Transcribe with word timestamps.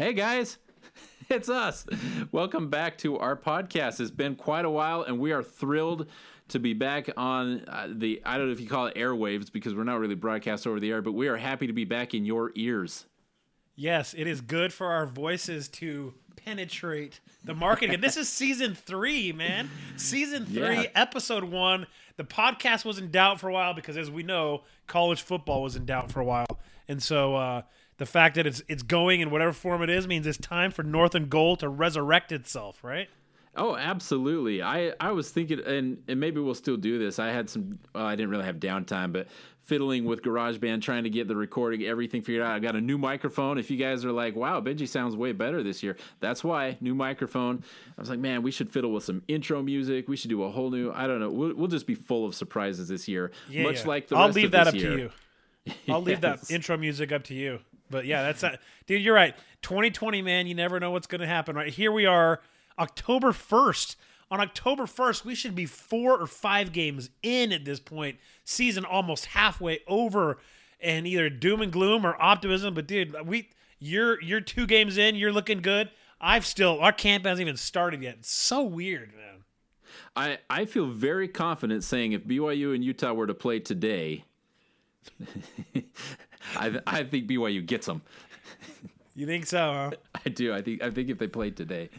Hey 0.00 0.14
guys, 0.14 0.56
it's 1.28 1.50
us. 1.50 1.84
Welcome 2.32 2.70
back 2.70 2.96
to 3.00 3.18
our 3.18 3.36
podcast. 3.36 4.00
It's 4.00 4.10
been 4.10 4.34
quite 4.34 4.64
a 4.64 4.70
while, 4.70 5.02
and 5.02 5.18
we 5.18 5.30
are 5.32 5.42
thrilled 5.42 6.06
to 6.48 6.58
be 6.58 6.72
back 6.72 7.10
on 7.18 7.66
uh, 7.68 7.86
the 7.92 8.22
I 8.24 8.38
don't 8.38 8.46
know 8.46 8.52
if 8.52 8.62
you 8.62 8.66
call 8.66 8.86
it 8.86 8.94
airwaves 8.94 9.52
because 9.52 9.74
we're 9.74 9.84
not 9.84 10.00
really 10.00 10.14
broadcast 10.14 10.66
over 10.66 10.80
the 10.80 10.90
air, 10.90 11.02
but 11.02 11.12
we 11.12 11.28
are 11.28 11.36
happy 11.36 11.66
to 11.66 11.74
be 11.74 11.84
back 11.84 12.14
in 12.14 12.24
your 12.24 12.50
ears. 12.54 13.04
Yes, 13.76 14.14
it 14.16 14.26
is 14.26 14.40
good 14.40 14.72
for 14.72 14.86
our 14.86 15.04
voices 15.04 15.68
to 15.68 16.14
penetrate 16.34 17.20
the 17.44 17.52
market. 17.52 17.90
And 17.90 18.02
this 18.02 18.16
is 18.16 18.26
season 18.26 18.74
three, 18.74 19.32
man. 19.32 19.68
Season 19.98 20.46
three, 20.46 20.84
Yeah. 20.84 20.90
episode 20.94 21.44
one. 21.44 21.86
The 22.16 22.24
podcast 22.24 22.86
was 22.86 22.98
in 22.98 23.10
doubt 23.10 23.38
for 23.38 23.50
a 23.50 23.52
while 23.52 23.74
because, 23.74 23.98
as 23.98 24.10
we 24.10 24.22
know, 24.22 24.62
college 24.86 25.20
football 25.20 25.62
was 25.62 25.76
in 25.76 25.84
doubt 25.84 26.10
for 26.10 26.20
a 26.20 26.24
while, 26.24 26.58
and 26.88 27.02
so 27.02 27.34
uh, 27.34 27.62
the 28.00 28.06
fact 28.06 28.34
that 28.36 28.46
it's 28.46 28.62
it's 28.66 28.82
going 28.82 29.20
in 29.20 29.30
whatever 29.30 29.52
form 29.52 29.82
it 29.82 29.90
is 29.90 30.08
means 30.08 30.26
it's 30.26 30.38
time 30.38 30.70
for 30.70 30.82
North 30.82 31.14
and 31.14 31.28
Gold 31.28 31.60
to 31.60 31.68
resurrect 31.68 32.32
itself, 32.32 32.82
right? 32.82 33.08
Oh, 33.54 33.76
absolutely. 33.76 34.62
I, 34.62 34.92
I 35.00 35.10
was 35.10 35.28
thinking, 35.30 35.58
and, 35.66 36.02
and 36.08 36.18
maybe 36.20 36.40
we'll 36.40 36.54
still 36.54 36.76
do 36.76 36.98
this. 37.00 37.18
I 37.18 37.30
had 37.30 37.50
some, 37.50 37.80
well, 37.92 38.06
I 38.06 38.14
didn't 38.14 38.30
really 38.30 38.44
have 38.44 38.56
downtime, 38.56 39.12
but 39.12 39.26
fiddling 39.64 40.04
with 40.04 40.22
GarageBand, 40.22 40.82
trying 40.82 41.02
to 41.02 41.10
get 41.10 41.26
the 41.26 41.34
recording, 41.34 41.82
everything 41.82 42.22
figured 42.22 42.44
out. 42.44 42.52
I 42.54 42.60
got 42.60 42.76
a 42.76 42.80
new 42.80 42.96
microphone. 42.96 43.58
If 43.58 43.68
you 43.68 43.76
guys 43.76 44.04
are 44.04 44.12
like, 44.12 44.36
wow, 44.36 44.60
Benji 44.60 44.86
sounds 44.88 45.16
way 45.16 45.32
better 45.32 45.64
this 45.64 45.82
year, 45.82 45.96
that's 46.20 46.44
why. 46.44 46.78
New 46.80 46.94
microphone. 46.94 47.64
I 47.98 48.00
was 48.00 48.08
like, 48.08 48.20
man, 48.20 48.42
we 48.42 48.52
should 48.52 48.70
fiddle 48.70 48.92
with 48.92 49.02
some 49.02 49.20
intro 49.26 49.62
music. 49.64 50.08
We 50.08 50.16
should 50.16 50.30
do 50.30 50.44
a 50.44 50.50
whole 50.50 50.70
new, 50.70 50.92
I 50.92 51.08
don't 51.08 51.18
know. 51.18 51.30
We'll, 51.30 51.54
we'll 51.56 51.68
just 51.68 51.88
be 51.88 51.96
full 51.96 52.24
of 52.24 52.36
surprises 52.36 52.88
this 52.88 53.08
year, 53.08 53.32
Yeah, 53.50 53.64
much 53.64 53.80
yeah. 53.80 53.88
like 53.88 54.06
the 54.08 54.16
I'll 54.16 54.28
leave 54.30 54.52
that 54.52 54.68
up 54.68 54.74
year. 54.74 54.90
to 54.90 54.96
you. 54.96 55.10
I'll 55.92 56.02
leave 56.02 56.20
that 56.22 56.50
intro 56.50 56.76
music 56.76 57.10
up 57.12 57.24
to 57.24 57.34
you. 57.34 57.58
But 57.90 58.06
yeah, 58.06 58.22
that's 58.22 58.42
a, 58.42 58.58
dude. 58.86 59.02
You're 59.02 59.14
right. 59.14 59.34
2020, 59.62 60.22
man. 60.22 60.46
You 60.46 60.54
never 60.54 60.80
know 60.80 60.90
what's 60.90 61.06
going 61.06 61.20
to 61.20 61.26
happen. 61.26 61.56
Right 61.56 61.72
here 61.72 61.92
we 61.92 62.06
are, 62.06 62.40
October 62.78 63.32
1st. 63.32 63.96
On 64.30 64.40
October 64.40 64.84
1st, 64.84 65.24
we 65.24 65.34
should 65.34 65.56
be 65.56 65.66
four 65.66 66.16
or 66.16 66.26
five 66.26 66.72
games 66.72 67.10
in 67.22 67.50
at 67.52 67.64
this 67.64 67.80
point. 67.80 68.18
Season 68.44 68.84
almost 68.84 69.26
halfway 69.26 69.80
over, 69.88 70.38
and 70.80 71.06
either 71.06 71.28
doom 71.28 71.60
and 71.60 71.72
gloom 71.72 72.06
or 72.06 72.20
optimism. 72.22 72.74
But 72.74 72.86
dude, 72.86 73.14
we 73.26 73.48
you're 73.80 74.22
you're 74.22 74.40
two 74.40 74.66
games 74.66 74.98
in. 74.98 75.16
You're 75.16 75.32
looking 75.32 75.62
good. 75.62 75.90
I've 76.20 76.46
still 76.46 76.78
our 76.80 76.92
camp 76.92 77.24
hasn't 77.24 77.40
even 77.40 77.56
started 77.56 78.02
yet. 78.02 78.16
It's 78.20 78.30
so 78.30 78.62
weird, 78.62 79.12
man. 79.14 79.44
I, 80.16 80.38
I 80.48 80.64
feel 80.64 80.86
very 80.86 81.28
confident 81.28 81.84
saying 81.84 82.12
if 82.12 82.24
BYU 82.24 82.74
and 82.74 82.84
Utah 82.84 83.12
were 83.12 83.26
to 83.26 83.34
play 83.34 83.60
today, 83.60 84.24
I, 86.56 86.80
I 86.86 87.02
think 87.04 87.28
BYU 87.28 87.64
gets 87.66 87.86
them. 87.86 88.02
You 89.14 89.26
think 89.26 89.46
so? 89.46 89.58
Huh? 89.58 89.90
I 90.24 90.28
do. 90.28 90.52
I 90.54 90.62
think 90.62 90.82
I 90.82 90.90
think 90.90 91.10
if 91.10 91.18
they 91.18 91.26
played 91.26 91.56
today, 91.56 91.90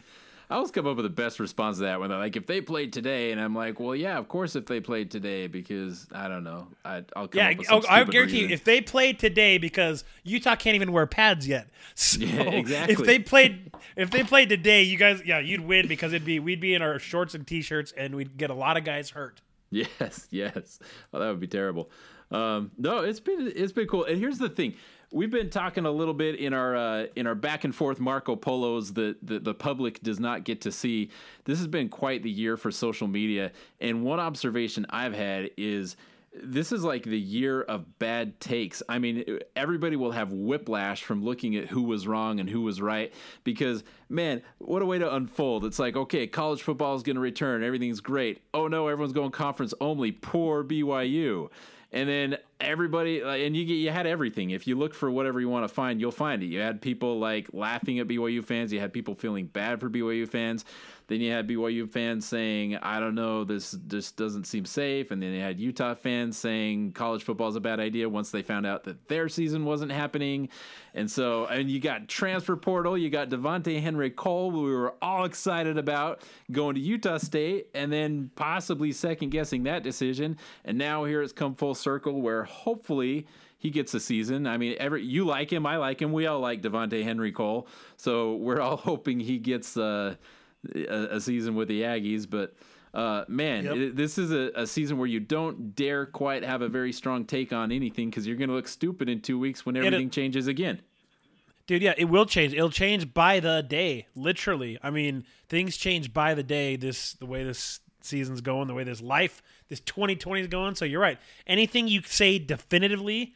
I 0.50 0.56
always 0.56 0.70
come 0.70 0.86
up 0.86 0.96
with 0.96 1.04
the 1.04 1.10
best 1.10 1.38
response 1.40 1.76
to 1.78 1.84
that 1.84 2.00
when 2.00 2.10
they're 2.10 2.18
like, 2.18 2.36
"If 2.36 2.46
they 2.46 2.60
played 2.60 2.92
today," 2.92 3.32
and 3.32 3.40
I'm 3.40 3.54
like, 3.54 3.78
"Well, 3.80 3.94
yeah, 3.94 4.18
of 4.18 4.28
course, 4.28 4.56
if 4.56 4.66
they 4.66 4.80
played 4.80 5.10
today, 5.10 5.46
because 5.46 6.06
I 6.12 6.28
don't 6.28 6.42
know, 6.44 6.68
I, 6.84 7.04
I'll 7.14 7.28
come 7.28 7.38
Yeah, 7.38 7.50
up 7.50 7.58
with 7.58 7.66
oh, 7.70 7.80
some 7.80 7.90
oh, 7.90 7.94
I 7.94 8.04
guarantee 8.04 8.36
you, 8.38 8.42
reason. 8.44 8.54
if 8.54 8.64
they 8.64 8.80
played 8.80 9.18
today, 9.18 9.58
because 9.58 10.04
Utah 10.24 10.56
can't 10.56 10.74
even 10.74 10.92
wear 10.92 11.06
pads 11.06 11.46
yet. 11.46 11.68
So 11.94 12.20
Yeah, 12.20 12.42
exactly. 12.42 12.94
If 12.94 13.06
they 13.06 13.18
played, 13.18 13.70
if 13.96 14.10
they 14.10 14.22
played 14.24 14.48
today, 14.48 14.82
you 14.82 14.96
guys, 14.96 15.22
yeah, 15.24 15.38
you'd 15.38 15.60
win 15.60 15.88
because 15.88 16.12
it'd 16.14 16.24
be 16.26 16.40
we'd 16.40 16.60
be 16.60 16.74
in 16.74 16.80
our 16.82 16.98
shorts 16.98 17.34
and 17.34 17.46
t-shirts, 17.46 17.92
and 17.96 18.14
we'd 18.14 18.36
get 18.38 18.48
a 18.50 18.54
lot 18.54 18.76
of 18.78 18.84
guys 18.84 19.10
hurt. 19.10 19.40
Yes, 19.74 20.26
yes. 20.30 20.80
Oh, 21.14 21.18
that 21.18 21.28
would 21.30 21.40
be 21.40 21.46
terrible. 21.46 21.90
Um, 22.32 22.70
no, 22.78 23.00
it's 23.00 23.20
been 23.20 23.52
it's 23.54 23.72
been 23.72 23.86
cool. 23.86 24.04
And 24.04 24.18
here's 24.18 24.38
the 24.38 24.48
thing: 24.48 24.74
we've 25.12 25.30
been 25.30 25.50
talking 25.50 25.84
a 25.84 25.90
little 25.90 26.14
bit 26.14 26.36
in 26.36 26.54
our 26.54 26.74
uh, 26.74 27.06
in 27.14 27.26
our 27.26 27.34
back 27.34 27.64
and 27.64 27.74
forth 27.74 28.00
Marco 28.00 28.34
Polos 28.34 28.94
that 28.94 29.16
the, 29.22 29.38
the 29.38 29.54
public 29.54 30.02
does 30.02 30.18
not 30.18 30.44
get 30.44 30.62
to 30.62 30.72
see. 30.72 31.10
This 31.44 31.58
has 31.58 31.68
been 31.68 31.88
quite 31.88 32.22
the 32.22 32.30
year 32.30 32.56
for 32.56 32.70
social 32.70 33.06
media. 33.06 33.52
And 33.80 34.02
one 34.02 34.18
observation 34.18 34.86
I've 34.90 35.14
had 35.14 35.50
is 35.56 35.96
this 36.34 36.72
is 36.72 36.82
like 36.82 37.02
the 37.04 37.20
year 37.20 37.60
of 37.60 37.98
bad 37.98 38.40
takes. 38.40 38.82
I 38.88 38.98
mean, 38.98 39.40
everybody 39.54 39.96
will 39.96 40.12
have 40.12 40.32
whiplash 40.32 41.04
from 41.04 41.22
looking 41.22 41.56
at 41.56 41.66
who 41.66 41.82
was 41.82 42.06
wrong 42.06 42.40
and 42.40 42.48
who 42.48 42.62
was 42.62 42.80
right 42.80 43.12
because, 43.44 43.84
man, 44.08 44.40
what 44.56 44.80
a 44.80 44.86
way 44.86 44.98
to 44.98 45.14
unfold. 45.14 45.66
It's 45.66 45.78
like, 45.78 45.94
okay, 45.94 46.26
college 46.26 46.62
football 46.62 46.94
is 46.94 47.02
going 47.02 47.16
to 47.16 47.20
return. 47.20 47.62
Everything's 47.62 48.00
great. 48.00 48.42
Oh 48.54 48.66
no, 48.66 48.88
everyone's 48.88 49.12
going 49.12 49.30
conference 49.30 49.74
only. 49.80 50.10
Poor 50.10 50.64
BYU. 50.64 51.50
And 51.92 52.08
then 52.08 52.38
everybody, 52.58 53.20
and 53.20 53.54
you 53.54 53.64
you 53.64 53.90
had 53.90 54.06
everything. 54.06 54.50
If 54.50 54.66
you 54.66 54.76
look 54.76 54.94
for 54.94 55.10
whatever 55.10 55.40
you 55.40 55.48
want 55.48 55.68
to 55.68 55.74
find, 55.74 56.00
you'll 56.00 56.10
find 56.10 56.42
it. 56.42 56.46
You 56.46 56.60
had 56.60 56.80
people 56.80 57.18
like 57.18 57.48
laughing 57.52 57.98
at 57.98 58.08
BYU 58.08 58.42
fans. 58.42 58.72
You 58.72 58.80
had 58.80 58.94
people 58.94 59.14
feeling 59.14 59.46
bad 59.46 59.78
for 59.78 59.90
BYU 59.90 60.26
fans. 60.26 60.64
Then 61.12 61.20
you 61.20 61.30
had 61.30 61.46
BYU 61.46 61.86
fans 61.86 62.26
saying, 62.26 62.76
"I 62.76 62.98
don't 62.98 63.14
know, 63.14 63.44
this 63.44 63.72
just 63.86 64.16
doesn't 64.16 64.46
seem 64.46 64.64
safe." 64.64 65.10
And 65.10 65.22
then 65.22 65.34
you 65.34 65.42
had 65.42 65.60
Utah 65.60 65.94
fans 65.94 66.38
saying 66.38 66.92
college 66.92 67.22
football 67.22 67.50
is 67.50 67.56
a 67.56 67.60
bad 67.60 67.80
idea 67.80 68.08
once 68.08 68.30
they 68.30 68.40
found 68.40 68.64
out 68.64 68.84
that 68.84 69.08
their 69.08 69.28
season 69.28 69.66
wasn't 69.66 69.92
happening. 69.92 70.48
And 70.94 71.10
so, 71.10 71.44
and 71.44 71.70
you 71.70 71.80
got 71.80 72.08
transfer 72.08 72.56
portal. 72.56 72.96
You 72.96 73.10
got 73.10 73.28
Devonta'e 73.28 73.82
Henry-Cole, 73.82 74.52
who 74.52 74.62
we 74.62 74.74
were 74.74 74.94
all 75.02 75.26
excited 75.26 75.76
about 75.76 76.22
going 76.50 76.76
to 76.76 76.80
Utah 76.80 77.18
State, 77.18 77.66
and 77.74 77.92
then 77.92 78.30
possibly 78.34 78.90
second 78.90 79.32
guessing 79.32 79.64
that 79.64 79.82
decision. 79.82 80.38
And 80.64 80.78
now 80.78 81.04
here 81.04 81.20
it's 81.20 81.34
come 81.34 81.54
full 81.54 81.74
circle, 81.74 82.22
where 82.22 82.44
hopefully 82.44 83.26
he 83.58 83.68
gets 83.68 83.92
a 83.92 84.00
season. 84.00 84.46
I 84.46 84.56
mean, 84.56 84.76
every 84.80 85.04
you 85.04 85.26
like 85.26 85.52
him, 85.52 85.66
I 85.66 85.76
like 85.76 86.00
him. 86.00 86.10
We 86.10 86.26
all 86.26 86.40
like 86.40 86.62
Devonta'e 86.62 87.04
Henry-Cole, 87.04 87.68
so 87.98 88.36
we're 88.36 88.62
all 88.62 88.76
hoping 88.88 89.20
he 89.20 89.36
gets 89.36 89.76
uh, 89.76 90.14
a, 90.74 91.16
a 91.16 91.20
season 91.20 91.54
with 91.54 91.68
the 91.68 91.82
Aggies. 91.82 92.28
But 92.28 92.54
uh, 92.94 93.24
man, 93.28 93.64
Yep. 93.64 93.76
it- 93.76 93.96
this 93.96 94.18
is 94.18 94.32
a, 94.32 94.50
a 94.54 94.66
season 94.66 94.98
where 94.98 95.06
you 95.08 95.20
don't 95.20 95.74
dare 95.74 96.06
quite 96.06 96.44
have 96.44 96.62
a 96.62 96.68
very 96.68 96.92
strong 96.92 97.24
take 97.24 97.52
on 97.52 97.72
anything 97.72 98.10
because 98.10 98.26
you're 98.26 98.36
going 98.36 98.50
to 98.50 98.54
look 98.54 98.68
stupid 98.68 99.08
in 99.08 99.20
two 99.20 99.38
weeks 99.38 99.64
when 99.66 99.76
everything 99.76 100.10
changes 100.10 100.46
again. 100.46 100.80
Dude, 101.66 101.80
yeah, 101.80 101.94
it 101.96 102.06
will 102.06 102.26
change. 102.26 102.52
It'll 102.52 102.70
change 102.70 103.14
by 103.14 103.38
the 103.40 103.62
day, 103.66 104.08
literally. 104.16 104.78
I 104.82 104.90
mean, 104.90 105.24
things 105.48 105.76
change 105.76 106.12
by 106.12 106.34
the 106.34 106.42
day. 106.42 106.74
This 106.76 107.12
the 107.14 107.24
way 107.26 107.44
this 107.44 107.78
season's 108.00 108.40
going, 108.40 108.66
the 108.66 108.74
way 108.74 108.82
this 108.82 109.00
life, 109.00 109.42
this 109.68 109.78
2020 109.80 110.40
is 110.40 110.46
going. 110.48 110.74
So 110.74 110.84
you're 110.84 111.00
right. 111.00 111.18
Anything 111.46 111.86
you 111.86 112.02
say 112.02 112.40
definitively, 112.40 113.34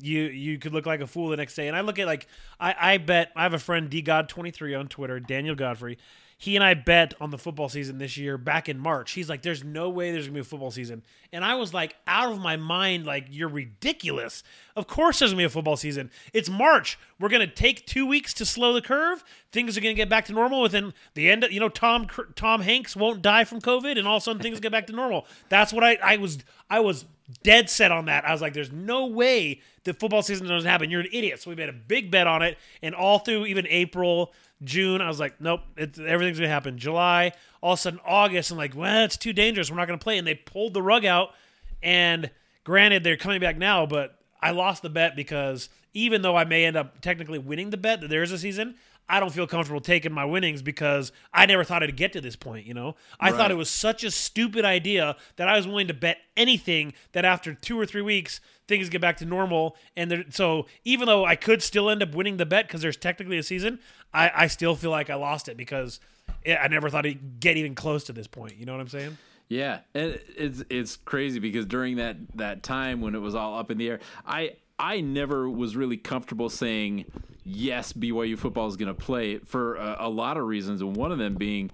you 0.00 0.22
you 0.22 0.58
could 0.58 0.72
look 0.72 0.86
like 0.86 1.00
a 1.02 1.06
fool 1.06 1.28
the 1.28 1.36
next 1.36 1.54
day. 1.54 1.68
And 1.68 1.76
I 1.76 1.82
look 1.82 1.98
at 1.98 2.06
like 2.06 2.26
I 2.58 2.74
I 2.80 2.96
bet 2.98 3.30
I 3.36 3.42
have 3.42 3.52
a 3.54 3.58
friend 3.58 3.90
D 3.90 4.00
God 4.00 4.30
23 4.30 4.74
on 4.74 4.88
Twitter, 4.88 5.20
Daniel 5.20 5.54
Godfrey. 5.54 5.98
He 6.38 6.54
and 6.54 6.62
I 6.62 6.74
bet 6.74 7.14
on 7.18 7.30
the 7.30 7.38
football 7.38 7.70
season 7.70 7.96
this 7.96 8.18
year 8.18 8.36
back 8.36 8.68
in 8.68 8.78
March. 8.78 9.12
He's 9.12 9.28
like, 9.28 9.40
"There's 9.40 9.64
no 9.64 9.88
way 9.88 10.12
there's 10.12 10.26
gonna 10.26 10.34
be 10.34 10.40
a 10.40 10.44
football 10.44 10.70
season," 10.70 11.02
and 11.32 11.42
I 11.42 11.54
was 11.54 11.72
like, 11.72 11.96
out 12.06 12.30
of 12.30 12.40
my 12.40 12.56
mind, 12.56 13.06
like, 13.06 13.26
"You're 13.30 13.48
ridiculous." 13.48 14.42
Of 14.74 14.86
course, 14.86 15.18
there's 15.18 15.30
gonna 15.30 15.40
be 15.40 15.44
a 15.44 15.48
football 15.48 15.78
season. 15.78 16.10
It's 16.34 16.50
March. 16.50 16.98
We're 17.18 17.30
gonna 17.30 17.46
take 17.46 17.86
two 17.86 18.06
weeks 18.06 18.34
to 18.34 18.44
slow 18.44 18.74
the 18.74 18.82
curve. 18.82 19.24
Things 19.50 19.78
are 19.78 19.80
gonna 19.80 19.94
get 19.94 20.10
back 20.10 20.26
to 20.26 20.32
normal 20.32 20.60
within 20.60 20.92
the 21.14 21.30
end. 21.30 21.42
Of, 21.42 21.52
you 21.52 21.60
know, 21.60 21.70
Tom 21.70 22.06
Tom 22.34 22.60
Hanks 22.60 22.94
won't 22.94 23.22
die 23.22 23.44
from 23.44 23.62
COVID, 23.62 23.98
and 23.98 24.06
all 24.06 24.18
of 24.18 24.22
a 24.22 24.24
sudden 24.24 24.42
things 24.42 24.60
get 24.60 24.72
back 24.72 24.86
to 24.88 24.92
normal. 24.92 25.26
That's 25.48 25.72
what 25.72 25.82
I 25.82 25.96
I 26.02 26.16
was 26.18 26.38
I 26.68 26.80
was 26.80 27.06
dead 27.42 27.68
set 27.68 27.90
on 27.90 28.06
that. 28.06 28.24
I 28.24 28.32
was 28.32 28.40
like, 28.40 28.54
"There's 28.54 28.72
no 28.72 29.06
way 29.06 29.60
the 29.84 29.94
football 29.94 30.22
season 30.22 30.46
doesn't 30.46 30.68
happen. 30.68 30.90
You're 30.90 31.00
an 31.00 31.08
idiot." 31.12 31.40
So 31.40 31.50
we 31.50 31.56
made 31.56 31.68
a 31.68 31.72
big 31.74 32.10
bet 32.10 32.26
on 32.26 32.42
it, 32.42 32.58
and 32.82 32.94
all 32.94 33.18
through 33.18 33.46
even 33.46 33.66
April, 33.68 34.32
June, 34.62 35.00
I 35.00 35.08
was 35.08 35.20
like, 35.20 35.40
"Nope, 35.40 35.60
it's, 35.76 35.98
everything's 35.98 36.38
gonna 36.38 36.48
happen." 36.48 36.78
July, 36.78 37.32
all 37.60 37.74
of 37.74 37.78
a 37.78 37.82
sudden 37.82 38.00
August, 38.06 38.50
I'm 38.50 38.56
like, 38.56 38.76
"Well, 38.76 39.04
it's 39.04 39.16
too 39.16 39.32
dangerous. 39.32 39.70
We're 39.70 39.76
not 39.76 39.86
gonna 39.86 39.98
play." 39.98 40.18
And 40.18 40.26
they 40.26 40.34
pulled 40.34 40.74
the 40.74 40.82
rug 40.82 41.04
out. 41.04 41.34
And 41.82 42.30
granted, 42.64 43.04
they're 43.04 43.16
coming 43.16 43.40
back 43.40 43.58
now, 43.58 43.86
but 43.86 44.18
I 44.40 44.50
lost 44.50 44.82
the 44.82 44.90
bet 44.90 45.14
because 45.16 45.68
even 45.96 46.20
though 46.22 46.36
I 46.36 46.44
may 46.44 46.64
end 46.64 46.76
up 46.76 47.00
technically 47.00 47.38
winning 47.38 47.70
the 47.70 47.76
bet 47.76 48.02
that 48.02 48.10
there 48.10 48.22
is 48.22 48.30
a 48.30 48.38
season. 48.38 48.74
I 49.08 49.20
don't 49.20 49.32
feel 49.32 49.46
comfortable 49.46 49.80
taking 49.80 50.12
my 50.12 50.24
winnings 50.24 50.62
because 50.62 51.12
I 51.32 51.46
never 51.46 51.62
thought 51.64 51.82
it'd 51.82 51.96
get 51.96 52.12
to 52.14 52.20
this 52.20 52.34
point, 52.36 52.66
you 52.66 52.74
know? 52.74 52.96
I 53.20 53.30
Right. 53.30 53.36
thought 53.36 53.50
it 53.50 53.56
was 53.56 53.70
such 53.70 54.02
a 54.02 54.10
stupid 54.10 54.64
idea 54.64 55.16
that 55.36 55.48
I 55.48 55.56
was 55.56 55.66
willing 55.66 55.86
to 55.88 55.94
bet 55.94 56.18
anything 56.36 56.92
that 57.12 57.24
after 57.24 57.54
two 57.54 57.78
or 57.78 57.86
three 57.86 58.02
weeks 58.02 58.40
things 58.68 58.88
get 58.88 59.00
back 59.00 59.16
to 59.18 59.24
normal. 59.24 59.76
And 59.96 60.10
there, 60.10 60.24
so 60.30 60.66
even 60.84 61.06
though 61.06 61.24
I 61.24 61.36
could 61.36 61.62
still 61.62 61.88
end 61.88 62.02
up 62.02 62.14
winning 62.16 62.36
the 62.36 62.46
bet 62.46 62.66
because 62.66 62.82
there's 62.82 62.96
technically 62.96 63.38
a 63.38 63.42
season, 63.44 63.78
I, 64.12 64.30
I 64.34 64.46
still 64.48 64.74
feel 64.74 64.90
like 64.90 65.08
I 65.08 65.14
lost 65.14 65.48
it 65.48 65.56
because 65.56 66.00
it, 66.42 66.58
I 66.60 66.66
never 66.66 66.90
thought 66.90 67.06
it'd 67.06 67.38
get 67.38 67.56
even 67.56 67.76
close 67.76 68.02
to 68.04 68.12
this 68.12 68.26
point. 68.26 68.56
You 68.56 68.66
know 68.66 68.72
what 68.72 68.80
I'm 68.80 68.88
saying? 68.88 69.18
Yeah, 69.48 69.78
and 69.94 70.18
it's 70.36 70.64
it's 70.68 70.96
crazy 70.96 71.38
because 71.38 71.66
during 71.66 71.96
that 71.98 72.16
that 72.34 72.64
time 72.64 73.00
when 73.00 73.14
it 73.14 73.20
was 73.20 73.36
all 73.36 73.56
up 73.56 73.70
in 73.70 73.78
the 73.78 73.88
air, 73.90 74.00
I 74.26 74.56
I 74.78 75.00
never 75.00 75.48
was 75.48 75.76
really 75.76 75.96
comfortable 75.96 76.48
saying 76.50 77.06
yes, 77.46 77.92
BYU 77.92 78.36
football 78.36 78.66
is 78.66 78.76
going 78.76 78.88
to 78.88 78.94
play 78.94 79.38
for 79.38 79.76
a, 79.76 79.96
a 80.00 80.08
lot 80.08 80.36
of 80.36 80.44
reasons, 80.44 80.80
and 80.82 80.96
one 80.96 81.12
of 81.12 81.18
them 81.18 81.34
being 81.34 81.70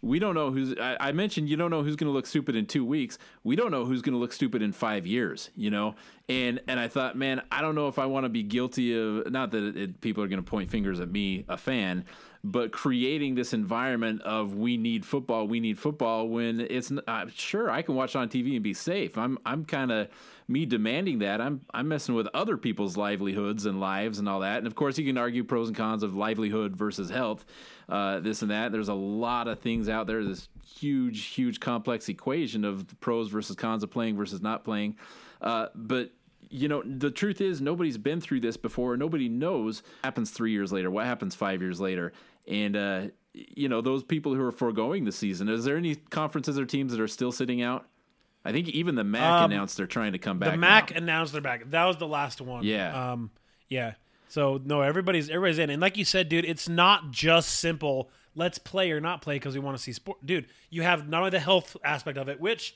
We 0.00 0.18
don't 0.18 0.34
know 0.34 0.50
who's. 0.50 0.76
I, 0.78 0.96
I 0.98 1.12
mentioned 1.12 1.48
you 1.48 1.56
don't 1.56 1.70
know 1.70 1.82
who's 1.84 1.94
going 1.94 2.08
to 2.08 2.12
look 2.12 2.26
stupid 2.26 2.56
in 2.56 2.66
two 2.66 2.84
weeks. 2.84 3.18
We 3.44 3.54
don't 3.54 3.70
know 3.70 3.84
who's 3.84 4.02
going 4.02 4.14
to 4.14 4.18
look 4.18 4.32
stupid 4.32 4.60
in 4.62 4.72
five 4.72 5.06
years. 5.06 5.50
You 5.54 5.70
know, 5.70 5.94
and 6.28 6.60
and 6.66 6.80
I 6.80 6.88
thought, 6.88 7.16
man, 7.16 7.42
I 7.52 7.60
don't 7.60 7.76
know 7.76 7.86
if 7.88 7.98
I 7.98 8.06
want 8.06 8.24
to 8.24 8.28
be 8.28 8.42
guilty 8.42 8.98
of. 8.98 9.30
Not 9.30 9.52
that 9.52 9.76
it, 9.76 10.00
people 10.00 10.24
are 10.24 10.28
going 10.28 10.42
to 10.42 10.50
point 10.50 10.70
fingers 10.70 10.98
at 10.98 11.08
me, 11.10 11.44
a 11.48 11.56
fan, 11.56 12.04
but 12.42 12.72
creating 12.72 13.36
this 13.36 13.52
environment 13.52 14.22
of 14.22 14.54
we 14.54 14.76
need 14.76 15.06
football, 15.06 15.46
we 15.46 15.60
need 15.60 15.78
football. 15.78 16.28
When 16.28 16.60
it's 16.60 16.90
uh, 17.06 17.26
sure 17.32 17.70
I 17.70 17.82
can 17.82 17.94
watch 17.94 18.16
on 18.16 18.28
TV 18.28 18.54
and 18.54 18.62
be 18.64 18.74
safe. 18.74 19.16
I'm 19.16 19.38
I'm 19.46 19.64
kind 19.64 19.92
of 19.92 20.08
me 20.48 20.66
demanding 20.66 21.20
that. 21.20 21.40
I'm 21.40 21.62
I'm 21.72 21.88
messing 21.88 22.14
with 22.14 22.28
other 22.34 22.56
people's 22.56 22.96
livelihoods 22.96 23.66
and 23.66 23.80
lives 23.80 24.18
and 24.18 24.28
all 24.28 24.40
that. 24.40 24.58
And 24.58 24.66
of 24.66 24.74
course, 24.74 24.98
you 24.98 25.06
can 25.06 25.18
argue 25.18 25.44
pros 25.44 25.68
and 25.68 25.76
cons 25.76 26.02
of 26.02 26.14
livelihood 26.14 26.76
versus 26.76 27.10
health, 27.10 27.44
uh, 27.88 28.20
this 28.20 28.42
and 28.42 28.50
that. 28.50 28.72
There's 28.72 28.88
a 28.88 28.94
lot 28.94 29.48
of 29.48 29.60
things 29.60 29.88
out 29.88 30.06
there. 30.06 30.24
This 30.24 30.48
huge, 30.66 31.26
huge, 31.26 31.60
complex 31.60 32.08
equation 32.08 32.64
of 32.64 32.88
the 32.88 32.96
pros 32.96 33.28
versus 33.28 33.56
cons 33.56 33.82
of 33.82 33.90
playing 33.90 34.16
versus 34.16 34.40
not 34.40 34.64
playing. 34.64 34.96
Uh, 35.40 35.66
but 35.74 36.10
you 36.50 36.68
know, 36.68 36.82
the 36.84 37.10
truth 37.10 37.40
is 37.40 37.60
nobody's 37.60 37.98
been 37.98 38.20
through 38.20 38.40
this 38.40 38.56
before. 38.56 38.96
Nobody 38.96 39.28
knows 39.28 39.82
what 39.82 40.04
happens 40.04 40.30
three 40.30 40.52
years 40.52 40.72
later. 40.72 40.90
What 40.90 41.06
happens 41.06 41.34
five 41.34 41.62
years 41.62 41.80
later? 41.80 42.12
And 42.46 42.76
uh, 42.76 43.02
you 43.32 43.68
know, 43.68 43.80
those 43.80 44.02
people 44.02 44.34
who 44.34 44.42
are 44.42 44.52
foregoing 44.52 45.04
the 45.04 45.12
season. 45.12 45.48
Is 45.48 45.64
there 45.64 45.76
any 45.76 45.94
conferences 45.94 46.58
or 46.58 46.66
teams 46.66 46.92
that 46.92 47.00
are 47.00 47.08
still 47.08 47.32
sitting 47.32 47.62
out? 47.62 47.86
I 48.44 48.52
think 48.52 48.68
even 48.68 48.94
the 48.94 49.04
MAC 49.04 49.22
um, 49.22 49.52
announced 49.52 49.76
they're 49.76 49.86
trying 49.86 50.12
to 50.12 50.18
come 50.18 50.38
back. 50.38 50.52
The 50.52 50.56
MAC 50.56 50.90
now. 50.90 50.96
announced 50.96 51.32
they're 51.32 51.40
back. 51.40 51.70
That 51.70 51.84
was 51.84 51.96
the 51.96 52.08
last 52.08 52.40
one. 52.40 52.64
Yeah. 52.64 53.12
Um, 53.12 53.30
yeah. 53.68 53.94
So 54.28 54.60
no, 54.64 54.80
everybody's 54.80 55.28
everybody's 55.28 55.58
in, 55.58 55.70
and 55.70 55.80
like 55.80 55.96
you 55.98 56.04
said, 56.04 56.28
dude, 56.28 56.44
it's 56.44 56.68
not 56.68 57.10
just 57.10 57.50
simple. 57.60 58.10
Let's 58.34 58.56
play 58.56 58.90
or 58.90 59.00
not 59.00 59.20
play 59.20 59.36
because 59.36 59.54
we 59.54 59.60
want 59.60 59.76
to 59.76 59.82
see 59.82 59.92
sport, 59.92 60.24
dude. 60.24 60.46
You 60.70 60.82
have 60.82 61.06
not 61.06 61.18
only 61.18 61.30
the 61.30 61.40
health 61.40 61.76
aspect 61.84 62.16
of 62.16 62.30
it, 62.30 62.40
which 62.40 62.74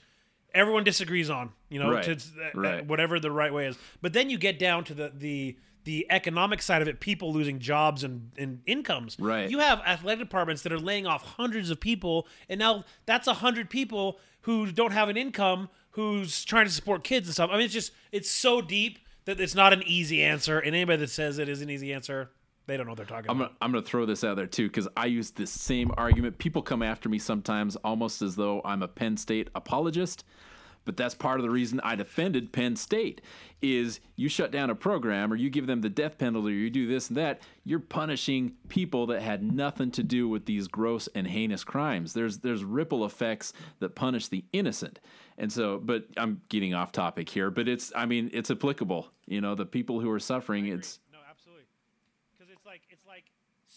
everyone 0.54 0.84
disagrees 0.84 1.30
on, 1.30 1.52
you 1.70 1.78
know, 1.78 1.92
right. 1.92 2.04
to, 2.04 2.12
uh, 2.12 2.50
right. 2.54 2.86
whatever 2.86 3.18
the 3.18 3.30
right 3.30 3.52
way 3.52 3.66
is. 3.66 3.78
But 4.02 4.12
then 4.12 4.28
you 4.28 4.36
get 4.36 4.58
down 4.58 4.84
to 4.84 4.94
the 4.94 5.12
the 5.14 5.56
the 5.86 6.04
economic 6.10 6.60
side 6.60 6.82
of 6.82 6.88
it, 6.88 6.98
people 6.98 7.32
losing 7.32 7.60
jobs 7.60 8.02
and, 8.02 8.32
and 8.36 8.60
incomes. 8.66 9.16
Right. 9.20 9.48
You 9.48 9.60
have 9.60 9.80
athletic 9.86 10.18
departments 10.18 10.62
that 10.62 10.72
are 10.72 10.80
laying 10.80 11.06
off 11.06 11.22
hundreds 11.22 11.70
of 11.70 11.78
people, 11.78 12.26
and 12.48 12.58
now 12.58 12.84
that's 13.06 13.28
a 13.28 13.34
hundred 13.34 13.70
people 13.70 14.18
who 14.42 14.70
don't 14.72 14.92
have 14.92 15.08
an 15.08 15.16
income, 15.16 15.68
who's 15.92 16.44
trying 16.44 16.66
to 16.66 16.72
support 16.72 17.04
kids 17.04 17.28
and 17.28 17.34
stuff. 17.34 17.50
I 17.50 17.56
mean, 17.56 17.64
it's 17.64 17.72
just 17.72 17.92
it's 18.10 18.28
so 18.28 18.60
deep 18.60 18.98
that 19.26 19.40
it's 19.40 19.54
not 19.54 19.72
an 19.72 19.84
easy 19.86 20.24
answer. 20.24 20.58
And 20.58 20.74
anybody 20.74 20.98
that 20.98 21.10
says 21.10 21.38
it 21.38 21.48
is 21.48 21.62
an 21.62 21.70
easy 21.70 21.92
answer, 21.92 22.30
they 22.66 22.76
don't 22.76 22.86
know 22.86 22.90
what 22.90 22.96
they're 22.96 23.06
talking 23.06 23.30
I'm 23.30 23.36
about. 23.36 23.50
Gonna, 23.50 23.58
I'm 23.60 23.72
going 23.72 23.84
to 23.84 23.88
throw 23.88 24.06
this 24.06 24.24
out 24.24 24.36
there 24.36 24.46
too 24.48 24.66
because 24.66 24.88
I 24.96 25.06
use 25.06 25.30
this 25.30 25.52
same 25.52 25.92
argument. 25.96 26.38
People 26.38 26.62
come 26.62 26.82
after 26.82 27.08
me 27.08 27.20
sometimes 27.20 27.76
almost 27.76 28.22
as 28.22 28.34
though 28.34 28.60
I'm 28.64 28.82
a 28.82 28.88
Penn 28.88 29.16
State 29.16 29.50
apologist 29.54 30.24
but 30.86 30.96
that's 30.96 31.14
part 31.14 31.38
of 31.38 31.42
the 31.42 31.50
reason 31.50 31.80
I 31.84 31.96
defended 31.96 32.52
Penn 32.52 32.76
State 32.76 33.20
is 33.60 34.00
you 34.14 34.28
shut 34.28 34.50
down 34.50 34.70
a 34.70 34.74
program 34.74 35.32
or 35.32 35.36
you 35.36 35.50
give 35.50 35.66
them 35.66 35.80
the 35.82 35.90
death 35.90 36.16
penalty 36.16 36.48
or 36.48 36.52
you 36.52 36.70
do 36.70 36.86
this 36.86 37.08
and 37.08 37.16
that, 37.16 37.42
you're 37.64 37.80
punishing 37.80 38.52
people 38.68 39.06
that 39.06 39.20
had 39.20 39.42
nothing 39.42 39.90
to 39.90 40.02
do 40.02 40.28
with 40.28 40.46
these 40.46 40.68
gross 40.68 41.08
and 41.14 41.26
heinous 41.26 41.64
crimes. 41.64 42.14
There's 42.14 42.38
there's 42.38 42.64
ripple 42.64 43.04
effects 43.04 43.52
that 43.80 43.94
punish 43.94 44.28
the 44.28 44.44
innocent. 44.52 45.00
And 45.36 45.52
so, 45.52 45.78
but 45.78 46.06
I'm 46.16 46.40
getting 46.48 46.72
off 46.72 46.92
topic 46.92 47.28
here, 47.28 47.50
but 47.50 47.68
it's 47.68 47.92
I 47.94 48.06
mean, 48.06 48.30
it's 48.32 48.50
applicable. 48.50 49.08
You 49.26 49.40
know, 49.40 49.54
the 49.54 49.66
people 49.66 50.00
who 50.00 50.10
are 50.10 50.20
suffering, 50.20 50.68
it's 50.68 51.00
No, 51.12 51.18
absolutely. 51.28 51.64
Cuz 52.38 52.48
it's 52.50 52.64
like 52.64 52.82
it's 52.90 53.06
like 53.06 53.24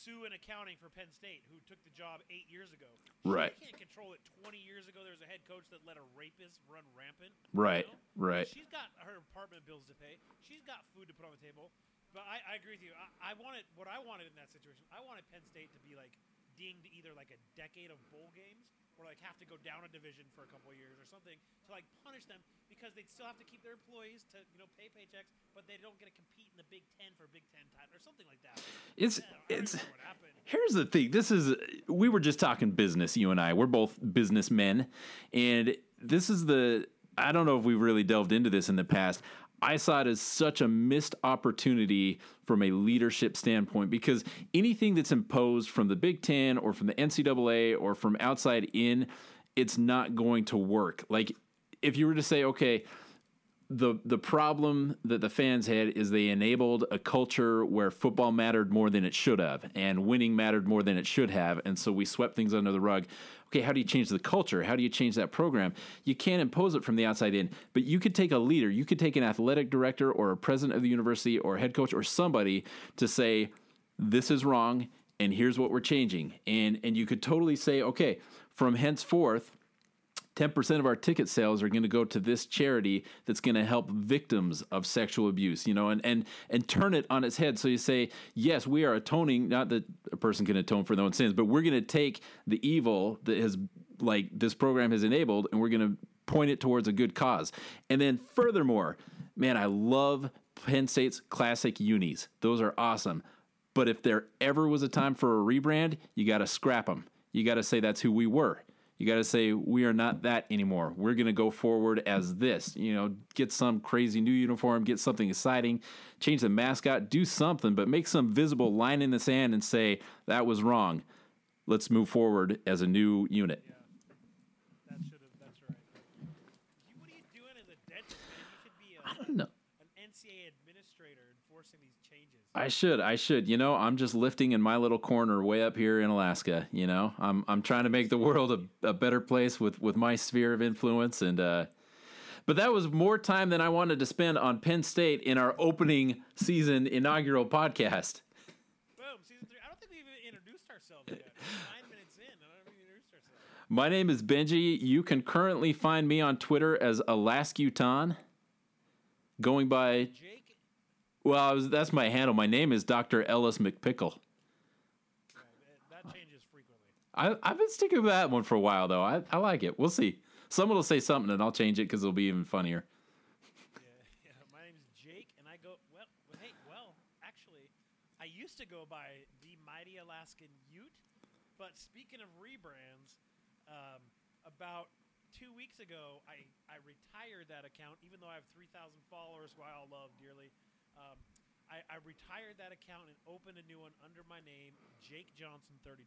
Sue 0.09 0.25
in 0.25 0.33
accounting 0.33 0.73
for 0.81 0.89
Penn 0.89 1.13
State 1.13 1.45
who 1.53 1.61
took 1.69 1.77
the 1.85 1.93
job 1.93 2.25
8 2.33 2.49
years 2.49 2.73
ago. 2.73 2.89
Right. 3.21 3.53
She 3.61 3.69
can't 3.69 3.77
control 3.77 4.17
it. 4.17 4.21
20 4.41 4.57
years 4.57 4.89
ago, 4.89 5.05
there 5.05 5.13
was 5.13 5.21
a 5.21 5.29
head 5.29 5.45
coach 5.45 5.69
that 5.69 5.85
let 5.85 6.01
a 6.01 6.05
rapist 6.17 6.65
run 6.65 6.81
rampant. 6.97 7.29
Right. 7.53 7.85
You 7.85 7.93
know? 7.93 8.33
Right. 8.33 8.49
She's 8.49 8.69
got 8.73 8.89
her 9.05 9.21
apartment 9.21 9.69
bills 9.69 9.85
to 9.85 9.95
pay. 10.01 10.17
She's 10.41 10.65
got 10.65 10.81
food 10.97 11.05
to 11.05 11.13
put 11.13 11.29
on 11.29 11.33
the 11.37 11.43
table. 11.45 11.69
But 12.09 12.25
I, 12.25 12.41
I 12.41 12.57
agree 12.57 12.73
with 12.73 12.81
you. 12.81 12.89
I, 12.97 13.37
I 13.37 13.37
wanted 13.37 13.69
what 13.77 13.85
I 13.85 14.01
wanted 14.01 14.25
in 14.25 14.35
that 14.41 14.49
situation. 14.49 14.81
I 14.89 14.97
wanted 15.05 15.29
Penn 15.29 15.45
State 15.45 15.69
to 15.77 15.81
be 15.85 15.93
like 15.93 16.17
dinged 16.57 16.89
either 16.89 17.13
like 17.13 17.29
a 17.29 17.37
decade 17.53 17.93
of 17.93 18.01
bowl 18.09 18.33
games 18.33 18.65
or 18.99 19.07
like 19.07 19.17
have 19.23 19.39
to 19.39 19.47
go 19.47 19.55
down 19.63 19.87
a 19.87 19.89
division 19.89 20.27
for 20.35 20.43
a 20.43 20.49
couple 20.51 20.67
of 20.67 20.77
years 20.77 20.99
or 20.99 21.07
something 21.07 21.39
to 21.39 21.69
like 21.71 21.87
punish 22.03 22.27
them 22.27 22.43
because 22.67 22.91
they'd 22.93 23.07
still 23.07 23.25
have 23.25 23.39
to 23.39 23.47
keep 23.47 23.63
their 23.63 23.71
employees 23.71 24.27
to 24.35 24.43
you 24.51 24.59
know 24.59 24.67
pay 24.75 24.91
paychecks, 24.91 25.31
but 25.55 25.63
they 25.65 25.79
don't 25.79 25.95
get 25.97 26.11
to 26.11 26.15
compete 26.19 26.51
in 26.51 26.59
the 26.59 26.67
Big 26.67 26.83
Ten 26.99 27.15
for 27.15 27.23
a 27.23 27.31
Big 27.31 27.47
Ten 27.55 27.63
title 27.73 27.95
or 27.95 28.03
something 28.03 28.27
like 28.27 28.43
that. 28.43 28.59
It's 28.99 29.23
yeah, 29.23 29.63
it's. 29.63 29.79
Here's 30.43 30.73
the 30.73 30.85
thing. 30.85 31.11
This 31.11 31.31
is 31.31 31.55
we 31.87 32.09
were 32.09 32.19
just 32.19 32.39
talking 32.39 32.71
business. 32.71 33.15
You 33.15 33.31
and 33.31 33.39
I. 33.39 33.55
We're 33.55 33.71
both 33.71 33.97
businessmen, 34.01 34.87
and 35.33 35.75
this 36.01 36.29
is 36.29 36.45
the. 36.45 36.85
I 37.17 37.31
don't 37.31 37.45
know 37.45 37.57
if 37.57 37.65
we've 37.65 37.79
really 37.79 38.03
delved 38.03 38.31
into 38.31 38.49
this 38.49 38.69
in 38.69 38.75
the 38.75 38.83
past. 38.83 39.21
I 39.61 39.77
saw 39.77 40.01
it 40.01 40.07
as 40.07 40.21
such 40.21 40.61
a 40.61 40.67
missed 40.67 41.15
opportunity 41.23 42.19
from 42.45 42.63
a 42.63 42.71
leadership 42.71 43.37
standpoint 43.37 43.89
because 43.89 44.23
anything 44.53 44.95
that's 44.95 45.11
imposed 45.11 45.69
from 45.69 45.87
the 45.87 45.95
Big 45.95 46.21
Ten 46.21 46.57
or 46.57 46.73
from 46.73 46.87
the 46.87 46.93
NCAA 46.93 47.79
or 47.79 47.95
from 47.95 48.17
outside 48.19 48.69
in, 48.73 49.07
it's 49.55 49.77
not 49.77 50.15
going 50.15 50.45
to 50.45 50.57
work. 50.57 51.03
Like 51.09 51.31
if 51.81 51.97
you 51.97 52.07
were 52.07 52.15
to 52.15 52.23
say, 52.23 52.43
okay, 52.45 52.83
the 53.69 53.95
the 54.03 54.17
problem 54.17 54.97
that 55.05 55.21
the 55.21 55.29
fans 55.29 55.67
had 55.67 55.89
is 55.89 56.09
they 56.09 56.29
enabled 56.29 56.85
a 56.89 56.97
culture 56.97 57.63
where 57.63 57.91
football 57.91 58.31
mattered 58.31 58.73
more 58.73 58.89
than 58.89 59.05
it 59.05 59.13
should 59.13 59.37
have 59.37 59.63
and 59.75 60.07
winning 60.07 60.35
mattered 60.35 60.67
more 60.67 60.81
than 60.81 60.97
it 60.97 61.05
should 61.05 61.29
have 61.29 61.61
and 61.65 61.77
so 61.77 61.91
we 61.91 62.03
swept 62.03 62.35
things 62.35 62.53
under 62.53 62.71
the 62.71 62.81
rug. 62.81 63.05
Okay 63.47 63.61
how 63.61 63.71
do 63.71 63.79
you 63.79 63.85
change 63.85 64.09
the 64.09 64.17
culture? 64.17 64.63
How 64.63 64.75
do 64.75 64.81
you 64.81 64.89
change 64.89 65.15
that 65.15 65.31
program? 65.31 65.73
You 66.03 66.15
can't 66.15 66.41
impose 66.41 66.73
it 66.73 66.83
from 66.83 66.95
the 66.95 67.05
outside 67.05 67.35
in 67.35 67.51
but 67.73 67.83
you 67.83 67.99
could 67.99 68.15
take 68.15 68.31
a 68.31 68.39
leader 68.39 68.71
you 68.71 68.85
could 68.85 68.97
take 68.97 69.15
an 69.15 69.23
athletic 69.23 69.69
director 69.69 70.11
or 70.11 70.31
a 70.31 70.37
president 70.37 70.75
of 70.75 70.81
the 70.81 70.89
university 70.89 71.37
or 71.37 71.57
a 71.57 71.59
head 71.59 71.75
coach 71.75 71.93
or 71.93 72.01
somebody 72.01 72.63
to 72.97 73.07
say 73.07 73.51
this 73.99 74.31
is 74.31 74.43
wrong 74.43 74.87
and 75.19 75.31
here's 75.31 75.59
what 75.59 75.69
we're 75.69 75.79
changing 75.79 76.33
and 76.47 76.79
and 76.83 76.97
you 76.97 77.05
could 77.05 77.21
totally 77.21 77.55
say 77.55 77.83
okay 77.83 78.17
from 78.51 78.73
henceforth 78.73 79.51
10% 80.39 80.79
of 80.79 80.85
our 80.85 80.95
ticket 80.95 81.27
sales 81.27 81.61
are 81.61 81.67
going 81.67 81.83
to 81.83 81.89
go 81.89 82.05
to 82.05 82.19
this 82.19 82.45
charity 82.45 83.03
that's 83.25 83.41
going 83.41 83.55
to 83.55 83.65
help 83.65 83.91
victims 83.91 84.61
of 84.71 84.85
sexual 84.85 85.27
abuse, 85.27 85.67
you 85.67 85.73
know, 85.73 85.89
and, 85.89 85.99
and, 86.05 86.25
and 86.49 86.65
turn 86.65 86.93
it 86.93 87.05
on 87.09 87.25
its 87.25 87.35
head. 87.35 87.59
So 87.59 87.67
you 87.67 87.77
say, 87.77 88.09
yes, 88.35 88.65
we 88.65 88.85
are 88.85 88.93
atoning, 88.93 89.49
not 89.49 89.67
that 89.69 89.83
a 90.13 90.15
person 90.15 90.45
can 90.45 90.55
atone 90.55 90.85
for 90.85 90.95
their 90.95 91.03
own 91.03 91.11
sins, 91.11 91.33
but 91.33 91.45
we're 91.45 91.61
going 91.61 91.73
to 91.73 91.81
take 91.81 92.21
the 92.47 92.65
evil 92.65 93.19
that 93.23 93.37
has, 93.37 93.57
like, 93.99 94.27
this 94.31 94.53
program 94.53 94.91
has 94.91 95.03
enabled 95.03 95.47
and 95.51 95.59
we're 95.59 95.67
going 95.67 95.81
to 95.81 95.97
point 96.25 96.49
it 96.49 96.61
towards 96.61 96.87
a 96.87 96.93
good 96.93 97.13
cause. 97.13 97.51
And 97.89 97.99
then 97.99 98.17
furthermore, 98.17 98.95
man, 99.35 99.57
I 99.57 99.65
love 99.65 100.29
Penn 100.65 100.87
State's 100.87 101.19
classic 101.19 101.81
unis. 101.81 102.29
Those 102.39 102.61
are 102.61 102.73
awesome. 102.77 103.23
But 103.73 103.89
if 103.89 104.01
there 104.01 104.25
ever 104.39 104.69
was 104.69 104.83
a 104.83 104.89
time 104.89 105.15
for 105.15 105.41
a 105.41 105.43
rebrand, 105.43 105.97
you 106.15 106.25
got 106.25 106.37
to 106.37 106.47
scrap 106.47 106.85
them. 106.85 107.05
You 107.33 107.43
got 107.43 107.55
to 107.55 107.63
say 107.63 107.81
that's 107.81 108.01
who 108.01 108.11
we 108.11 108.25
were. 108.25 108.63
You 108.99 109.07
got 109.07 109.15
to 109.15 109.23
say 109.23 109.53
we 109.53 109.85
are 109.85 109.93
not 109.93 110.23
that 110.23 110.45
anymore. 110.51 110.93
We're 110.95 111.13
going 111.13 111.25
to 111.27 111.33
go 111.33 111.49
forward 111.51 112.03
as 112.05 112.35
this. 112.35 112.75
You 112.75 112.93
know, 112.93 113.15
get 113.33 113.53
some 113.53 113.79
crazy 113.79 114.19
new 114.19 114.31
uniform, 114.31 114.83
get 114.83 114.99
something 114.99 115.29
exciting, 115.29 115.81
change 116.19 116.41
the 116.41 116.49
mascot, 116.49 117.09
do 117.09 117.23
something, 117.23 117.75
but 117.75 117.87
make 117.87 118.07
some 118.07 118.33
visible 118.33 118.75
line 118.75 119.01
in 119.01 119.11
the 119.11 119.19
sand 119.19 119.53
and 119.53 119.63
say 119.63 119.99
that 120.27 120.45
was 120.45 120.61
wrong. 120.61 121.01
Let's 121.65 121.89
move 121.89 122.09
forward 122.09 122.59
as 122.67 122.81
a 122.81 122.87
new 122.87 123.25
unit. 123.29 123.63
Yeah. 123.65 123.73
That 124.89 124.97
should 125.05 125.13
have. 125.13 125.39
That's 125.39 125.61
right. 125.63 125.77
What 126.99 127.07
are 127.07 127.15
you 127.15 127.23
doing 127.31 127.55
as 127.55 127.71
a 127.71 127.79
dentist, 127.89 128.19
man? 128.27 128.43
You 128.51 128.57
should 128.67 128.77
be 128.83 128.99
a, 128.99 129.01
I 129.07 129.13
don't 129.15 129.37
know. 129.37 129.47
an 129.79 129.87
NCAA 129.95 130.51
administrator 130.59 131.23
enforcing 131.39 131.79
these 131.79 131.95
changes. 132.03 132.38
I 132.55 132.67
should, 132.67 132.99
I 132.99 133.15
should. 133.15 133.47
You 133.47 133.57
know, 133.57 133.75
I'm 133.75 133.95
just 133.97 134.15
lifting 134.15 134.53
in 134.53 134.61
my 134.61 134.77
little 134.77 134.97
corner 134.97 135.43
way 135.43 135.61
up 135.61 135.77
here 135.77 136.01
in 136.01 136.09
Alaska. 136.09 136.67
You 136.71 136.87
know, 136.87 137.13
I'm 137.19 137.45
I'm 137.47 137.61
trying 137.61 137.83
to 137.83 137.89
make 137.89 138.09
the 138.09 138.17
world 138.17 138.51
a, 138.51 138.87
a 138.87 138.93
better 138.93 139.21
place 139.21 139.59
with 139.59 139.79
with 139.81 139.95
my 139.95 140.15
sphere 140.15 140.53
of 140.53 140.61
influence, 140.61 141.21
and 141.21 141.39
uh, 141.39 141.65
but 142.45 142.55
that 142.55 142.73
was 142.73 142.87
more 142.87 143.19
time 143.19 143.49
than 143.49 143.61
I 143.61 143.69
wanted 143.69 143.99
to 143.99 144.05
spend 144.05 144.37
on 144.39 144.59
Penn 144.59 144.81
State 144.81 145.21
in 145.21 145.37
our 145.37 145.55
opening 145.59 146.23
season 146.35 146.87
inaugural 146.87 147.45
podcast. 147.45 148.21
Boom, 148.97 149.05
season 149.23 149.45
three. 149.47 149.59
I 149.63 149.67
don't 149.67 149.79
think 149.79 149.91
we 149.91 149.99
even 149.99 150.13
introduced 150.27 150.65
ourselves 150.71 151.03
yet. 151.07 151.21
Nine 151.21 151.87
minutes 151.91 152.17
in, 152.17 152.23
I 152.23 152.49
don't 152.49 152.73
even 152.73 152.79
introduced 152.79 153.13
ourselves. 153.13 153.69
My 153.69 153.89
name 153.89 154.09
is 154.09 154.23
Benji. 154.23 154.81
You 154.81 155.03
can 155.03 155.21
currently 155.21 155.71
find 155.71 156.07
me 156.07 156.19
on 156.19 156.37
Twitter 156.37 156.81
as 156.81 156.99
Alaskutan, 157.07 158.17
going 159.39 159.67
by 159.67 160.05
Jake. 160.05 160.38
Well, 161.29 161.39
I 161.39 161.53
was, 161.53 161.69
that's 161.69 161.93
my 161.93 162.09
handle. 162.09 162.33
My 162.33 162.47
name 162.47 162.73
is 162.73 162.83
Dr. 162.83 163.23
Ellis 163.23 163.59
McPickle. 163.59 164.17
That 165.93 166.09
changes 166.09 166.41
frequently. 166.49 166.89
I, 167.13 167.37
I've 167.43 167.57
been 167.57 167.69
sticking 167.69 168.01
with 168.01 168.11
that 168.11 168.31
one 168.31 168.41
for 168.41 168.55
a 168.55 168.59
while, 168.59 168.87
though. 168.87 169.03
I, 169.03 169.21
I 169.31 169.37
like 169.37 169.61
it. 169.61 169.77
We'll 169.77 169.93
see. 169.93 170.17
Someone 170.49 170.75
will 170.75 170.83
say 170.83 170.99
something, 170.99 171.29
and 171.29 171.41
I'll 171.41 171.53
change 171.53 171.77
it 171.77 171.85
because 171.85 172.01
it'll 172.01 172.17
be 172.17 172.25
even 172.25 172.43
funnier. 172.43 172.83
Yeah, 173.77 174.33
yeah. 174.33 174.41
My 174.49 174.65
name's 174.65 174.89
Jake, 174.97 175.29
and 175.37 175.45
I 175.45 175.61
go 175.61 175.77
well. 175.93 176.09
well 176.33 176.41
hey, 176.41 176.49
well, 176.65 176.97
actually, 177.21 177.69
I 178.17 178.25
used 178.25 178.57
to 178.57 178.65
go 178.65 178.89
by 178.89 179.21
the 179.45 179.53
Mighty 179.61 180.01
Alaskan 180.01 180.49
Ute, 180.73 180.89
but 181.61 181.77
speaking 181.77 182.25
of 182.25 182.29
rebrands, 182.41 183.21
um, 183.69 184.01
about 184.49 184.89
two 185.29 185.53
weeks 185.53 185.77
ago, 185.77 186.25
I, 186.25 186.41
I 186.65 186.81
retired 186.81 187.53
that 187.53 187.69
account, 187.69 188.01
even 188.01 188.17
though 188.17 188.33
I 188.33 188.41
have 188.41 188.49
3,000 188.57 188.73
followers, 189.13 189.53
who 189.53 189.61
I 189.61 189.77
all 189.77 189.85
love 189.93 190.09
dearly. 190.17 190.49
Um, 190.97 191.17
I, 191.69 191.85
I 191.85 192.01
retired 192.01 192.57
that 192.57 192.73
account 192.73 193.05
and 193.05 193.17
opened 193.29 193.61
a 193.61 193.65
new 193.69 193.77
one 193.77 193.93
under 194.01 194.25
my 194.25 194.41
name, 194.41 194.73
Jake 195.01 195.37
Johnsen 195.37 195.77
32. 195.85 196.01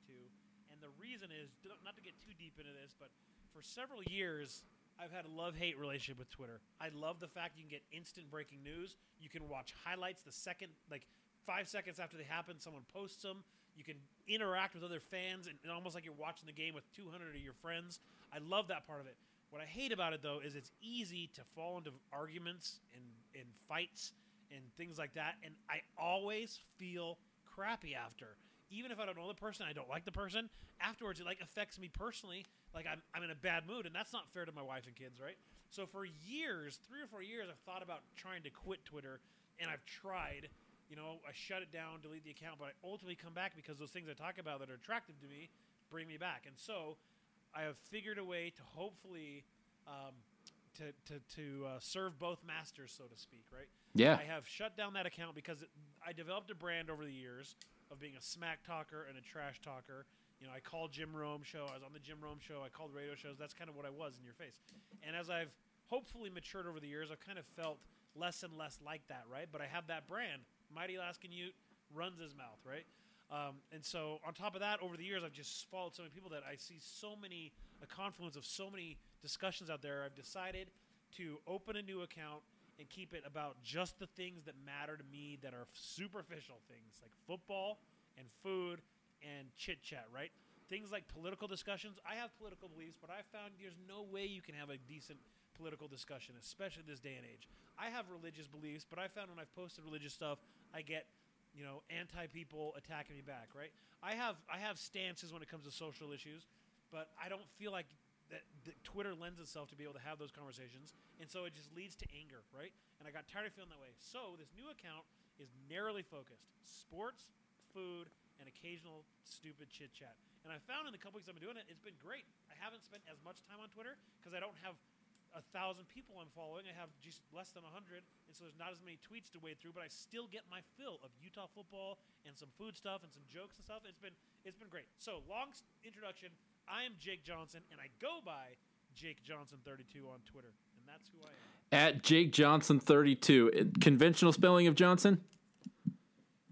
And 0.74 0.82
the 0.82 0.90
reason 0.98 1.30
is 1.30 1.54
not 1.84 1.94
to 1.94 2.02
get 2.02 2.18
too 2.18 2.34
deep 2.34 2.58
into 2.58 2.74
this, 2.74 2.96
but 2.98 3.14
for 3.54 3.62
several 3.62 4.02
years, 4.10 4.66
I've 4.98 5.12
had 5.12 5.24
a 5.24 5.32
love 5.32 5.54
hate 5.54 5.78
relationship 5.78 6.18
with 6.18 6.30
Twitter. 6.30 6.60
I 6.80 6.90
love 6.90 7.20
the 7.20 7.28
fact 7.28 7.56
you 7.56 7.62
can 7.62 7.70
get 7.70 7.82
instant 7.92 8.30
breaking 8.30 8.62
news. 8.64 8.96
You 9.20 9.28
can 9.28 9.48
watch 9.48 9.74
highlights 9.84 10.22
the 10.22 10.32
second, 10.32 10.72
like 10.90 11.06
five 11.46 11.68
seconds 11.68 12.00
after 12.00 12.16
they 12.16 12.26
happen, 12.26 12.58
someone 12.58 12.82
posts 12.92 13.22
them. 13.22 13.44
You 13.76 13.84
can 13.84 13.96
interact 14.28 14.74
with 14.74 14.84
other 14.84 15.00
fans 15.00 15.46
and, 15.46 15.56
and 15.62 15.72
almost 15.72 15.94
like 15.94 16.04
you're 16.04 16.18
watching 16.18 16.46
the 16.46 16.52
game 16.52 16.74
with 16.74 16.84
200 16.94 17.34
of 17.34 17.40
your 17.40 17.54
friends. 17.54 18.00
I 18.32 18.38
love 18.38 18.68
that 18.68 18.86
part 18.86 19.00
of 19.00 19.06
it. 19.06 19.16
What 19.50 19.60
I 19.60 19.66
hate 19.66 19.92
about 19.92 20.12
it 20.12 20.22
though 20.22 20.40
is 20.44 20.54
it's 20.54 20.72
easy 20.80 21.30
to 21.34 21.42
fall 21.54 21.78
into 21.78 21.90
arguments 22.12 22.80
and, 22.94 23.04
and 23.34 23.44
fights 23.68 24.12
and 24.54 24.62
things 24.76 24.98
like 24.98 25.14
that. 25.14 25.34
And 25.44 25.54
I 25.68 25.80
always 25.98 26.58
feel 26.78 27.18
crappy 27.44 27.94
after. 27.94 28.36
Even 28.70 28.90
if 28.90 28.98
I 28.98 29.06
don't 29.06 29.16
know 29.16 29.28
the 29.28 29.34
person, 29.34 29.66
I 29.68 29.72
don't 29.72 29.88
like 29.88 30.04
the 30.04 30.12
person. 30.12 30.48
Afterwards, 30.80 31.20
it 31.20 31.26
like 31.26 31.40
affects 31.42 31.78
me 31.78 31.90
personally. 31.92 32.46
Like 32.74 32.86
I'm, 32.90 33.02
I'm 33.14 33.22
in 33.22 33.30
a 33.30 33.34
bad 33.34 33.66
mood, 33.68 33.86
and 33.86 33.94
that's 33.94 34.12
not 34.12 34.32
fair 34.32 34.44
to 34.44 34.52
my 34.52 34.62
wife 34.62 34.84
and 34.86 34.96
kids, 34.96 35.20
right? 35.20 35.36
So 35.68 35.86
for 35.86 36.04
years, 36.04 36.78
three 36.88 37.00
or 37.00 37.06
four 37.06 37.22
years, 37.22 37.48
I've 37.50 37.60
thought 37.60 37.82
about 37.82 38.00
trying 38.16 38.42
to 38.44 38.50
quit 38.50 38.84
Twitter, 38.84 39.20
and 39.60 39.70
I've 39.70 39.84
tried. 39.84 40.48
You 40.88 40.96
know, 40.96 41.20
I 41.26 41.32
shut 41.32 41.62
it 41.62 41.72
down, 41.72 42.00
delete 42.02 42.24
the 42.24 42.32
account, 42.32 42.56
but 42.58 42.66
I 42.66 42.72
ultimately 42.84 43.16
come 43.16 43.32
back 43.32 43.56
because 43.56 43.78
those 43.78 43.90
things 43.90 44.08
I 44.10 44.12
talk 44.12 44.36
about 44.38 44.60
that 44.60 44.68
are 44.70 44.74
attractive 44.74 45.18
to 45.20 45.26
me 45.26 45.48
bring 45.90 46.08
me 46.08 46.16
back. 46.16 46.44
And 46.46 46.56
so, 46.56 46.96
I 47.54 47.62
have 47.62 47.76
figured 47.76 48.18
a 48.18 48.24
way 48.24 48.52
to 48.56 48.62
hopefully 48.74 49.44
um, 49.86 50.16
to 50.82 51.12
to, 51.12 51.20
to 51.36 51.66
uh, 51.66 51.68
serve 51.78 52.18
both 52.18 52.38
masters, 52.46 52.92
so 52.96 53.04
to 53.04 53.18
speak, 53.18 53.44
right? 53.52 53.68
Yeah. 53.94 54.18
I 54.20 54.24
have 54.24 54.46
shut 54.46 54.76
down 54.76 54.94
that 54.94 55.06
account 55.06 55.34
because 55.34 55.62
it, 55.62 55.68
I 56.06 56.12
developed 56.12 56.50
a 56.50 56.54
brand 56.54 56.90
over 56.90 57.04
the 57.04 57.12
years 57.12 57.56
of 57.90 58.00
being 58.00 58.14
a 58.16 58.22
smack 58.22 58.64
talker 58.66 59.06
and 59.08 59.18
a 59.18 59.20
trash 59.20 59.60
talker. 59.60 60.06
You 60.40 60.48
know, 60.48 60.54
I 60.54 60.60
called 60.60 60.92
Jim 60.92 61.14
Rome 61.14 61.42
show. 61.44 61.66
I 61.70 61.74
was 61.74 61.82
on 61.84 61.92
the 61.92 62.00
Jim 62.00 62.18
Rome 62.20 62.38
show. 62.40 62.62
I 62.64 62.68
called 62.68 62.90
radio 62.92 63.14
shows. 63.14 63.36
That's 63.38 63.54
kind 63.54 63.70
of 63.70 63.76
what 63.76 63.86
I 63.86 63.90
was 63.90 64.18
in 64.18 64.24
your 64.24 64.34
face. 64.34 64.58
And 65.06 65.14
as 65.14 65.30
I've 65.30 65.52
hopefully 65.86 66.30
matured 66.30 66.66
over 66.66 66.80
the 66.80 66.88
years, 66.88 67.10
I've 67.12 67.24
kind 67.24 67.38
of 67.38 67.46
felt 67.54 67.78
less 68.16 68.42
and 68.42 68.56
less 68.58 68.78
like 68.84 69.06
that, 69.08 69.22
right? 69.30 69.46
But 69.52 69.60
I 69.60 69.66
have 69.66 69.86
that 69.86 70.08
brand. 70.08 70.42
Mighty 70.74 70.96
Alaskan 70.96 71.30
Ute 71.30 71.54
runs 71.94 72.18
his 72.18 72.34
mouth, 72.34 72.58
right? 72.66 72.86
Um, 73.30 73.56
and 73.72 73.84
so 73.84 74.18
on 74.26 74.34
top 74.34 74.54
of 74.54 74.60
that, 74.60 74.82
over 74.82 74.96
the 74.96 75.04
years, 75.04 75.22
I've 75.24 75.32
just 75.32 75.70
followed 75.70 75.94
so 75.94 76.02
many 76.02 76.12
people 76.12 76.30
that 76.30 76.42
I 76.48 76.56
see 76.56 76.78
so 76.80 77.14
many 77.14 77.52
a 77.82 77.86
confluence 77.86 78.36
of 78.36 78.44
so 78.44 78.70
many 78.70 78.98
discussions 79.22 79.70
out 79.70 79.82
there. 79.82 80.02
I've 80.04 80.14
decided 80.14 80.68
to 81.16 81.38
open 81.46 81.76
a 81.76 81.82
new 81.82 82.02
account 82.02 82.42
and 82.78 82.88
keep 82.88 83.14
it 83.14 83.22
about 83.26 83.56
just 83.62 83.98
the 83.98 84.06
things 84.06 84.44
that 84.44 84.54
matter 84.64 84.96
to 84.96 85.04
me 85.12 85.38
that 85.42 85.54
are 85.54 85.66
superficial 85.72 86.56
things 86.68 86.98
like 87.00 87.12
football 87.26 87.78
and 88.18 88.26
food 88.42 88.80
and 89.22 89.46
chit 89.56 89.82
chat, 89.82 90.06
right? 90.14 90.30
Things 90.68 90.90
like 90.90 91.06
political 91.08 91.46
discussions. 91.46 91.98
I 92.08 92.16
have 92.16 92.36
political 92.38 92.68
beliefs, 92.68 92.96
but 93.00 93.10
I 93.10 93.20
found 93.30 93.54
there's 93.60 93.78
no 93.86 94.02
way 94.02 94.24
you 94.24 94.40
can 94.40 94.54
have 94.54 94.70
a 94.70 94.78
decent 94.88 95.18
political 95.54 95.86
discussion, 95.86 96.34
especially 96.40 96.82
this 96.88 96.98
day 96.98 97.14
and 97.16 97.26
age. 97.28 97.46
I 97.78 97.90
have 97.90 98.06
religious 98.10 98.48
beliefs, 98.48 98.86
but 98.88 98.98
I 98.98 99.08
found 99.08 99.30
when 99.30 99.38
I've 99.38 99.54
posted 99.54 99.84
religious 99.84 100.12
stuff, 100.12 100.38
I 100.74 100.82
get 100.82 101.06
you 101.54 101.64
know 101.64 101.82
anti 101.90 102.26
people 102.26 102.72
attacking 102.76 103.16
me 103.16 103.22
back, 103.22 103.48
right? 103.54 103.70
I 104.02 104.14
have 104.14 104.36
I 104.52 104.58
have 104.58 104.78
stances 104.78 105.32
when 105.32 105.42
it 105.42 105.48
comes 105.48 105.64
to 105.64 105.70
social 105.70 106.10
issues, 106.12 106.48
but 106.90 107.08
I 107.22 107.28
don't 107.28 107.46
feel 107.58 107.70
like 107.70 107.86
that, 108.32 108.48
that 108.64 108.80
Twitter 108.82 109.12
lends 109.12 109.38
itself 109.38 109.68
to 109.70 109.76
be 109.76 109.84
able 109.84 109.94
to 110.00 110.06
have 110.08 110.16
those 110.16 110.32
conversations, 110.32 110.96
and 111.20 111.28
so 111.28 111.44
it 111.44 111.52
just 111.52 111.68
leads 111.76 111.94
to 112.00 112.06
anger, 112.16 112.40
right? 112.50 112.72
And 112.98 113.04
I 113.04 113.12
got 113.12 113.28
tired 113.28 113.46
of 113.46 113.52
feeling 113.52 113.70
that 113.70 113.78
way. 113.78 113.92
So 114.00 114.34
this 114.40 114.50
new 114.56 114.72
account 114.72 115.04
is 115.36 115.52
narrowly 115.68 116.02
focused: 116.02 116.48
sports, 116.64 117.28
food, 117.76 118.08
and 118.40 118.48
occasional 118.48 119.04
stupid 119.22 119.68
chit 119.68 119.92
chat. 119.92 120.16
And 120.42 120.50
I 120.50 120.58
found 120.64 120.90
in 120.90 120.92
the 120.96 120.98
couple 120.98 121.20
weeks 121.20 121.30
I've 121.30 121.38
been 121.38 121.46
doing 121.46 121.60
it, 121.60 121.68
it's 121.70 121.84
been 121.84 122.00
great. 122.02 122.26
I 122.50 122.58
haven't 122.58 122.82
spent 122.82 123.06
as 123.06 123.20
much 123.22 123.38
time 123.46 123.62
on 123.62 123.70
Twitter 123.70 123.94
because 124.18 124.34
I 124.34 124.42
don't 124.42 124.58
have 124.66 124.74
a 125.32 125.44
thousand 125.52 125.88
people 125.88 126.20
I'm 126.20 126.32
following. 126.36 126.68
I 126.68 126.76
have 126.76 126.92
just 127.00 127.24
less 127.32 127.52
than 127.56 127.64
a 127.64 127.72
hundred, 127.72 128.04
and 128.28 128.32
so 128.36 128.44
there's 128.44 128.60
not 128.60 128.72
as 128.72 128.80
many 128.84 129.00
tweets 129.00 129.32
to 129.32 129.40
wade 129.40 129.60
through. 129.60 129.72
But 129.72 129.84
I 129.84 129.90
still 129.92 130.28
get 130.28 130.44
my 130.48 130.60
fill 130.76 131.00
of 131.00 131.12
Utah 131.20 131.48
football 131.52 132.00
and 132.28 132.36
some 132.36 132.52
food 132.56 132.76
stuff 132.76 133.00
and 133.04 133.12
some 133.12 133.24
jokes 133.28 133.56
and 133.56 133.64
stuff. 133.64 133.84
It's 133.84 134.00
been 134.00 134.16
it's 134.44 134.60
been 134.60 134.72
great. 134.72 134.88
So 135.00 135.24
long 135.28 135.52
introduction. 135.84 136.32
I 136.68 136.84
am 136.84 136.92
Jake 136.98 137.24
Johnsen, 137.24 137.62
and 137.70 137.80
I 137.80 137.88
go 138.00 138.20
by 138.24 138.56
Jake 138.94 139.22
Johnsen 139.24 139.60
32 139.64 140.06
on 140.08 140.20
Twitter, 140.24 140.52
and 140.76 140.84
that's 140.86 141.08
who 141.08 141.18
I 141.24 141.32
am. 141.32 141.52
At 141.72 142.02
Jake 142.02 142.32
Johnsen 142.32 142.82
32. 142.82 143.72
Conventional 143.80 144.32
spelling 144.32 144.66
of 144.66 144.74
Johnson? 144.74 145.22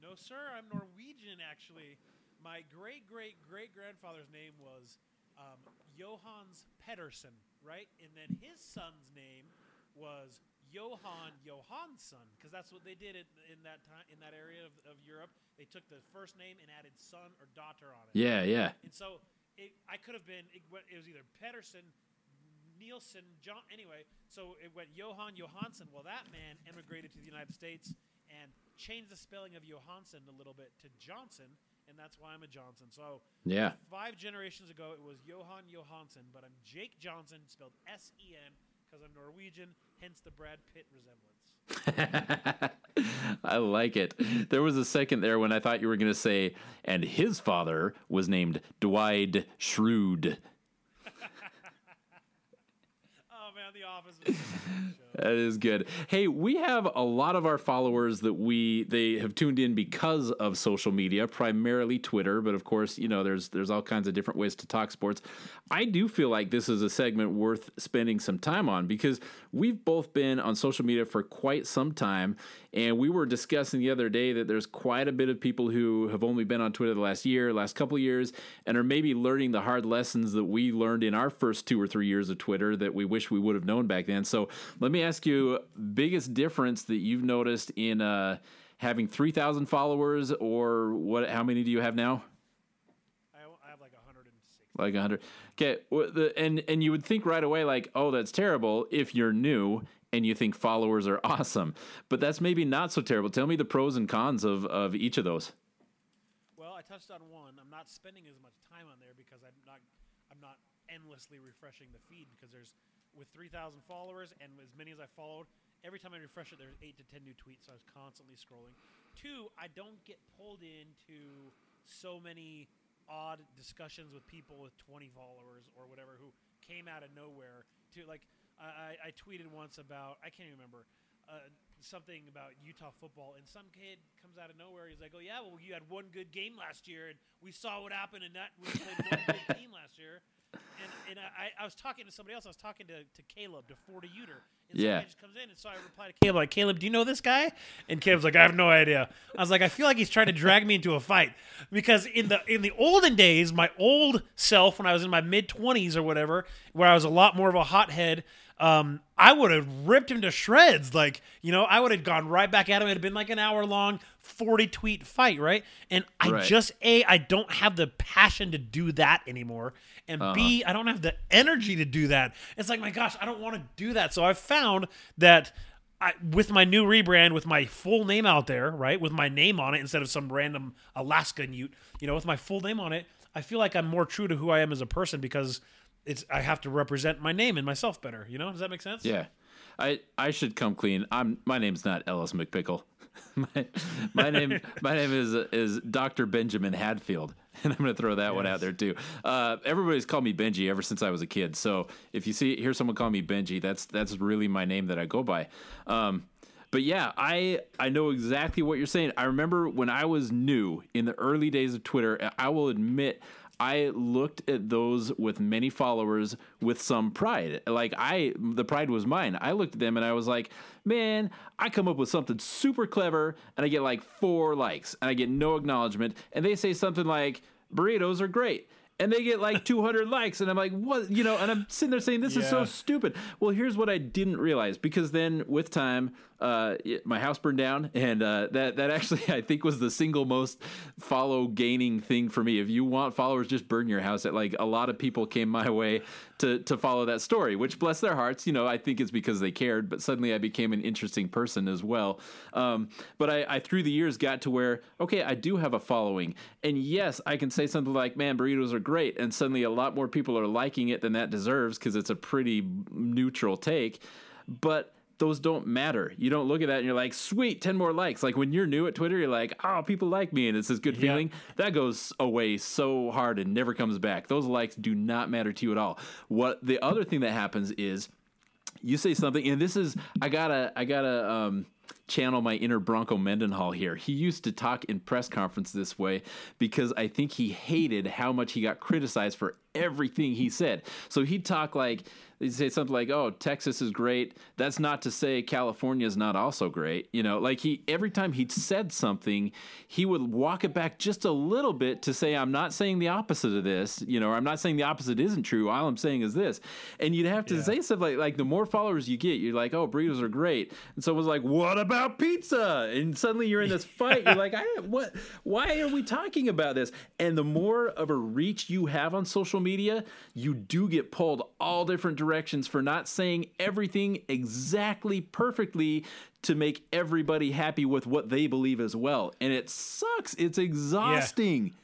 No, 0.00 0.14
sir. 0.16 0.40
I'm 0.56 0.64
Norwegian, 0.72 1.44
actually. 1.44 1.98
My 2.42 2.64
great 2.72 3.04
great 3.06 3.36
great 3.44 3.74
grandfather's 3.76 4.32
name 4.32 4.56
was 4.56 4.96
um, 5.36 5.60
Johannes 5.92 6.64
Pedersen, 6.80 7.36
right? 7.60 7.86
And 8.00 8.08
then 8.16 8.40
his 8.40 8.58
son's 8.58 9.12
name 9.12 9.44
was 9.92 10.40
Johan 10.72 11.36
Johansson, 11.44 12.24
because 12.38 12.48
that's 12.48 12.72
what 12.72 12.80
they 12.80 12.96
did 12.96 13.12
in, 13.12 13.28
in 13.52 13.60
that 13.68 13.84
time 13.84 14.08
in 14.08 14.18
that 14.24 14.32
area 14.32 14.64
of, 14.64 14.72
of 14.88 14.96
Europe. 15.04 15.30
They 15.60 15.68
took 15.68 15.84
the 15.92 16.00
first 16.16 16.38
name 16.40 16.56
and 16.64 16.72
added 16.72 16.96
son 16.96 17.36
or 17.36 17.46
daughter 17.52 17.92
on 17.92 18.08
it. 18.08 18.16
Yeah, 18.16 18.40
yeah. 18.40 18.72
And 18.80 18.94
so 18.94 19.20
it, 19.56 19.72
I 19.88 19.96
could 19.96 20.14
have 20.14 20.26
been. 20.26 20.46
It, 20.52 20.62
it 20.90 20.96
was 20.96 21.08
either 21.08 21.24
Pedersen, 21.40 21.82
Nielsen, 22.78 23.24
John. 23.42 23.60
Anyway, 23.72 24.04
so 24.28 24.56
it 24.64 24.72
went 24.74 24.88
Johan 24.94 25.36
Johansson. 25.36 25.88
Well, 25.92 26.04
that 26.04 26.30
man 26.32 26.56
emigrated 26.68 27.12
to 27.12 27.18
the 27.20 27.26
United 27.28 27.52
States 27.52 27.92
and 28.30 28.50
changed 28.76 29.10
the 29.10 29.16
spelling 29.18 29.56
of 29.56 29.64
Johansson 29.64 30.20
a 30.30 30.36
little 30.38 30.54
bit 30.54 30.72
to 30.80 30.88
Johnsen, 30.96 31.50
and 31.90 31.98
that's 31.98 32.16
why 32.18 32.32
I'm 32.32 32.42
a 32.42 32.48
Johnsen. 32.48 32.88
So 32.88 33.20
Yeah. 33.44 33.72
five 33.90 34.16
generations 34.16 34.70
ago, 34.70 34.92
it 34.96 35.02
was 35.02 35.20
Johan 35.26 35.66
Johansson, 35.68 36.22
but 36.32 36.44
I'm 36.44 36.54
Jake 36.64 36.96
Johnsen, 37.00 37.44
spelled 37.48 37.74
S 37.86 38.12
E 38.22 38.32
N, 38.36 38.52
because 38.88 39.04
I'm 39.04 39.12
Norwegian, 39.12 39.74
hence 40.00 40.20
the 40.20 40.30
Brad 40.30 40.58
Pitt 40.74 40.86
resemblance. 40.92 42.70
I 43.44 43.56
like 43.58 43.96
it. 43.96 44.14
There 44.50 44.62
was 44.62 44.76
a 44.76 44.84
second 44.84 45.20
there 45.20 45.38
when 45.38 45.52
I 45.52 45.60
thought 45.60 45.80
you 45.80 45.88
were 45.88 45.96
going 45.96 46.12
to 46.12 46.18
say, 46.18 46.54
and 46.84 47.04
his 47.04 47.38
father 47.40 47.94
was 48.08 48.28
named 48.28 48.60
Dwight 48.80 49.46
Schrute. 49.58 50.36
Oh 53.32 53.52
man, 53.54 53.72
The 53.74 53.82
Office. 53.84 54.16
That 55.20 55.32
is 55.32 55.58
good. 55.58 55.86
Hey, 56.06 56.28
we 56.28 56.56
have 56.56 56.88
a 56.94 57.02
lot 57.02 57.36
of 57.36 57.44
our 57.44 57.58
followers 57.58 58.20
that 58.20 58.32
we 58.32 58.84
they 58.84 59.18
have 59.18 59.34
tuned 59.34 59.58
in 59.58 59.74
because 59.74 60.30
of 60.30 60.56
social 60.56 60.92
media, 60.92 61.28
primarily 61.28 61.98
Twitter, 61.98 62.40
but 62.40 62.54
of 62.54 62.64
course, 62.64 62.96
you 62.96 63.06
know, 63.06 63.22
there's 63.22 63.50
there's 63.50 63.70
all 63.70 63.82
kinds 63.82 64.08
of 64.08 64.14
different 64.14 64.38
ways 64.38 64.54
to 64.56 64.66
talk 64.66 64.90
sports. 64.90 65.20
I 65.70 65.84
do 65.84 66.08
feel 66.08 66.30
like 66.30 66.50
this 66.50 66.70
is 66.70 66.80
a 66.80 66.88
segment 66.88 67.32
worth 67.32 67.68
spending 67.76 68.18
some 68.18 68.38
time 68.38 68.68
on 68.68 68.86
because 68.86 69.20
we've 69.52 69.84
both 69.84 70.14
been 70.14 70.40
on 70.40 70.56
social 70.56 70.86
media 70.86 71.04
for 71.04 71.22
quite 71.22 71.66
some 71.66 71.92
time 71.92 72.36
and 72.72 72.96
we 72.98 73.08
were 73.08 73.26
discussing 73.26 73.80
the 73.80 73.90
other 73.90 74.08
day 74.08 74.32
that 74.32 74.48
there's 74.48 74.66
quite 74.66 75.06
a 75.06 75.12
bit 75.12 75.28
of 75.28 75.40
people 75.40 75.68
who 75.68 76.08
have 76.08 76.24
only 76.24 76.44
been 76.44 76.60
on 76.60 76.72
Twitter 76.72 76.94
the 76.94 77.00
last 77.00 77.26
year, 77.26 77.52
last 77.52 77.74
couple 77.74 77.98
years 77.98 78.32
and 78.66 78.76
are 78.76 78.84
maybe 78.84 79.14
learning 79.14 79.50
the 79.50 79.60
hard 79.60 79.84
lessons 79.84 80.32
that 80.32 80.44
we 80.44 80.72
learned 80.72 81.04
in 81.04 81.14
our 81.14 81.30
first 81.30 81.66
2 81.66 81.80
or 81.80 81.86
3 81.86 82.06
years 82.06 82.30
of 82.30 82.38
Twitter 82.38 82.74
that 82.76 82.94
we 82.94 83.04
wish 83.04 83.30
we 83.30 83.38
would 83.38 83.54
have 83.54 83.64
known 83.64 83.86
back 83.86 84.06
then. 84.06 84.24
So, 84.24 84.48
let 84.78 84.90
me 84.90 85.02
ask 85.02 85.09
you 85.26 85.58
biggest 85.94 86.32
difference 86.34 86.84
that 86.84 86.96
you've 86.96 87.24
noticed 87.24 87.70
in 87.76 88.00
uh, 88.00 88.38
having 88.78 89.06
3,000 89.08 89.66
followers 89.66 90.32
or 90.32 90.94
what 90.94 91.28
how 91.28 91.42
many 91.42 91.62
do 91.64 91.70
you 91.70 91.80
have 91.80 91.94
now? 91.94 92.22
I, 93.34 93.38
I 93.66 93.70
have 93.70 93.80
like 93.80 93.92
160. 93.92 94.64
Like 94.78 94.94
100. 94.94 95.20
Okay, 95.60 95.78
wh- 95.90 96.12
the- 96.14 96.32
and 96.38 96.62
and 96.68 96.82
you 96.82 96.90
would 96.90 97.04
think 97.04 97.26
right 97.26 97.42
away 97.44 97.64
like, 97.64 97.90
"Oh, 97.94 98.10
that's 98.10 98.32
terrible" 98.32 98.86
if 98.90 99.14
you're 99.14 99.32
new 99.32 99.82
and 100.12 100.24
you 100.26 100.34
think 100.34 100.54
followers 100.56 101.06
are 101.06 101.20
awesome. 101.24 101.74
But 102.08 102.20
that's 102.20 102.40
maybe 102.40 102.64
not 102.64 102.92
so 102.92 103.02
terrible. 103.02 103.30
Tell 103.30 103.46
me 103.46 103.56
the 103.56 103.64
pros 103.64 103.96
and 103.96 104.08
cons 104.08 104.44
of 104.44 104.64
of 104.66 104.94
each 104.94 105.18
of 105.18 105.24
those. 105.24 105.52
Well, 106.56 106.72
I 106.72 106.82
touched 106.82 107.10
on 107.10 107.20
one. 107.30 107.54
I'm 107.60 107.70
not 107.70 107.88
spending 107.90 108.24
as 108.28 108.38
much 108.42 108.54
time 108.70 108.86
on 108.90 108.98
there 109.00 109.12
because 109.16 109.42
I'm 109.42 109.56
not 109.66 109.80
I'm 110.30 110.40
not 110.40 110.56
endlessly 110.88 111.38
refreshing 111.38 111.86
the 111.92 112.00
feed 112.08 112.26
because 112.30 112.50
there's 112.50 112.74
with 113.16 113.28
3,000 113.34 113.80
followers 113.86 114.32
and 114.40 114.50
as 114.62 114.72
many 114.76 114.90
as 114.90 115.00
I 115.00 115.08
followed, 115.16 115.46
every 115.84 115.98
time 115.98 116.12
I 116.14 116.20
refresh 116.20 116.52
it, 116.52 116.58
there's 116.58 116.76
eight 116.82 116.96
to 116.98 117.06
10 117.08 117.24
new 117.24 117.36
tweets. 117.36 117.66
So 117.66 117.72
I 117.72 117.76
was 117.76 117.86
constantly 117.90 118.36
scrolling. 118.36 118.76
Two, 119.16 119.50
I 119.58 119.68
don't 119.72 119.98
get 120.04 120.18
pulled 120.38 120.62
into 120.62 121.50
so 121.84 122.20
many 122.22 122.68
odd 123.10 123.42
discussions 123.58 124.14
with 124.14 124.22
people 124.30 124.62
with 124.62 124.76
20 124.86 125.10
followers 125.10 125.66
or 125.74 125.90
whatever 125.90 126.14
who 126.20 126.30
came 126.62 126.86
out 126.86 127.02
of 127.02 127.10
nowhere. 127.16 127.66
To 127.98 128.06
like, 128.06 128.22
I, 128.62 128.94
I 128.94 129.08
I 129.08 129.10
tweeted 129.18 129.50
once 129.50 129.78
about 129.82 130.22
I 130.22 130.30
can't 130.30 130.46
even 130.46 130.62
remember. 130.62 130.86
Uh, 131.30 131.46
something 131.78 132.26
about 132.28 132.52
Utah 132.60 132.90
football, 133.00 133.34
and 133.38 133.46
some 133.46 133.70
kid 133.72 134.02
comes 134.20 134.36
out 134.36 134.50
of 134.50 134.58
nowhere. 134.58 134.90
He's 134.90 135.00
like, 135.00 135.14
"Oh 135.16 135.22
yeah, 135.22 135.40
well 135.40 135.62
you 135.62 135.72
had 135.72 135.86
one 135.88 136.10
good 136.12 136.30
game 136.30 136.58
last 136.58 136.86
year, 136.86 137.08
and 137.08 137.18
we 137.40 137.52
saw 137.52 137.80
what 137.82 137.92
happened, 137.92 138.24
and 138.24 138.34
that 138.34 138.50
we 138.58 138.68
played 138.68 138.98
one 139.10 139.22
good 139.26 139.56
team 139.58 139.70
last 139.72 139.98
year." 139.98 140.20
And, 140.82 140.92
and 141.10 141.18
I, 141.18 141.62
I 141.62 141.64
was 141.64 141.74
talking 141.74 142.06
to 142.06 142.12
somebody 142.12 142.34
else. 142.34 142.46
I 142.46 142.48
was 142.48 142.56
talking 142.56 142.86
to, 142.86 143.00
to 143.02 143.22
Caleb, 143.34 143.66
to 143.68 143.74
40 143.90 144.08
Uter. 144.08 144.40
And 144.70 144.78
Yeah. 144.78 145.02
just 145.02 145.20
comes 145.20 145.34
in, 145.42 145.50
and 145.50 145.58
so 145.58 145.68
I 145.68 145.74
reply 145.74 146.06
to 146.08 146.12
Caleb, 146.22 146.36
like, 146.36 146.50
Caleb, 146.50 146.78
do 146.78 146.86
you 146.86 146.92
know 146.92 147.02
this 147.02 147.20
guy? 147.20 147.50
And 147.88 148.00
Caleb's 148.00 148.22
like, 148.22 148.36
I 148.36 148.42
have 148.42 148.54
no 148.54 148.70
idea. 148.70 149.08
I 149.36 149.40
was 149.42 149.50
like, 149.50 149.62
I 149.62 149.68
feel 149.68 149.84
like 149.86 149.96
he's 149.96 150.08
trying 150.10 150.26
to 150.26 150.32
drag 150.32 150.64
me 150.66 150.76
into 150.76 150.94
a 150.94 151.00
fight 151.00 151.32
because 151.72 152.06
in 152.06 152.28
the 152.28 152.40
in 152.46 152.62
the 152.62 152.70
olden 152.78 153.16
days, 153.16 153.52
my 153.52 153.68
old 153.78 154.22
self, 154.36 154.78
when 154.78 154.86
I 154.86 154.92
was 154.92 155.02
in 155.02 155.10
my 155.10 155.20
mid 155.20 155.48
20s 155.48 155.96
or 155.96 156.02
whatever, 156.04 156.46
where 156.72 156.88
I 156.88 156.94
was 156.94 157.02
a 157.02 157.08
lot 157.08 157.36
more 157.36 157.48
of 157.48 157.56
a 157.56 157.64
hothead, 157.64 158.22
um, 158.60 159.00
I 159.18 159.32
would 159.32 159.50
have 159.50 159.66
ripped 159.88 160.10
him 160.10 160.20
to 160.20 160.30
shreds. 160.30 160.94
Like, 160.94 161.22
you 161.42 161.50
know, 161.50 161.64
I 161.64 161.80
would 161.80 161.90
have 161.92 162.04
gone 162.04 162.28
right 162.28 162.50
back 162.50 162.68
at 162.68 162.82
him. 162.82 162.88
It 162.88 162.92
had 162.92 163.00
been 163.00 163.14
like 163.14 163.30
an 163.30 163.38
hour 163.38 163.64
long, 163.64 163.98
40 164.20 164.66
tweet 164.68 165.06
fight, 165.06 165.40
right? 165.40 165.64
And 165.90 166.04
I 166.20 166.30
Right. 166.30 166.44
just, 166.44 166.72
A, 166.82 167.02
I 167.04 167.16
don't 167.18 167.50
have 167.50 167.74
the 167.76 167.86
passion 167.88 168.52
to 168.52 168.58
do 168.58 168.92
that 168.92 169.22
anymore. 169.26 169.72
And 170.06 170.20
B, 170.34 170.62
I 170.64 170.72
don't 170.72 170.86
have 170.88 171.02
the 171.02 171.14
energy 171.30 171.76
to 171.76 171.84
do 171.84 172.08
that. 172.08 172.34
It's 172.56 172.68
like, 172.68 172.80
my 172.80 172.90
gosh, 172.90 173.16
I 173.20 173.24
don't 173.24 173.40
want 173.40 173.56
to 173.56 173.62
do 173.76 173.94
that. 173.94 174.12
So 174.14 174.24
I've 174.24 174.38
found 174.38 174.86
that. 175.18 175.52
I, 176.02 176.14
with 176.32 176.50
my 176.50 176.64
new 176.64 176.86
rebrand, 176.86 177.32
with 177.32 177.44
my 177.44 177.66
full 177.66 178.06
name 178.06 178.24
out 178.24 178.46
there, 178.46 178.70
right, 178.70 178.98
with 178.98 179.12
my 179.12 179.28
name 179.28 179.60
on 179.60 179.74
it 179.74 179.80
instead 179.80 180.00
of 180.00 180.08
some 180.08 180.32
random 180.32 180.74
Alaskan 180.96 181.52
Ute, 181.52 181.74
you 182.00 182.06
know, 182.06 182.14
with 182.14 182.24
my 182.24 182.36
full 182.36 182.62
name 182.62 182.80
on 182.80 182.94
it, 182.94 183.04
I 183.34 183.42
feel 183.42 183.58
like 183.58 183.76
I'm 183.76 183.86
more 183.86 184.06
true 184.06 184.26
to 184.26 184.34
who 184.36 184.48
I 184.48 184.60
am 184.60 184.72
as 184.72 184.80
a 184.80 184.86
person 184.86 185.20
because 185.20 185.60
it's 186.04 186.24
I 186.30 186.40
have 186.40 186.60
to 186.62 186.70
represent 186.70 187.20
my 187.20 187.32
name 187.32 187.56
and 187.56 187.66
myself 187.66 188.00
better. 188.00 188.26
You 188.28 188.38
know, 188.38 188.50
does 188.50 188.60
that 188.60 188.70
make 188.70 188.82
sense? 188.82 189.04
Yeah, 189.04 189.26
I 189.78 190.00
I 190.18 190.30
should 190.30 190.56
come 190.56 190.74
clean. 190.74 191.06
I'm 191.10 191.38
my 191.44 191.58
name's 191.58 191.84
not 191.84 192.02
Ellis 192.06 192.32
McPickle. 192.32 192.82
my, 193.36 193.66
my 194.14 194.30
name 194.30 194.60
my 194.82 194.94
name 194.94 195.12
is 195.12 195.34
is 195.52 195.80
Dr. 195.80 196.26
Benjamin 196.26 196.72
Hadfield, 196.72 197.34
and 197.64 197.72
I'm 197.72 197.78
going 197.78 197.94
to 197.94 198.00
throw 198.00 198.16
that 198.16 198.34
one 198.34 198.46
out 198.46 198.60
there 198.60 198.72
too. 198.72 198.94
Uh, 199.24 199.56
everybody's 199.64 200.06
called 200.06 200.24
me 200.24 200.32
Benji 200.32 200.68
ever 200.70 200.82
since 200.82 201.02
I 201.02 201.10
was 201.10 201.22
a 201.22 201.26
kid. 201.26 201.56
So 201.56 201.88
if 202.12 202.26
you 202.26 202.32
see 202.32 202.56
hear 202.56 202.74
someone 202.74 202.96
call 202.96 203.10
me 203.10 203.22
Benji, 203.22 203.60
that's 203.60 203.86
that's 203.86 204.16
really 204.18 204.48
my 204.48 204.64
name 204.64 204.86
that 204.88 204.98
I 204.98 205.06
go 205.06 205.22
by. 205.22 205.48
Um, 205.86 206.24
but 206.70 206.82
yeah, 206.82 207.12
I 207.16 207.60
I 207.78 207.88
know 207.88 208.10
exactly 208.10 208.62
what 208.62 208.78
you're 208.78 208.86
saying. 208.86 209.12
I 209.16 209.24
remember 209.24 209.68
when 209.68 209.90
I 209.90 210.04
was 210.04 210.30
new 210.30 210.82
in 210.94 211.04
the 211.04 211.18
early 211.18 211.50
days 211.50 211.74
of 211.74 211.82
Twitter. 211.82 212.30
I 212.38 212.48
will 212.50 212.68
admit 212.68 213.20
I 213.60 213.90
looked 213.94 214.48
at 214.48 214.70
those 214.70 215.12
with 215.18 215.38
many 215.38 215.68
followers 215.68 216.34
with 216.62 216.80
some 216.80 217.10
pride. 217.10 217.60
Like 217.66 217.92
I, 217.98 218.32
the 218.38 218.64
pride 218.64 218.88
was 218.88 219.06
mine. 219.06 219.36
I 219.38 219.52
looked 219.52 219.74
at 219.74 219.80
them 219.80 219.98
and 219.98 220.06
I 220.06 220.14
was 220.14 220.26
like, 220.26 220.48
man, 220.86 221.30
I 221.58 221.68
come 221.68 221.86
up 221.86 221.98
with 221.98 222.08
something 222.08 222.38
super 222.38 222.86
clever 222.86 223.36
and 223.58 223.66
I 223.66 223.68
get 223.68 223.82
like 223.82 224.02
four 224.02 224.56
likes 224.56 224.96
and 225.02 225.10
I 225.10 225.14
get 225.14 225.28
no 225.28 225.56
acknowledgement. 225.56 226.16
And 226.32 226.42
they 226.42 226.56
say 226.56 226.72
something 226.72 227.04
like, 227.04 227.42
burritos 227.72 228.22
are 228.22 228.28
great. 228.28 228.70
And 228.98 229.12
they 229.12 229.22
get 229.22 229.40
like 229.40 229.64
200 229.66 230.08
likes, 230.08 230.42
and 230.42 230.50
I'm 230.50 230.58
like, 230.58 230.72
what? 230.72 231.10
You 231.10 231.24
know, 231.24 231.38
and 231.38 231.50
I'm 231.50 231.64
sitting 231.70 231.90
there 231.90 232.00
saying, 232.00 232.20
this 232.20 232.36
is 232.36 232.46
so 232.48 232.66
stupid. 232.66 233.16
Well, 233.40 233.50
here's 233.50 233.74
what 233.74 233.88
I 233.88 233.96
didn't 233.96 234.36
realize 234.36 234.76
because 234.76 235.10
then 235.12 235.42
with 235.46 235.70
time, 235.70 236.12
uh, 236.40 236.76
my 237.04 237.18
house 237.18 237.38
burned 237.38 237.58
down, 237.58 237.90
and 237.94 238.22
uh, 238.22 238.48
that 238.52 238.76
that 238.76 238.90
actually 238.90 239.22
I 239.28 239.40
think 239.40 239.64
was 239.64 239.78
the 239.78 239.90
single 239.90 240.24
most 240.24 240.60
follow 240.98 241.46
gaining 241.46 242.00
thing 242.00 242.28
for 242.28 242.42
me. 242.42 242.60
If 242.60 242.68
you 242.68 242.84
want 242.84 243.14
followers, 243.14 243.46
just 243.46 243.68
burn 243.68 243.88
your 243.88 244.00
house. 244.00 244.24
It, 244.24 244.34
like 244.34 244.54
a 244.58 244.64
lot 244.64 244.88
of 244.88 244.98
people 244.98 245.26
came 245.26 245.48
my 245.48 245.68
way 245.70 246.02
to 246.38 246.60
to 246.60 246.76
follow 246.76 247.04
that 247.06 247.20
story, 247.20 247.56
which 247.56 247.78
bless 247.78 248.00
their 248.00 248.14
hearts. 248.14 248.46
You 248.46 248.52
know, 248.52 248.66
I 248.66 248.78
think 248.78 249.00
it's 249.00 249.10
because 249.10 249.40
they 249.40 249.50
cared, 249.50 249.90
but 249.90 250.00
suddenly 250.02 250.32
I 250.34 250.38
became 250.38 250.72
an 250.72 250.80
interesting 250.80 251.28
person 251.28 251.68
as 251.68 251.84
well. 251.84 252.20
Um, 252.52 252.88
but 253.18 253.30
I, 253.30 253.44
I 253.48 253.60
through 253.60 253.82
the 253.82 253.92
years 253.92 254.16
got 254.16 254.42
to 254.42 254.50
where 254.50 254.82
okay, 255.00 255.22
I 255.22 255.34
do 255.34 255.56
have 255.56 255.74
a 255.74 255.80
following, 255.80 256.34
and 256.62 256.78
yes, 256.78 257.20
I 257.26 257.36
can 257.36 257.50
say 257.50 257.66
something 257.66 257.92
like, 257.92 258.16
"Man, 258.16 258.38
burritos 258.38 258.72
are 258.72 258.80
great," 258.80 259.18
and 259.18 259.32
suddenly 259.32 259.62
a 259.64 259.70
lot 259.70 259.94
more 259.94 260.08
people 260.08 260.38
are 260.38 260.46
liking 260.46 260.88
it 260.88 261.00
than 261.00 261.12
that 261.12 261.30
deserves 261.30 261.78
because 261.78 261.96
it's 261.96 262.10
a 262.10 262.16
pretty 262.16 262.66
neutral 262.90 263.56
take. 263.56 264.00
But 264.48 264.94
those 265.20 265.38
don't 265.38 265.66
matter. 265.66 266.12
You 266.16 266.30
don't 266.30 266.48
look 266.48 266.62
at 266.62 266.66
that 266.68 266.78
and 266.78 266.86
you're 266.86 266.94
like, 266.94 267.14
sweet, 267.14 267.60
10 267.60 267.76
more 267.76 267.92
likes. 267.92 268.22
Like 268.22 268.36
when 268.36 268.52
you're 268.52 268.66
new 268.66 268.88
at 268.88 268.96
Twitter, 268.96 269.16
you're 269.16 269.28
like, 269.28 269.54
oh, 269.62 269.82
people 269.86 270.08
like 270.08 270.32
me 270.32 270.48
and 270.48 270.58
it's 270.58 270.66
this 270.66 270.80
good 270.80 270.96
feeling. 270.96 271.30
That 271.56 271.74
goes 271.74 272.12
away 272.18 272.56
so 272.56 273.10
hard 273.12 273.38
and 273.38 273.54
never 273.54 273.74
comes 273.74 273.98
back. 273.98 274.26
Those 274.26 274.46
likes 274.46 274.74
do 274.74 274.94
not 274.94 275.30
matter 275.30 275.52
to 275.52 275.66
you 275.66 275.70
at 275.72 275.78
all. 275.78 275.98
What 276.26 276.58
the 276.64 276.82
other 276.84 277.04
thing 277.04 277.20
that 277.20 277.32
happens 277.32 277.70
is 277.72 278.08
you 278.82 278.96
say 278.96 279.14
something, 279.14 279.46
and 279.46 279.60
this 279.60 279.76
is 279.76 279.96
I 280.22 280.28
gotta 280.28 280.72
I 280.74 280.84
gotta 280.84 281.30
um, 281.30 281.66
channel 282.10 282.42
my 282.42 282.54
inner 282.56 282.78
Bronco 282.78 283.16
Mendenhall 283.16 283.70
here. 283.70 283.96
He 283.96 284.12
used 284.12 284.44
to 284.44 284.52
talk 284.52 284.84
in 284.84 285.00
press 285.00 285.28
conference 285.28 285.72
this 285.72 285.98
way 285.98 286.22
because 286.58 286.92
I 286.96 287.08
think 287.08 287.32
he 287.32 287.48
hated 287.50 288.06
how 288.06 288.32
much 288.32 288.52
he 288.52 288.60
got 288.60 288.80
criticized 288.80 289.38
for 289.38 289.56
everything 289.72 290.34
he 290.34 290.50
said. 290.50 290.82
So 291.08 291.22
he'd 291.22 291.44
talk 291.44 291.76
like 291.76 292.02
he'd 292.40 292.52
say 292.52 292.68
something 292.70 292.92
like, 292.92 293.08
"Oh, 293.08 293.30
Texas 293.30 293.80
is 293.80 293.92
great." 293.92 294.36
That's 294.56 294.80
not 294.80 295.02
to 295.02 295.12
say 295.12 295.42
California 295.42 296.08
is 296.08 296.16
not 296.16 296.34
also 296.34 296.68
great. 296.68 297.08
You 297.12 297.22
know, 297.22 297.38
like 297.38 297.60
he 297.60 297.84
every 297.86 298.10
time 298.10 298.32
he'd 298.32 298.50
said 298.50 298.90
something, 298.92 299.52
he 299.86 300.04
would 300.04 300.22
walk 300.32 300.64
it 300.64 300.74
back 300.74 300.98
just 300.98 301.24
a 301.24 301.30
little 301.30 301.72
bit 301.72 302.02
to 302.02 302.12
say, 302.12 302.34
"I'm 302.34 302.50
not 302.50 302.72
saying 302.72 302.98
the 302.98 303.08
opposite 303.08 303.56
of 303.56 303.62
this." 303.62 304.02
You 304.08 304.18
know, 304.18 304.30
or 304.30 304.34
I'm 304.34 304.42
not 304.42 304.58
saying 304.58 304.74
the 304.76 304.82
opposite 304.82 305.20
isn't 305.20 305.44
true. 305.44 305.68
All 305.68 305.86
I'm 305.86 305.96
saying 305.96 306.22
is 306.22 306.34
this, 306.34 306.60
and 306.98 307.14
you'd 307.14 307.26
have 307.26 307.46
to 307.46 307.54
Yeah. 307.54 307.62
say 307.62 307.80
stuff 307.80 308.00
like, 308.00 308.16
like 308.16 308.36
the 308.38 308.44
more 308.44 308.66
followers 308.66 309.08
you 309.08 309.18
get, 309.18 309.34
you're 309.34 309.54
like, 309.54 309.72
"Oh, 309.72 309.86
burritos 309.86 310.20
are 310.20 310.28
great," 310.28 310.72
and 310.96 311.04
someone's 311.04 311.28
like, 311.28 311.42
"What 311.42 311.78
about 311.78 311.99
pizza?" 312.08 312.90
And 312.92 313.16
suddenly 313.16 313.48
you're 313.48 313.62
in 313.62 313.68
this 313.68 313.84
fight. 313.84 314.24
You're 314.24 314.34
like, 314.34 314.54
"I 314.54 314.64
what? 314.80 315.14
Why 315.42 315.80
are 315.80 315.88
we 315.88 316.02
talking 316.02 316.48
about 316.48 316.74
this?" 316.74 316.90
And 317.18 317.36
the 317.36 317.44
more 317.44 317.88
of 317.88 318.10
a 318.10 318.14
reach 318.14 318.70
you 318.70 318.86
have 318.86 319.14
on 319.14 319.24
social 319.24 319.60
media, 319.60 320.04
you 320.34 320.54
do 320.54 320.88
get 320.88 321.12
pulled 321.12 321.42
all 321.60 321.84
different 321.84 322.16
directions 322.16 322.66
for 322.66 322.82
not 322.82 323.08
saying 323.08 323.46
everything 323.58 324.22
exactly 324.28 325.20
perfectly 325.20 326.04
to 326.42 326.54
make 326.54 326.86
everybody 326.92 327.50
happy 327.50 327.84
with 327.84 328.06
what 328.06 328.30
they 328.30 328.46
believe 328.46 328.80
as 328.80 328.96
well. 328.96 329.34
And 329.40 329.52
it 329.52 329.68
sucks. 329.68 330.34
It's 330.34 330.58
exhausting. 330.58 331.74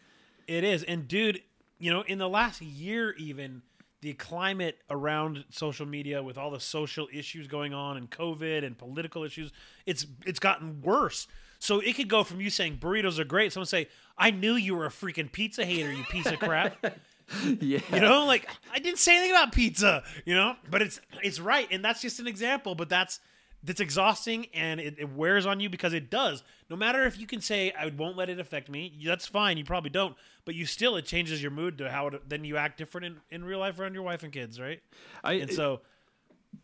It 0.46 0.64
is. 0.64 0.82
And 0.82 1.06
dude, 1.06 1.42
you 1.78 1.92
know, 1.92 2.02
in 2.02 2.18
the 2.18 2.28
last 2.28 2.62
year 2.62 3.12
even, 3.18 3.62
the 4.06 4.12
climate 4.12 4.78
around 4.88 5.44
social 5.50 5.84
media 5.84 6.22
with 6.22 6.38
all 6.38 6.52
the 6.52 6.60
social 6.60 7.08
issues 7.12 7.48
going 7.48 7.74
on 7.74 7.96
and 7.96 8.08
COVID 8.08 8.64
and 8.64 8.78
political 8.78 9.24
issues, 9.24 9.50
it's 9.84 10.06
it's 10.24 10.38
gotten 10.38 10.80
worse. 10.80 11.26
So 11.58 11.80
it 11.80 11.96
could 11.96 12.08
go 12.08 12.22
from 12.22 12.40
you 12.40 12.48
saying 12.48 12.78
burritos 12.78 13.18
are 13.18 13.24
great, 13.24 13.52
someone 13.52 13.66
say, 13.66 13.88
I 14.16 14.30
knew 14.30 14.54
you 14.54 14.76
were 14.76 14.86
a 14.86 14.90
freaking 14.90 15.32
pizza 15.32 15.64
hater, 15.64 15.92
you 15.92 16.04
piece 16.04 16.26
of 16.26 16.38
crap. 16.38 16.76
Yeah. 17.60 17.80
You 17.92 17.98
know, 17.98 18.24
like 18.24 18.48
I 18.72 18.78
didn't 18.78 19.00
say 19.00 19.16
anything 19.16 19.32
about 19.32 19.50
pizza, 19.50 20.04
you 20.24 20.36
know, 20.36 20.54
but 20.70 20.80
it's 20.80 21.00
it's 21.24 21.40
right, 21.40 21.66
and 21.72 21.84
that's 21.84 22.00
just 22.00 22.20
an 22.20 22.28
example. 22.28 22.76
But 22.76 22.88
that's 22.88 23.18
that's 23.66 23.80
exhausting, 23.80 24.46
and 24.54 24.80
it, 24.80 24.94
it 24.98 25.12
wears 25.12 25.44
on 25.44 25.60
you 25.60 25.68
because 25.68 25.92
it 25.92 26.08
does. 26.08 26.42
No 26.70 26.76
matter 26.76 27.04
if 27.04 27.18
you 27.18 27.26
can 27.26 27.40
say 27.40 27.72
I 27.72 27.88
won't 27.88 28.16
let 28.16 28.30
it 28.30 28.38
affect 28.38 28.70
me, 28.70 28.96
that's 29.04 29.26
fine. 29.26 29.58
You 29.58 29.64
probably 29.64 29.90
don't, 29.90 30.16
but 30.44 30.54
you 30.54 30.66
still 30.66 30.96
it 30.96 31.04
changes 31.04 31.42
your 31.42 31.50
mood 31.50 31.78
to 31.78 31.90
how 31.90 32.06
it, 32.06 32.28
then 32.28 32.44
you 32.44 32.56
act 32.56 32.78
different 32.78 33.06
in, 33.06 33.16
in 33.30 33.44
real 33.44 33.58
life 33.58 33.78
around 33.78 33.94
your 33.94 34.04
wife 34.04 34.22
and 34.22 34.32
kids, 34.32 34.60
right? 34.60 34.80
I, 35.22 35.34
And 35.34 35.52
so 35.52 35.80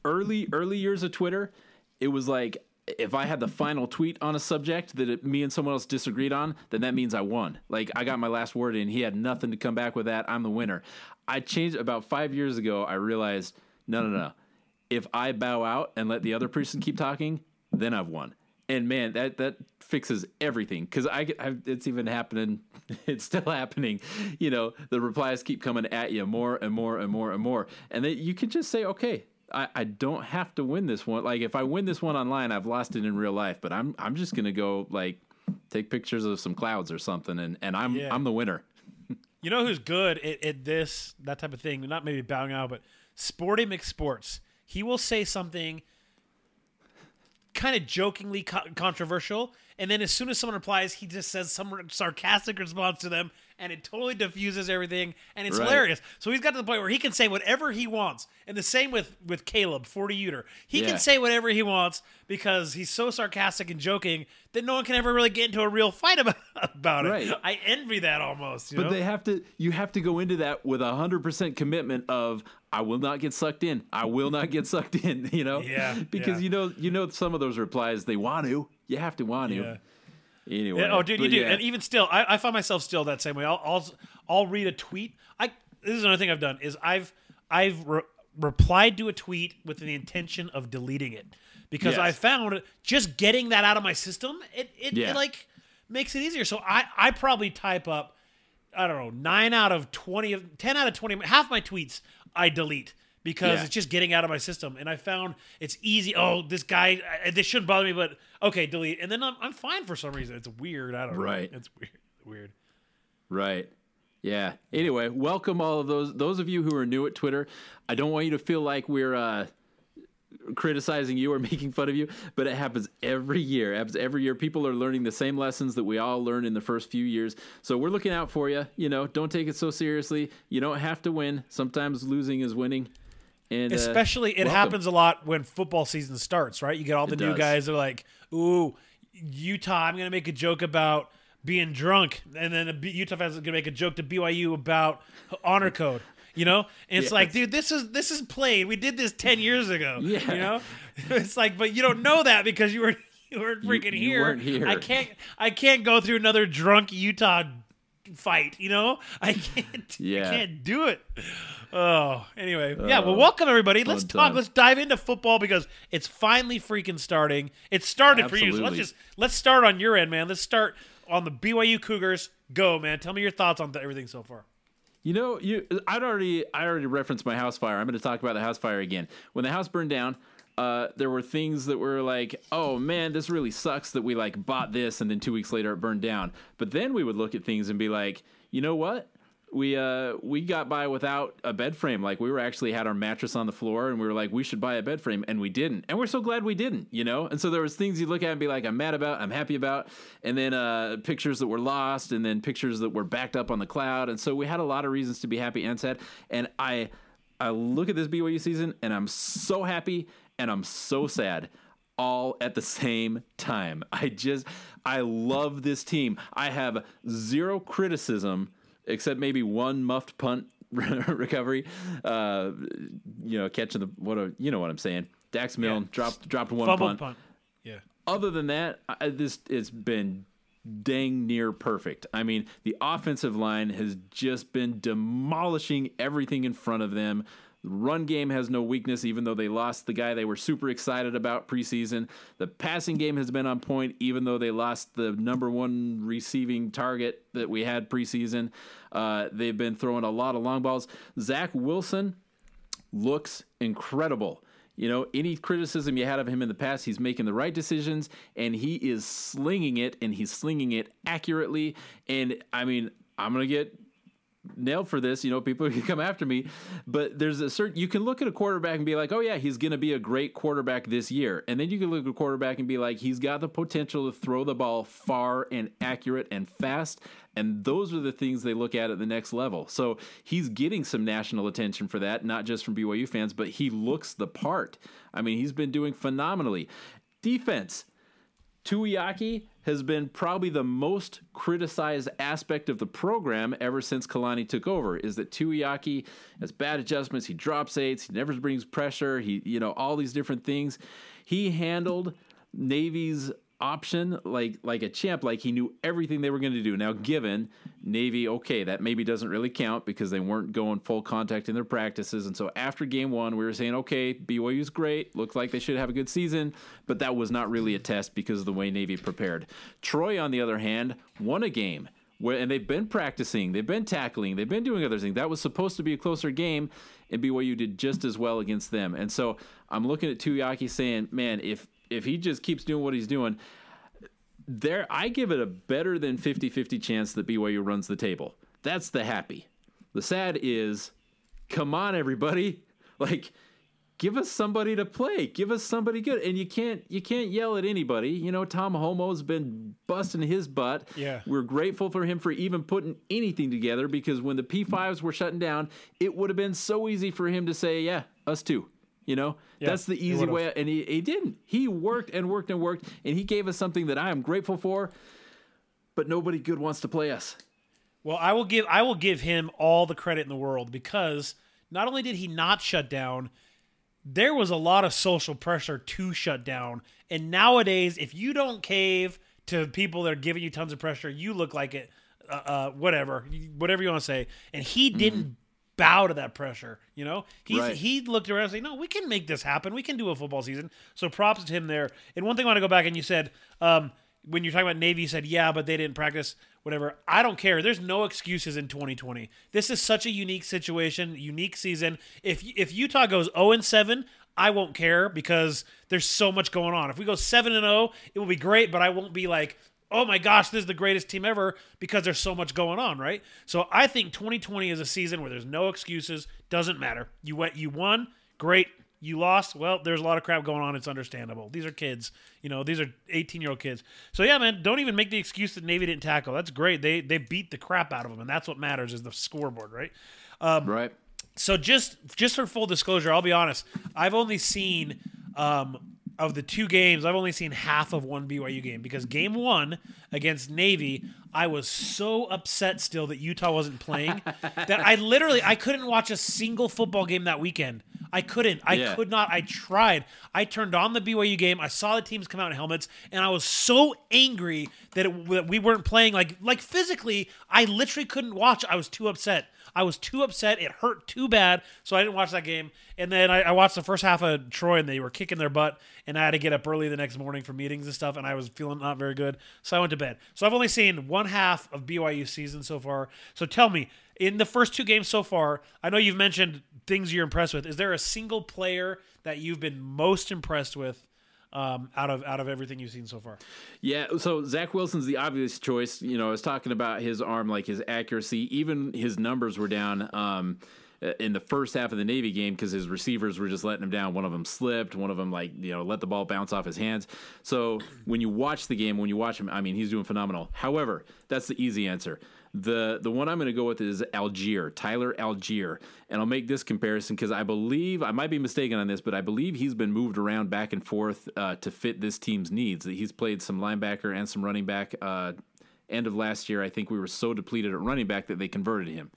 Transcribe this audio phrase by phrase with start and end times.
[0.05, 1.53] early early years of Twitter,
[2.01, 5.43] it was like if I had the final tweet on a subject that it, me
[5.43, 7.59] and someone else disagreed on, then that means I won.
[7.69, 8.89] Like I got my last word in.
[8.89, 10.29] He had nothing to come back with that.
[10.29, 10.83] I'm the winner.
[11.29, 12.85] I changed about five years ago.
[12.85, 13.55] I realized
[13.87, 14.33] no, no, no.
[14.97, 17.41] If I bow out and let the other person keep talking,
[17.73, 18.35] then I've won.
[18.69, 22.61] And man, that that fixes everything because I, I it's even happening.
[23.07, 24.01] It's still happening.
[24.39, 27.67] You know, the replies keep coming at you more and more and more and more,
[27.91, 31.25] and then you can just say, okay, I, I don't have to win this one.
[31.25, 33.59] Like if I win this one online, I've lost it in real life.
[33.63, 35.21] But I'm I'm just gonna go like
[35.71, 38.15] take pictures of some clouds or something, and and I'm Yeah.
[38.15, 38.63] I'm the winner.
[39.41, 41.81] You know who's good at, at this, that type of thing?
[41.83, 42.81] Not maybe bowing out, but
[43.15, 44.41] Sporty McSports.
[44.65, 45.83] He will say something
[47.55, 51.53] kind of jokingly co- controversial, and then as soon as someone replies, he just says
[51.53, 53.31] some sarcastic response to them,
[53.63, 55.69] and it totally diffuses everything, and it's Right.
[55.69, 56.03] hilarious.
[56.19, 58.63] So he's got to the point where he can say whatever he wants, and the
[58.63, 60.43] same with with Caleb Forty Uter.
[60.67, 60.89] He Yeah.
[60.89, 64.97] can say whatever he wants because he's so sarcastic and joking that no one can
[64.97, 66.37] ever really get into a real fight about
[66.75, 67.33] about it.
[67.45, 68.73] I envy that almost.
[68.73, 68.91] You But know?
[68.91, 69.43] they have to.
[69.59, 73.21] You have to go into that with a hundred percent commitment of I will not
[73.21, 73.83] get sucked in.
[73.93, 75.29] I will not get sucked in.
[75.33, 75.61] You know.
[75.61, 76.45] Yeah, Because yeah.
[76.45, 78.69] you know you know some of those replies they want to.
[78.89, 79.57] You have to want to.
[79.59, 79.77] Yeah.
[80.51, 80.89] Anyway.
[80.91, 81.37] Oh, dude, you do.
[81.37, 81.49] yeah.
[81.53, 83.45] And even still, I, I find myself still that same way.
[83.45, 83.85] I'll, I'll
[84.29, 85.15] I'll read a tweet.
[85.39, 85.49] I
[85.83, 87.13] this is another thing I've done is I've
[87.51, 88.03] I've re-
[88.41, 91.27] replied to a tweet with the intention of deleting it
[91.71, 92.01] because Yes.
[92.01, 95.11] I found just getting that out of my system it it, Yeah.
[95.11, 95.47] it like
[95.89, 96.45] makes it easier.
[96.45, 98.17] So I I probably type up
[98.77, 102.01] I don't know nine out of twenty of ten out of twenty half my tweets
[102.35, 102.95] I delete.
[103.25, 103.65] Because Yeah.
[103.67, 106.15] it's just getting out of my system, and I found it's easy.
[106.17, 109.53] Oh, this guy, I- this shouldn't bother me, but okay, delete, and then I'm, I'm
[109.53, 110.35] fine for some reason.
[110.37, 110.95] It's weird.
[110.97, 111.23] I don't know.
[111.23, 111.51] Right.
[111.53, 111.91] It's weird.
[112.25, 112.51] Weird.
[113.29, 113.69] Right.
[114.23, 114.55] Yeah.
[114.73, 117.47] Anyway, welcome all of those those of you who are new at Twitter.
[117.89, 119.47] I don't want you to feel like we're uh,
[120.55, 123.75] criticizing you or making fun of you, but it happens every year.
[123.75, 124.35] It happens every year.
[124.35, 127.37] People are learning the same lessons that we all learned in the first few years.
[127.63, 128.67] So we're looking out for you.
[128.77, 130.31] You know, don't take it so seriously.
[130.49, 131.45] You don't have to win.
[131.49, 132.89] Sometimes losing is winning.
[133.53, 134.53] And uh, Especially, it welcome.
[134.55, 136.77] happens a lot when football season starts, right?
[136.79, 137.39] You get all the It new does.
[137.39, 138.75] guys that are like, "Ooh,
[139.13, 141.11] Utah, I'm going to make a joke about
[141.45, 144.03] being drunk," and then a B- Utah fans are going to make a joke to
[144.03, 145.03] BYU about
[145.45, 146.03] honor code.
[146.35, 147.35] You know, and it's like, Yes.
[147.35, 148.67] dude, this is this is played.
[148.67, 149.99] We did this ten years ago.
[150.03, 150.33] Yeah.
[150.33, 150.61] You know,
[151.11, 152.97] it's like, but you don't know that because you were
[153.31, 154.21] you weren't freaking you here.
[154.23, 154.67] weren't here.
[154.67, 157.43] I can't I can't go through another drunk Utah
[158.15, 158.57] fight.
[158.59, 159.99] You know, I can't.
[159.99, 160.29] Yeah.
[160.29, 161.01] I can't do it.
[161.73, 163.01] Oh, anyway, yeah.
[163.01, 163.85] Well, uh, welcome everybody.
[163.85, 164.29] Let's talk.
[164.29, 164.35] time.
[164.35, 167.51] Let's dive into football because it's finally freaking starting.
[167.71, 168.53] It started for you.
[168.53, 170.29] So let's just let's start on your end, man.
[170.29, 170.75] Let's start
[171.09, 172.31] on the BYU Cougars.
[172.53, 172.99] Go, man.
[172.99, 174.45] Tell me your thoughts on th- everything so far.
[175.03, 177.77] You know, you I'd already I already referenced my house fire.
[177.79, 179.09] I'm going to talk about the house fire again.
[179.33, 180.17] When the house burned down,
[180.59, 184.45] uh, there were things that were like, "Oh man, this really sucks that we like
[184.45, 187.35] bought this and then 2 weeks later it burned down." But then we would look
[187.35, 189.09] at things and be like, "You know what?
[189.55, 192.03] We uh we got by without a bed frame.
[192.03, 194.45] Like we were actually had our mattress on the floor and we were like, we
[194.45, 195.85] should buy a bed frame and we didn't.
[195.91, 197.27] And we're so glad we didn't, you know?
[197.27, 199.31] And so there was things you look at and be like, I'm mad about, I'm
[199.31, 199.89] happy about,
[200.23, 203.59] and then uh pictures that were lost and then pictures that were backed up on
[203.59, 204.09] the cloud.
[204.09, 205.99] And so we had a lot of reasons to be happy and sad.
[206.31, 206.89] And I
[207.39, 211.49] I look at this BYU season and I'm so happy and I'm so sad
[211.99, 213.83] all at the same time.
[213.93, 214.47] I just
[214.85, 216.19] I love this team.
[216.33, 218.51] I have zero criticism
[218.87, 221.65] except maybe one muffed punt recovery.
[222.05, 222.53] Uh,
[223.25, 225.07] you know, catching the what a you know what I'm saying.
[225.31, 225.89] Dax Milne Yeah.
[225.93, 226.99] dropped dropped one punt.
[226.99, 227.17] punt.
[227.65, 227.79] Yeah.
[228.07, 230.25] Other than that, I, this it's been
[230.83, 232.07] dang near perfect.
[232.15, 237.25] I mean, the offensive line has just been demolishing everything in front of them.
[237.65, 241.15] Run game has no weakness, even though they lost the guy they were super excited
[241.15, 242.09] about preseason.
[242.39, 246.71] The passing game has been on point, even though they lost the number one receiving
[246.73, 248.51] target that we had preseason.
[248.91, 250.89] Uh, they've been throwing a lot of long balls.
[251.21, 252.17] Zach Wilson,
[252.93, 254.45] looks incredible.
[254.77, 257.53] You know, any criticism you had of him in the past, he's making the right
[257.53, 261.77] decisions and he is slinging it and he's slinging it accurately.
[262.09, 263.79] And I mean, I'm going to get
[264.57, 265.25] nailed for this.
[265.25, 266.47] You know, people can come after me,
[266.87, 269.37] but there's a certain, you can look at a quarterback and be like, oh, yeah,
[269.37, 271.45] he's going to be a great quarterback this year.
[271.49, 274.11] And then you can look at a quarterback and be like, he's got the potential
[274.11, 277.01] to throw the ball far and accurate and fast.
[277.35, 279.67] And those are the things they look at at the next level.
[279.69, 283.71] So he's getting some national attention for that, not just from BYU fans, but he
[283.71, 284.77] looks the part.
[285.15, 286.69] I mean, he's been doing phenomenally.
[287.23, 287.85] Defense.
[288.65, 294.67] Tuiaki has been probably the most criticized aspect of the program ever since Kalani took
[294.67, 294.97] over.
[294.97, 296.07] Is that Tuiaki
[296.41, 300.13] has bad adjustments, he drops eights, he never brings pressure, he you know all these
[300.13, 300.79] different things.
[301.25, 302.15] He handled
[302.53, 306.77] Navy's option like like a champ like he knew everything they were going to do
[306.77, 307.49] now given
[307.85, 311.65] navy okay that maybe doesn't really count because they weren't going full contact in their
[311.65, 315.61] practices and so after game one we were saying okay byu's great looked like they
[315.61, 316.53] should have a good season
[316.87, 319.47] but that was not really a test because of the way navy prepared
[319.81, 323.85] troy on the other hand won a game where, and they've been practicing, they've been
[323.85, 325.17] tackling, they've been doing other things.
[325.17, 326.71] That was supposed to be a closer game,
[327.11, 328.95] and BYU did just as well against them.
[328.95, 332.95] And so I'm looking at Tuiaki saying, man, if if he just keeps doing what
[332.95, 333.39] he's doing,
[334.49, 338.35] there I give it a better than 50-50 chance that BYU runs the table.
[338.63, 339.49] That's the happy.
[339.95, 340.91] The sad is,
[341.49, 342.63] come on, everybody,
[342.99, 343.33] like.
[343.99, 345.29] give us somebody to play.
[345.29, 346.23] Give us somebody good.
[346.23, 348.09] And you can't you can't yell at anybody.
[348.11, 350.89] You know, Tom Holmoe's been busting his butt.
[350.97, 351.21] Yeah.
[351.25, 355.39] We're grateful for him for even putting anything together because when the P5s were shutting
[355.39, 355.69] down,
[356.01, 358.67] it would have been so easy for him to say, "Yeah, us too."
[359.05, 360.53] You know, Yeah, that's the easy way.
[360.55, 361.39] And he, he didn't.
[361.45, 364.57] He worked and worked and worked, and he gave us something that I am grateful
[364.57, 364.91] for.
[365.95, 367.37] But nobody good wants to play us.
[368.05, 371.35] Well, I will give I will give him all the credit in the world because
[371.71, 373.31] not only did he not shut down,
[374.05, 376.83] there was a lot of social pressure to shut down.
[377.11, 381.11] And nowadays, if you don't cave to people that are giving you tons of pressure,
[381.11, 381.91] you look like it.
[382.31, 383.27] Uh, uh, whatever,
[383.59, 384.29] whatever you want to say.
[384.55, 385.37] And he didn't
[385.77, 386.79] bow to that pressure.
[386.95, 387.77] You know, he's Right.
[387.77, 389.75] he looked around and said, "No, we can make this happen.
[389.75, 391.91] We can do a football season." So props to him there.
[392.17, 393.31] And one thing I want to go back and you said
[393.61, 393.93] um,
[394.25, 396.97] when you're talking about Navy, you said, "Yeah, but they didn't practice." Whatever.
[397.09, 397.61] I don't care.
[397.61, 399.29] There's no excuses in 2020.
[399.51, 401.99] This is such a unique situation, unique season.
[402.23, 404.05] If if Utah goes 0 and 7,
[404.37, 406.89] I won't care because there's so much going on.
[406.89, 409.59] If we go 7 and 0, it will be great, but I won't be like,
[409.93, 412.99] "Oh my gosh, this is the greatest team ever" because there's so much going on,
[412.99, 413.23] right?
[413.47, 416.27] So I think 2020 is a season where there's no excuses.
[416.51, 417.09] Doesn't matter.
[417.23, 418.69] You went, you won, great.
[419.01, 419.57] You lost.
[419.57, 420.77] Well, there's a lot of crap going on.
[420.77, 421.49] It's understandable.
[421.51, 422.13] These are kids.
[422.41, 423.83] You know, these are 18 year old kids.
[424.13, 426.33] So yeah, man, don't even make the excuse that Navy didn't tackle.
[426.33, 426.83] That's great.
[426.83, 429.73] They they beat the crap out of them, and that's what matters is the scoreboard,
[429.73, 429.91] right?
[430.69, 430.93] Right.
[431.37, 433.65] so just just for full disclosure, I'll be honest.
[433.97, 435.01] I've only seen
[435.37, 435.79] um,
[436.19, 439.79] of the two games, I've only seen half of one BYU game because game one
[440.13, 445.55] against Navy, I was so upset still that Utah wasn't playing that I literally I
[445.55, 447.83] couldn't watch a single football game that weekend.
[448.13, 448.61] I couldn't.
[448.65, 448.95] I Yeah.
[448.95, 449.31] could not.
[449.31, 450.05] I tried.
[450.35, 451.61] I turned on the BYU game.
[451.61, 455.29] I saw the teams come out in helmets, and I was so angry that, it,
[455.31, 456.13] that we weren't playing.
[456.13, 458.65] Like like physically, I literally couldn't watch.
[458.69, 459.47] I was too upset.
[459.75, 460.61] I was too upset.
[460.61, 462.71] It hurt too bad, so I didn't watch that game.
[462.99, 465.49] And then I, I watched the first half of Troy, and they were kicking their
[465.49, 465.81] butt.
[466.07, 468.27] And I had to get up early the next morning for meetings and stuff, and
[468.27, 470.19] I was feeling not very good, so I went to bed.
[470.35, 473.09] So I've only seen one half of BYU season so far.
[473.35, 473.89] So tell me,
[474.21, 477.67] in the first two games so far, I know you've mentioned things you're impressed with.
[477.67, 481.07] Is there a single player that you've been most impressed with
[481.53, 483.39] um, out of out of everything you've seen so far?
[483.81, 486.03] Yeah, so Zach Wilson's the obvious choice.
[486.03, 489.69] You know, I was talking about his arm, like his accuracy, even his numbers were
[489.69, 490.59] down um,
[491.19, 493.91] in the first half of the Navy game because his receivers were just letting him
[493.91, 494.15] down.
[494.15, 496.65] One of them slipped, one of them like you know let the ball bounce off
[496.65, 497.07] his hands.
[497.43, 500.49] So when you watch the game, when you watch him, I mean, he's doing phenomenal.
[500.53, 502.21] However, that's the easy answer.
[502.55, 505.79] The the one I'm going to go with is Allgeier, Tyler Allgeier,
[506.11, 509.15] and I'll make this comparison because I believe I might be mistaken on this, but
[509.15, 512.85] I believe he's been moved around back and forth uh, to fit this team's needs.
[512.85, 514.95] That he's played some linebacker and some running back.
[515.01, 515.33] Uh,
[515.89, 518.49] end of last year, I think we were so depleted at running back that they
[518.49, 519.11] converted him,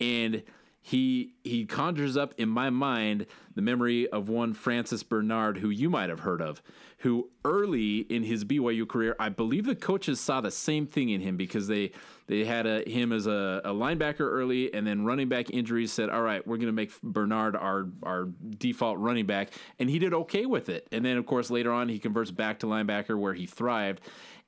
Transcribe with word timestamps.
and 0.00 0.42
he 0.82 1.34
he 1.44 1.64
conjures 1.64 2.16
up 2.16 2.34
in 2.36 2.48
my 2.48 2.68
mind 2.68 3.26
the 3.54 3.62
memory 3.62 4.08
of 4.08 4.28
one 4.28 4.52
Francis 4.52 5.04
Bernard, 5.04 5.58
who 5.58 5.70
you 5.70 5.88
might 5.88 6.10
have 6.10 6.20
heard 6.20 6.42
of, 6.42 6.60
who 6.98 7.30
early 7.44 7.98
in 7.98 8.24
his 8.24 8.44
BYU 8.44 8.88
career, 8.88 9.14
I 9.18 9.28
believe 9.28 9.64
the 9.64 9.76
coaches 9.76 10.18
saw 10.18 10.40
the 10.40 10.50
same 10.50 10.86
thing 10.86 11.10
in 11.10 11.20
him 11.20 11.36
because 11.36 11.68
they 11.68 11.92
they 12.26 12.44
had 12.44 12.66
a, 12.66 12.88
him 12.88 13.12
as 13.12 13.26
a, 13.26 13.60
a 13.64 13.72
linebacker 13.72 14.20
early, 14.20 14.74
and 14.74 14.84
then 14.84 15.04
running 15.04 15.28
back 15.28 15.50
injuries 15.50 15.92
said, 15.92 16.10
"All 16.10 16.22
right, 16.22 16.44
we're 16.46 16.56
going 16.56 16.66
to 16.66 16.72
make 16.72 17.00
Bernard 17.00 17.54
our 17.54 17.86
our 18.02 18.28
default 18.58 18.98
running 18.98 19.26
back," 19.26 19.50
and 19.78 19.88
he 19.88 20.00
did 20.00 20.12
okay 20.12 20.46
with 20.46 20.68
it. 20.68 20.88
And 20.90 21.04
then 21.04 21.16
of 21.16 21.26
course 21.26 21.48
later 21.48 21.72
on 21.72 21.88
he 21.88 22.00
converts 22.00 22.32
back 22.32 22.58
to 22.60 22.66
linebacker 22.66 23.16
where 23.16 23.34
he 23.34 23.46
thrived. 23.46 24.00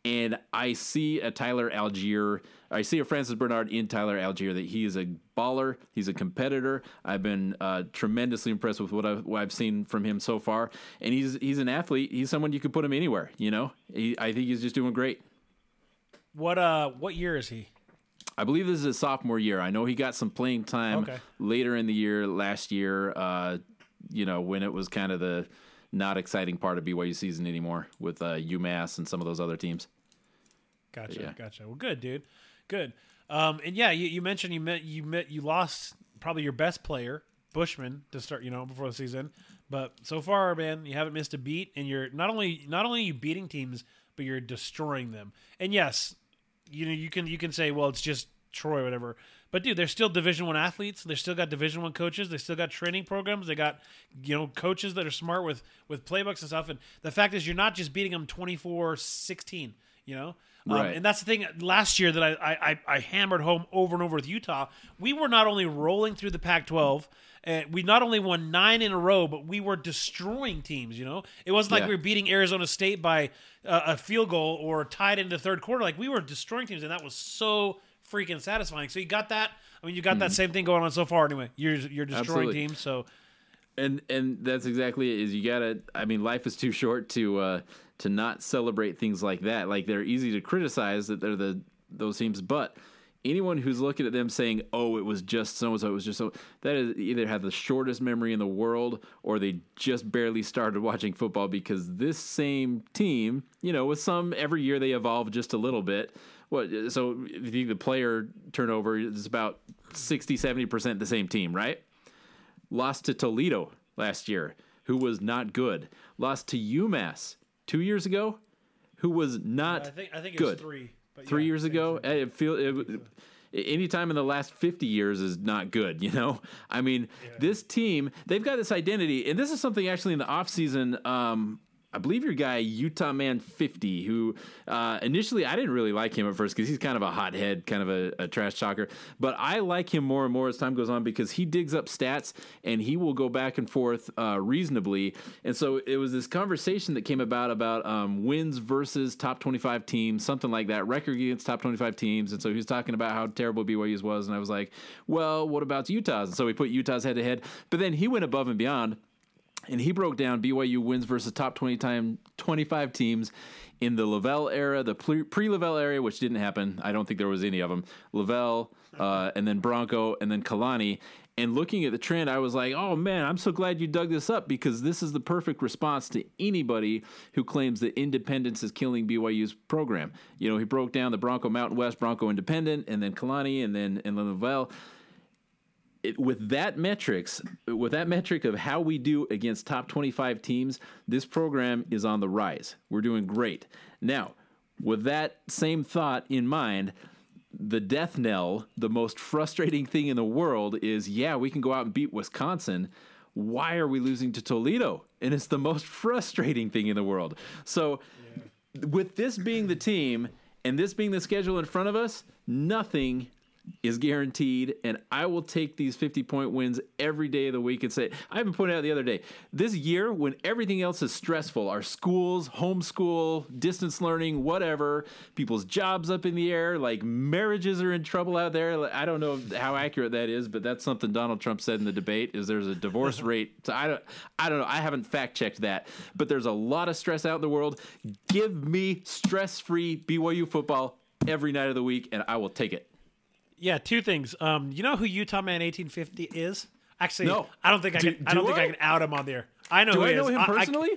And 0.05 0.39
I 0.53 0.75
see 0.75 1.21
a 1.21 1.31
Tyler 1.31 1.71
Allgeier, 1.71 2.41
I 2.71 2.83
see 2.83 2.99
a 2.99 3.05
Francis 3.07 3.37
Bernard 3.37 3.71
in 3.73 3.89
Tyler 3.89 4.19
Allgeier 4.19 4.53
that 4.53 4.67
he 4.67 4.85
is 4.85 4.97
a 4.97 5.07
baller. 5.37 5.77
He's 5.93 6.09
a 6.09 6.13
competitor. 6.13 6.83
I've 7.05 7.23
been 7.23 7.57
uh, 7.59 7.85
tremendously 7.93 8.53
impressed 8.53 8.81
with 8.81 8.93
what 8.93 9.07
I've, 9.07 9.25
what 9.25 9.41
I've 9.41 9.53
seen 9.53 9.87
from 9.87 10.05
him 10.05 10.21
so 10.21 10.39
far. 10.39 10.71
And 11.01 11.15
he's 11.15 11.39
he's 11.41 11.59
an 11.59 11.71
athlete. 11.71 12.13
He's 12.13 12.29
someone 12.29 12.53
you 12.53 12.61
could 12.61 12.73
put 12.75 12.85
him 12.85 12.93
anywhere. 12.93 13.31
You 13.39 13.51
know, 13.51 13.73
he, 13.95 14.15
I 14.19 14.33
think 14.33 14.47
he's 14.47 14.61
just 14.61 14.75
doing 14.75 14.93
great. 14.93 15.23
What 16.35 16.59
uh 16.59 16.91
what 16.91 17.15
year 17.15 17.37
is 17.37 17.49
he? 17.49 17.69
I 18.37 18.45
believe 18.45 18.67
this 18.67 18.81
is 18.81 18.85
his 18.85 18.99
sophomore 18.99 19.39
year. 19.39 19.61
I 19.61 19.71
know 19.71 19.85
he 19.85 19.95
got 19.95 20.15
some 20.15 20.29
playing 20.29 20.65
time 20.65 20.99
Okay. 21.05 21.17
later 21.39 21.77
in 21.77 21.87
the 21.87 21.95
year 21.95 22.27
last 22.27 22.73
year. 22.73 23.13
Uh, 23.15 23.59
you 24.11 24.27
know, 24.27 24.41
when 24.41 24.63
it 24.63 24.73
was 24.73 24.89
kind 24.89 25.13
of 25.13 25.21
the 25.21 25.47
not 25.93 26.19
exciting 26.19 26.57
part 26.57 26.77
of 26.77 26.85
BYU 26.85 27.15
season 27.15 27.47
anymore 27.47 27.87
with 28.01 28.21
uh, 28.21 28.35
UMass 28.37 28.99
and 28.99 29.09
some 29.09 29.21
of 29.21 29.27
those 29.27 29.39
other 29.39 29.57
teams. 29.57 29.87
Gotcha, 30.95 31.21
Yeah. 31.21 31.33
gotcha. 31.37 31.65
Well, 31.67 31.75
good, 31.77 32.01
dude. 32.01 32.23
Good. 32.69 32.93
Um, 33.29 33.61
and 33.65 33.75
yeah, 33.77 33.91
you, 33.91 34.07
you 34.07 34.23
mentioned 34.23 34.53
you 34.55 34.61
met 34.61 34.85
you 34.85 35.03
met 35.03 35.31
you 35.31 35.41
lost 35.41 35.95
probably 36.21 36.43
your 36.43 36.53
best 36.53 36.83
player, 36.83 37.23
Bushman, 37.53 38.03
to 38.13 38.21
start. 38.21 38.43
You 38.43 38.51
know 38.51 38.65
before 38.67 38.87
the 38.87 38.93
season, 38.95 39.31
but 39.71 39.93
so 40.03 40.21
far, 40.21 40.55
man, 40.55 40.85
you 40.87 40.93
haven't 40.95 41.13
missed 41.15 41.35
a 41.35 41.39
beat, 41.39 41.73
and 41.75 41.89
you're 41.89 42.11
not 42.11 42.31
only 42.31 42.65
not 42.69 42.85
only 42.87 43.03
you 43.03 43.15
beating 43.15 43.49
teams, 43.49 43.83
but 44.17 44.25
you're 44.25 44.41
destroying 44.41 45.11
them. 45.13 45.33
And 45.59 45.73
yes, 45.73 46.15
you 46.71 46.85
know 46.87 46.93
you 46.93 47.09
can 47.11 47.27
you 47.27 47.39
can 47.39 47.51
say, 47.53 47.71
well, 47.71 47.89
it's 47.89 48.01
just 48.03 48.29
Troy, 48.53 48.81
or 48.81 48.85
whatever. 48.85 49.17
But 49.51 49.63
dude, 49.63 49.77
they're 49.77 49.87
still 49.87 50.09
Division 50.09 50.47
One 50.47 50.57
athletes. 50.57 51.03
They 51.05 51.15
still 51.15 51.35
got 51.35 51.49
Division 51.49 51.81
One 51.83 51.93
coaches. 51.93 52.29
They 52.29 52.39
still 52.39 52.57
got 52.57 52.71
training 52.71 53.05
programs. 53.05 53.47
They 53.47 53.55
got 53.55 53.79
you 54.23 54.37
know 54.37 54.49
coaches 54.49 54.95
that 54.95 55.07
are 55.07 55.11
smart 55.11 55.45
with 55.45 55.63
with 55.89 56.05
playbooks 56.05 56.41
and 56.41 56.49
stuff. 56.49 56.69
And 56.69 56.79
the 57.03 57.11
fact 57.11 57.35
is, 57.35 57.47
you're 57.47 57.57
not 57.57 57.75
just 57.75 57.93
beating 57.93 58.13
them 58.13 58.27
24-16, 58.27 59.73
You 60.07 60.17
know, 60.17 60.37
um, 60.69 60.81
and 60.87 61.05
that's 61.05 61.21
the 61.21 61.27
thing. 61.27 61.47
Last 61.61 61.99
year 61.99 62.13
that 62.13 62.23
I, 62.23 62.37
I 62.87 62.95
I- 62.97 62.99
hammered 63.01 63.41
home 63.41 63.67
over 63.73 63.95
and 63.95 64.03
over 64.03 64.17
with 64.17 64.29
Utah, 64.29 64.67
we 64.99 65.13
were 65.13 65.29
not 65.29 65.47
only 65.47 65.67
rolling 65.67 66.15
through 66.15 66.31
the 66.31 66.39
Pac-12. 66.39 67.07
and 67.45 67.73
we 67.75 67.83
not 67.83 68.03
only 68.03 68.19
won 68.19 68.51
nine 68.51 68.81
in 68.83 68.91
a 68.93 68.99
row, 68.99 69.27
but 69.27 69.47
we 69.47 69.61
were 69.61 69.77
destroying 69.77 70.63
teams. 70.63 70.99
You 70.99 71.05
know, 71.05 71.23
it 71.47 71.53
wasn't 71.53 71.73
like 71.73 71.83
Yeah. 71.83 71.89
we 71.89 71.95
were 71.97 72.03
beating 72.03 72.31
Arizona 72.31 72.67
State 72.67 73.01
by 73.03 73.31
uh, 73.67 73.81
a 73.87 73.97
field 73.97 74.31
goal 74.31 74.59
or 74.63 74.85
tied 74.85 75.19
into 75.19 75.37
the 75.37 75.43
third 75.43 75.61
quarter. 75.61 75.83
Like 75.83 75.99
we 75.99 76.09
were 76.09 76.21
destroying 76.21 76.67
teams, 76.67 76.83
and 76.83 76.91
that 76.93 77.03
was 77.05 77.15
so 77.15 77.81
freaking 78.11 78.41
satisfying. 78.41 78.89
So 78.89 78.99
you 79.01 79.07
got 79.07 79.29
that. 79.31 79.51
I 79.83 79.87
mean, 79.87 79.95
you 79.97 80.03
got 80.03 80.19
that 80.21 80.33
same 80.33 80.53
thing 80.53 80.65
going 80.65 80.83
on 80.83 80.91
so 80.91 81.05
far. 81.05 81.27
Anyway, 81.27 81.51
you're 81.57 81.75
you're 81.75 82.07
destroying 82.07 82.49
Absolutely. 82.49 82.55
teams. 82.55 82.79
So 82.79 83.05
and 83.77 84.01
and 84.09 84.39
that's 84.43 84.67
exactly 84.67 85.13
it 85.13 85.21
is 85.21 85.35
you 85.35 85.45
gotta 85.45 85.81
i 85.95 86.05
mean 86.05 86.23
life 86.23 86.47
is 86.47 86.57
too 86.57 86.73
short 86.73 87.09
to 87.09 87.39
uh 87.39 87.61
to 87.99 88.09
not 88.09 88.43
celebrate 88.43 88.99
things 88.99 89.23
like 89.23 89.41
that 89.43 89.69
like 89.69 89.87
they're 89.87 90.03
easy 90.03 90.33
to 90.33 90.41
criticize 90.41 91.07
that 91.07 91.21
they're 91.21 91.37
the 91.37 91.61
those 91.91 92.19
teams 92.19 92.41
but 92.41 92.77
anyone 93.25 93.59
who's 93.59 93.81
looking 93.81 94.07
at 94.07 94.13
them 94.13 94.29
saying, 94.29 94.63
"Oh, 94.73 94.97
it 94.99 95.05
was 95.05 95.23
just 95.23 95.57
so 95.57 95.73
and 95.73 95.81
so," 95.81 95.89
it 95.89 95.93
was 95.93 96.05
just 96.05 96.19
so 96.19 96.33
that 96.61 96.77
is 96.77 96.97
either 96.97 97.27
have 97.27 97.43
the 97.43 97.51
shortest 97.51 98.01
memory 98.01 98.33
in 98.33 98.39
the 98.39 98.47
world 98.47 99.05
or 99.23 99.39
they 99.39 99.61
just 99.77 100.11
barely 100.11 100.43
started 100.43 100.81
watching 100.81 101.13
football 101.13 101.49
because 101.49 101.95
this 101.95 102.19
same 102.19 102.83
team, 102.93 103.45
you 103.63 103.73
know, 103.73 103.87
with 103.87 104.01
some 104.01 104.35
every 104.37 104.63
year 104.63 104.79
they 104.79 104.93
evolve 104.93 105.31
just 105.31 105.53
a 105.53 105.59
little 105.59 105.83
bit. 105.83 106.15
What 106.51 106.69
so 106.91 107.25
if 107.27 107.47
you 107.47 107.51
think 107.51 107.69
the 107.69 107.77
player 107.77 108.29
turnover 108.53 108.99
is 108.99 109.27
about 109.27 109.61
60 109.93 110.37
70% 110.37 110.99
the 110.99 111.07
same 111.07 111.29
team, 111.29 111.55
right? 111.55 111.83
Lost 112.75 113.05
to 113.05 113.15
Toledo 113.15 113.71
last 113.97 114.29
year, 114.29 114.57
who 114.85 114.97
was 114.97 115.21
not 115.21 115.53
good. 115.53 115.89
Lost 116.19 116.49
to 116.49 116.59
UMass 116.59 117.37
2 117.69 117.81
years 117.81 118.05
ago, 118.05 118.41
who 118.97 119.11
was 119.11 119.39
not 119.39 119.87
I 119.87 119.91
think 119.91 120.11
I 120.13 120.21
think 120.21 120.35
it 120.35 120.39
good 120.39 120.55
was 120.55 120.61
three. 120.61 120.91
But 121.15 121.29
three 121.29 121.45
yeah, 121.45 121.47
years 121.47 121.63
ago. 121.63 121.99
thing. 121.99 122.23
I 122.23 122.27
feel 122.27 122.57
it, 122.57 123.01
any 123.55 123.87
time 123.87 124.11
in 124.11 124.17
the 124.17 124.25
last 124.25 124.53
50 124.53 124.87
years 124.87 125.21
is 125.21 125.39
not 125.39 125.71
good, 125.71 126.03
you 126.03 126.11
know? 126.11 126.41
I 126.69 126.81
mean, 126.81 127.07
this 127.39 127.63
team, 127.63 128.11
they've 128.27 128.43
got 128.43 128.57
this 128.57 128.73
identity, 128.73 129.31
and 129.31 129.39
this 129.39 129.53
is 129.53 129.61
something 129.61 129.89
actually 129.89 130.15
in 130.15 130.19
the 130.19 130.25
offseason. 130.25 131.05
Um, 131.07 131.61
I 131.95 131.99
believe 131.99 132.25
your 132.25 132.35
guy, 132.35 132.59
Utah 132.59 133.13
Man 133.13 133.39
50, 133.39 134.05
who 134.05 134.35
uh, 134.67 134.99
initially 135.03 135.47
I 135.47 135.55
didn't 135.55 135.71
really 135.71 135.93
like 135.93 136.17
him 136.17 136.29
at 136.29 136.35
first 136.35 136.57
because 136.57 136.69
he's 136.69 136.79
kind 136.79 136.97
of 136.97 137.03
a 137.03 137.11
hothead, 137.11 137.67
kind 137.67 137.83
of 137.83 137.89
a, 137.89 138.25
a 138.25 138.29
trash 138.29 138.59
talker. 138.59 138.89
But 139.21 139.37
I 139.39 139.61
like 139.61 139.93
him 139.93 140.05
more 140.05 140.25
and 140.25 140.33
more 140.33 140.49
as 140.49 140.57
time 140.57 140.75
goes 140.75 140.91
on 140.91 141.05
because 141.05 141.31
he 141.31 141.45
digs 141.45 141.75
up 141.75 141.87
stats 141.87 142.33
and 142.65 142.81
he 142.81 142.97
will 142.97 143.15
go 143.15 143.29
back 143.29 143.59
and 143.59 143.71
forth 143.71 144.11
uh, 144.19 144.41
reasonably. 144.41 145.15
And 145.45 145.57
so 145.57 145.81
it 145.87 145.97
was 145.97 146.13
this 146.13 146.27
conversation 146.27 146.95
that 146.95 147.03
came 147.03 147.21
about 147.21 147.51
about 147.51 147.87
um, 147.87 148.25
wins 148.25 148.59
versus 148.59 149.15
top 149.15 149.39
25 149.39 149.87
teams, 149.87 150.25
something 150.25 150.51
like 150.51 150.67
that, 150.69 150.87
record 150.89 151.15
against 151.15 151.47
top 151.47 151.63
25 151.63 151.95
teams. 151.95 152.33
And 152.33 152.43
so 152.43 152.49
he 152.49 152.57
was 152.57 152.67
talking 152.67 152.95
about 152.95 153.13
how 153.13 153.29
terrible 153.29 153.65
BYU's 153.65 154.03
was. 154.03 154.27
And 154.27 154.35
I 154.35 154.41
was 154.41 154.51
like, 154.51 154.73
well, 155.07 155.49
what 155.49 155.63
about 155.63 155.89
Utah's? 155.89 156.31
And 156.31 156.37
so 156.37 156.47
we 156.47 156.53
put 156.53 156.71
Utah's 156.71 157.05
head 157.05 157.17
to 157.17 157.23
head. 157.23 157.43
But 157.71 157.79
then 157.79 157.93
he 157.93 158.09
went 158.09 158.25
above 158.25 158.49
and 158.49 158.59
beyond 158.59 158.97
and 159.69 159.81
he 159.81 159.93
broke 159.93 160.17
down 160.17 160.43
BYU 160.43 160.79
wins 160.79 161.05
versus 161.05 161.33
top 161.33 161.55
20 161.55 161.77
time 161.77 162.19
25 162.37 162.93
teams 162.93 163.33
in 163.81 163.97
the 163.97 164.07
LaVell 164.07 164.53
era, 164.53 164.83
the 164.83 164.95
pre 164.95 165.23
LaVell 165.23 165.81
era, 165.81 166.01
which 166.01 166.19
didn't 166.19 166.39
happen. 166.39 166.81
I 166.83 166.93
don't 166.93 167.07
think 167.07 167.19
there 167.19 167.29
was 167.29 167.45
any 167.45 167.61
of 167.61 167.71
them. 167.71 167.85
LaVell, 168.13 168.69
uh, 168.99 169.31
and 169.37 169.47
then 169.47 169.59
Bronco, 169.59 170.17
and 170.21 170.31
then 170.31 170.43
Kalani. 170.43 170.99
And 171.37 171.53
looking 171.57 171.85
at 171.85 171.91
the 171.91 171.99
trend, 171.99 172.31
I 172.31 172.39
was 172.39 172.55
like, 172.55 172.75
oh 172.75 172.95
man, 172.95 173.27
I'm 173.27 173.39
so 173.39 173.51
glad 173.51 173.81
you 173.81 173.89
dug 173.89 174.09
this 174.09 174.31
up 174.31 174.47
because 174.47 174.83
this 174.83 175.03
is 175.03 175.13
the 175.13 175.19
perfect 175.19 175.63
response 175.63 176.09
to 176.11 176.25
anybody 176.39 177.03
who 177.33 177.43
claims 177.43 177.81
that 177.81 177.99
independence 177.99 178.63
is 178.63 178.71
killing 178.71 179.09
BYU's 179.09 179.53
program. 179.53 180.13
You 180.39 180.49
know, 180.49 180.59
he 180.59 180.65
broke 180.65 180.93
down 180.93 181.11
the 181.11 181.19
Bronco 181.19 181.49
Mountain 181.49 181.77
West, 181.77 181.99
Bronco 181.99 182.31
Independent, 182.31 182.85
and 182.89 183.03
then 183.03 183.15
Kalani, 183.15 183.65
and 183.65 183.75
then 183.75 184.01
and 184.05 184.17
then 184.17 184.39
LaVell 184.39 184.71
it, 186.05 186.19
with 186.19 186.51
that 186.51 186.77
metrics, 186.77 187.41
with 187.67 187.93
that 187.93 188.09
metric 188.09 188.45
of 188.45 188.55
how 188.55 188.81
we 188.81 188.99
do 188.99 189.27
against 189.31 189.67
top 189.67 189.89
25 189.89 190.43
teams, 190.43 190.79
this 191.09 191.25
program 191.25 191.85
is 191.91 192.05
on 192.05 192.21
the 192.21 192.29
rise. 192.29 192.77
We're 192.91 193.01
doing 193.01 193.27
great. 193.27 193.67
Now, 194.01 194.35
with 194.81 195.05
that 195.05 195.39
same 195.49 195.83
thought 195.83 196.27
in 196.29 196.47
mind, 196.47 196.93
the 197.59 197.81
death 197.81 198.19
knell, 198.19 198.67
the 198.77 198.89
most 198.89 199.19
frustrating 199.19 199.87
thing 199.87 200.09
in 200.09 200.17
the 200.17 200.25
world 200.25 200.77
is 200.83 201.09
yeah, 201.09 201.37
we 201.37 201.51
can 201.51 201.61
go 201.61 201.73
out 201.73 201.87
and 201.87 201.95
beat 201.95 202.13
Wisconsin. 202.13 202.89
Why 203.33 203.77
are 203.77 203.89
we 203.89 203.99
losing 203.99 204.33
to 204.33 204.43
Toledo? 204.43 205.05
And 205.21 205.33
it's 205.33 205.47
the 205.47 205.59
most 205.59 205.87
frustrating 206.03 206.71
thing 206.71 206.89
in 206.89 206.97
the 206.97 207.05
world. 207.05 207.39
So, 207.65 208.01
with 208.89 209.17
this 209.17 209.39
being 209.39 209.69
the 209.69 209.77
team 209.77 210.29
and 210.65 210.79
this 210.79 210.93
being 210.95 211.13
the 211.13 211.21
schedule 211.21 211.59
in 211.59 211.65
front 211.65 211.89
of 211.89 211.97
us, 211.97 212.25
nothing 212.47 213.29
is 213.83 213.99
guaranteed, 213.99 214.75
and 214.85 214.99
I 215.11 215.27
will 215.27 215.43
take 215.43 215.77
these 215.77 215.97
50 215.97 216.23
point 216.23 216.53
wins 216.53 216.81
every 216.99 217.29
day 217.29 217.47
of 217.49 217.53
the 217.53 217.61
week 217.61 217.83
and 217.83 217.93
say, 217.93 218.11
I 218.31 218.41
even 218.41 218.53
pointed 218.53 218.77
out 218.77 218.83
the 218.83 218.93
other 218.93 219.03
day, 219.03 219.23
this 219.53 219.75
year 219.75 220.13
when 220.13 220.35
everything 220.45 220.83
else 220.83 221.03
is 221.03 221.13
stressful, 221.13 221.69
our 221.69 221.83
schools, 221.83 222.49
homeschool, 222.49 223.47
distance 223.59 224.01
learning, 224.01 224.43
whatever, 224.43 225.05
people's 225.35 225.65
jobs 225.65 226.11
up 226.11 226.27
in 226.27 226.35
the 226.35 226.53
air, 226.53 226.79
like 226.79 227.03
marriages 227.03 227.83
are 227.83 227.93
in 227.93 228.03
trouble 228.03 228.37
out 228.37 228.53
there. 228.53 228.93
I 228.95 229.05
don't 229.05 229.21
know 229.21 229.41
how 229.57 229.77
accurate 229.77 230.13
that 230.13 230.29
is, 230.29 230.49
but 230.49 230.63
that's 230.63 230.85
something 230.85 231.13
Donald 231.13 231.41
Trump 231.41 231.61
said 231.61 231.79
in 231.79 231.85
the 231.85 231.93
debate 231.93 232.31
is 232.35 232.47
there's 232.47 232.67
a 232.67 232.75
divorce 232.75 233.21
rate. 233.23 233.55
So 233.65 233.73
I 233.73 233.89
don't, 233.89 234.03
I 234.39 234.49
don't 234.49 234.59
know. 234.59 234.67
I 234.67 234.77
haven't 234.77 235.05
fact 235.05 235.37
checked 235.37 235.61
that, 235.63 235.87
but 236.17 236.29
there's 236.29 236.47
a 236.47 236.53
lot 236.53 236.89
of 236.89 236.97
stress 236.97 237.27
out 237.27 237.37
in 237.37 237.41
the 237.41 237.49
world. 237.49 237.81
Give 238.29 238.67
me 238.67 239.03
stress 239.05 239.61
free 239.61 239.97
BYU 239.97 240.49
football 240.49 240.99
every 241.27 241.53
night 241.53 241.69
of 241.69 241.75
the 241.75 241.83
week, 241.83 242.09
and 242.13 242.25
I 242.29 242.37
will 242.37 242.51
take 242.51 242.73
it. 242.73 242.89
Yeah, 243.59 243.79
two 243.79 244.03
things. 244.03 244.35
Um, 244.41 244.71
you 244.73 244.83
know 244.83 244.97
who 244.97 245.05
Utah 245.05 245.43
Man 245.43 245.61
1850 245.63 246.25
is? 246.39 246.67
Actually, 247.01 247.27
No. 247.29 247.47
I 247.63 247.71
don't 247.71 247.81
think 247.83 247.97
I 247.97 247.99
Do- 247.99 248.15
can. 248.15 248.27
I 248.27 248.31
do 248.31 248.37
don't 248.39 248.47
think 248.47 248.59
I? 248.59 248.63
I 248.63 248.67
can 248.67 248.77
out 248.81 249.03
him 249.03 249.15
on 249.15 249.27
the 249.27 249.33
air. 249.33 249.47
I 249.71 249.85
know 249.85 249.93
Do 249.93 249.99
who 250.01 250.05
I 250.07 250.09
he 250.11 250.15
know 250.17 250.25
is. 250.25 250.31
him 250.31 250.39
I- 250.39 250.43
I- 250.43 250.47
personally? 250.47 250.91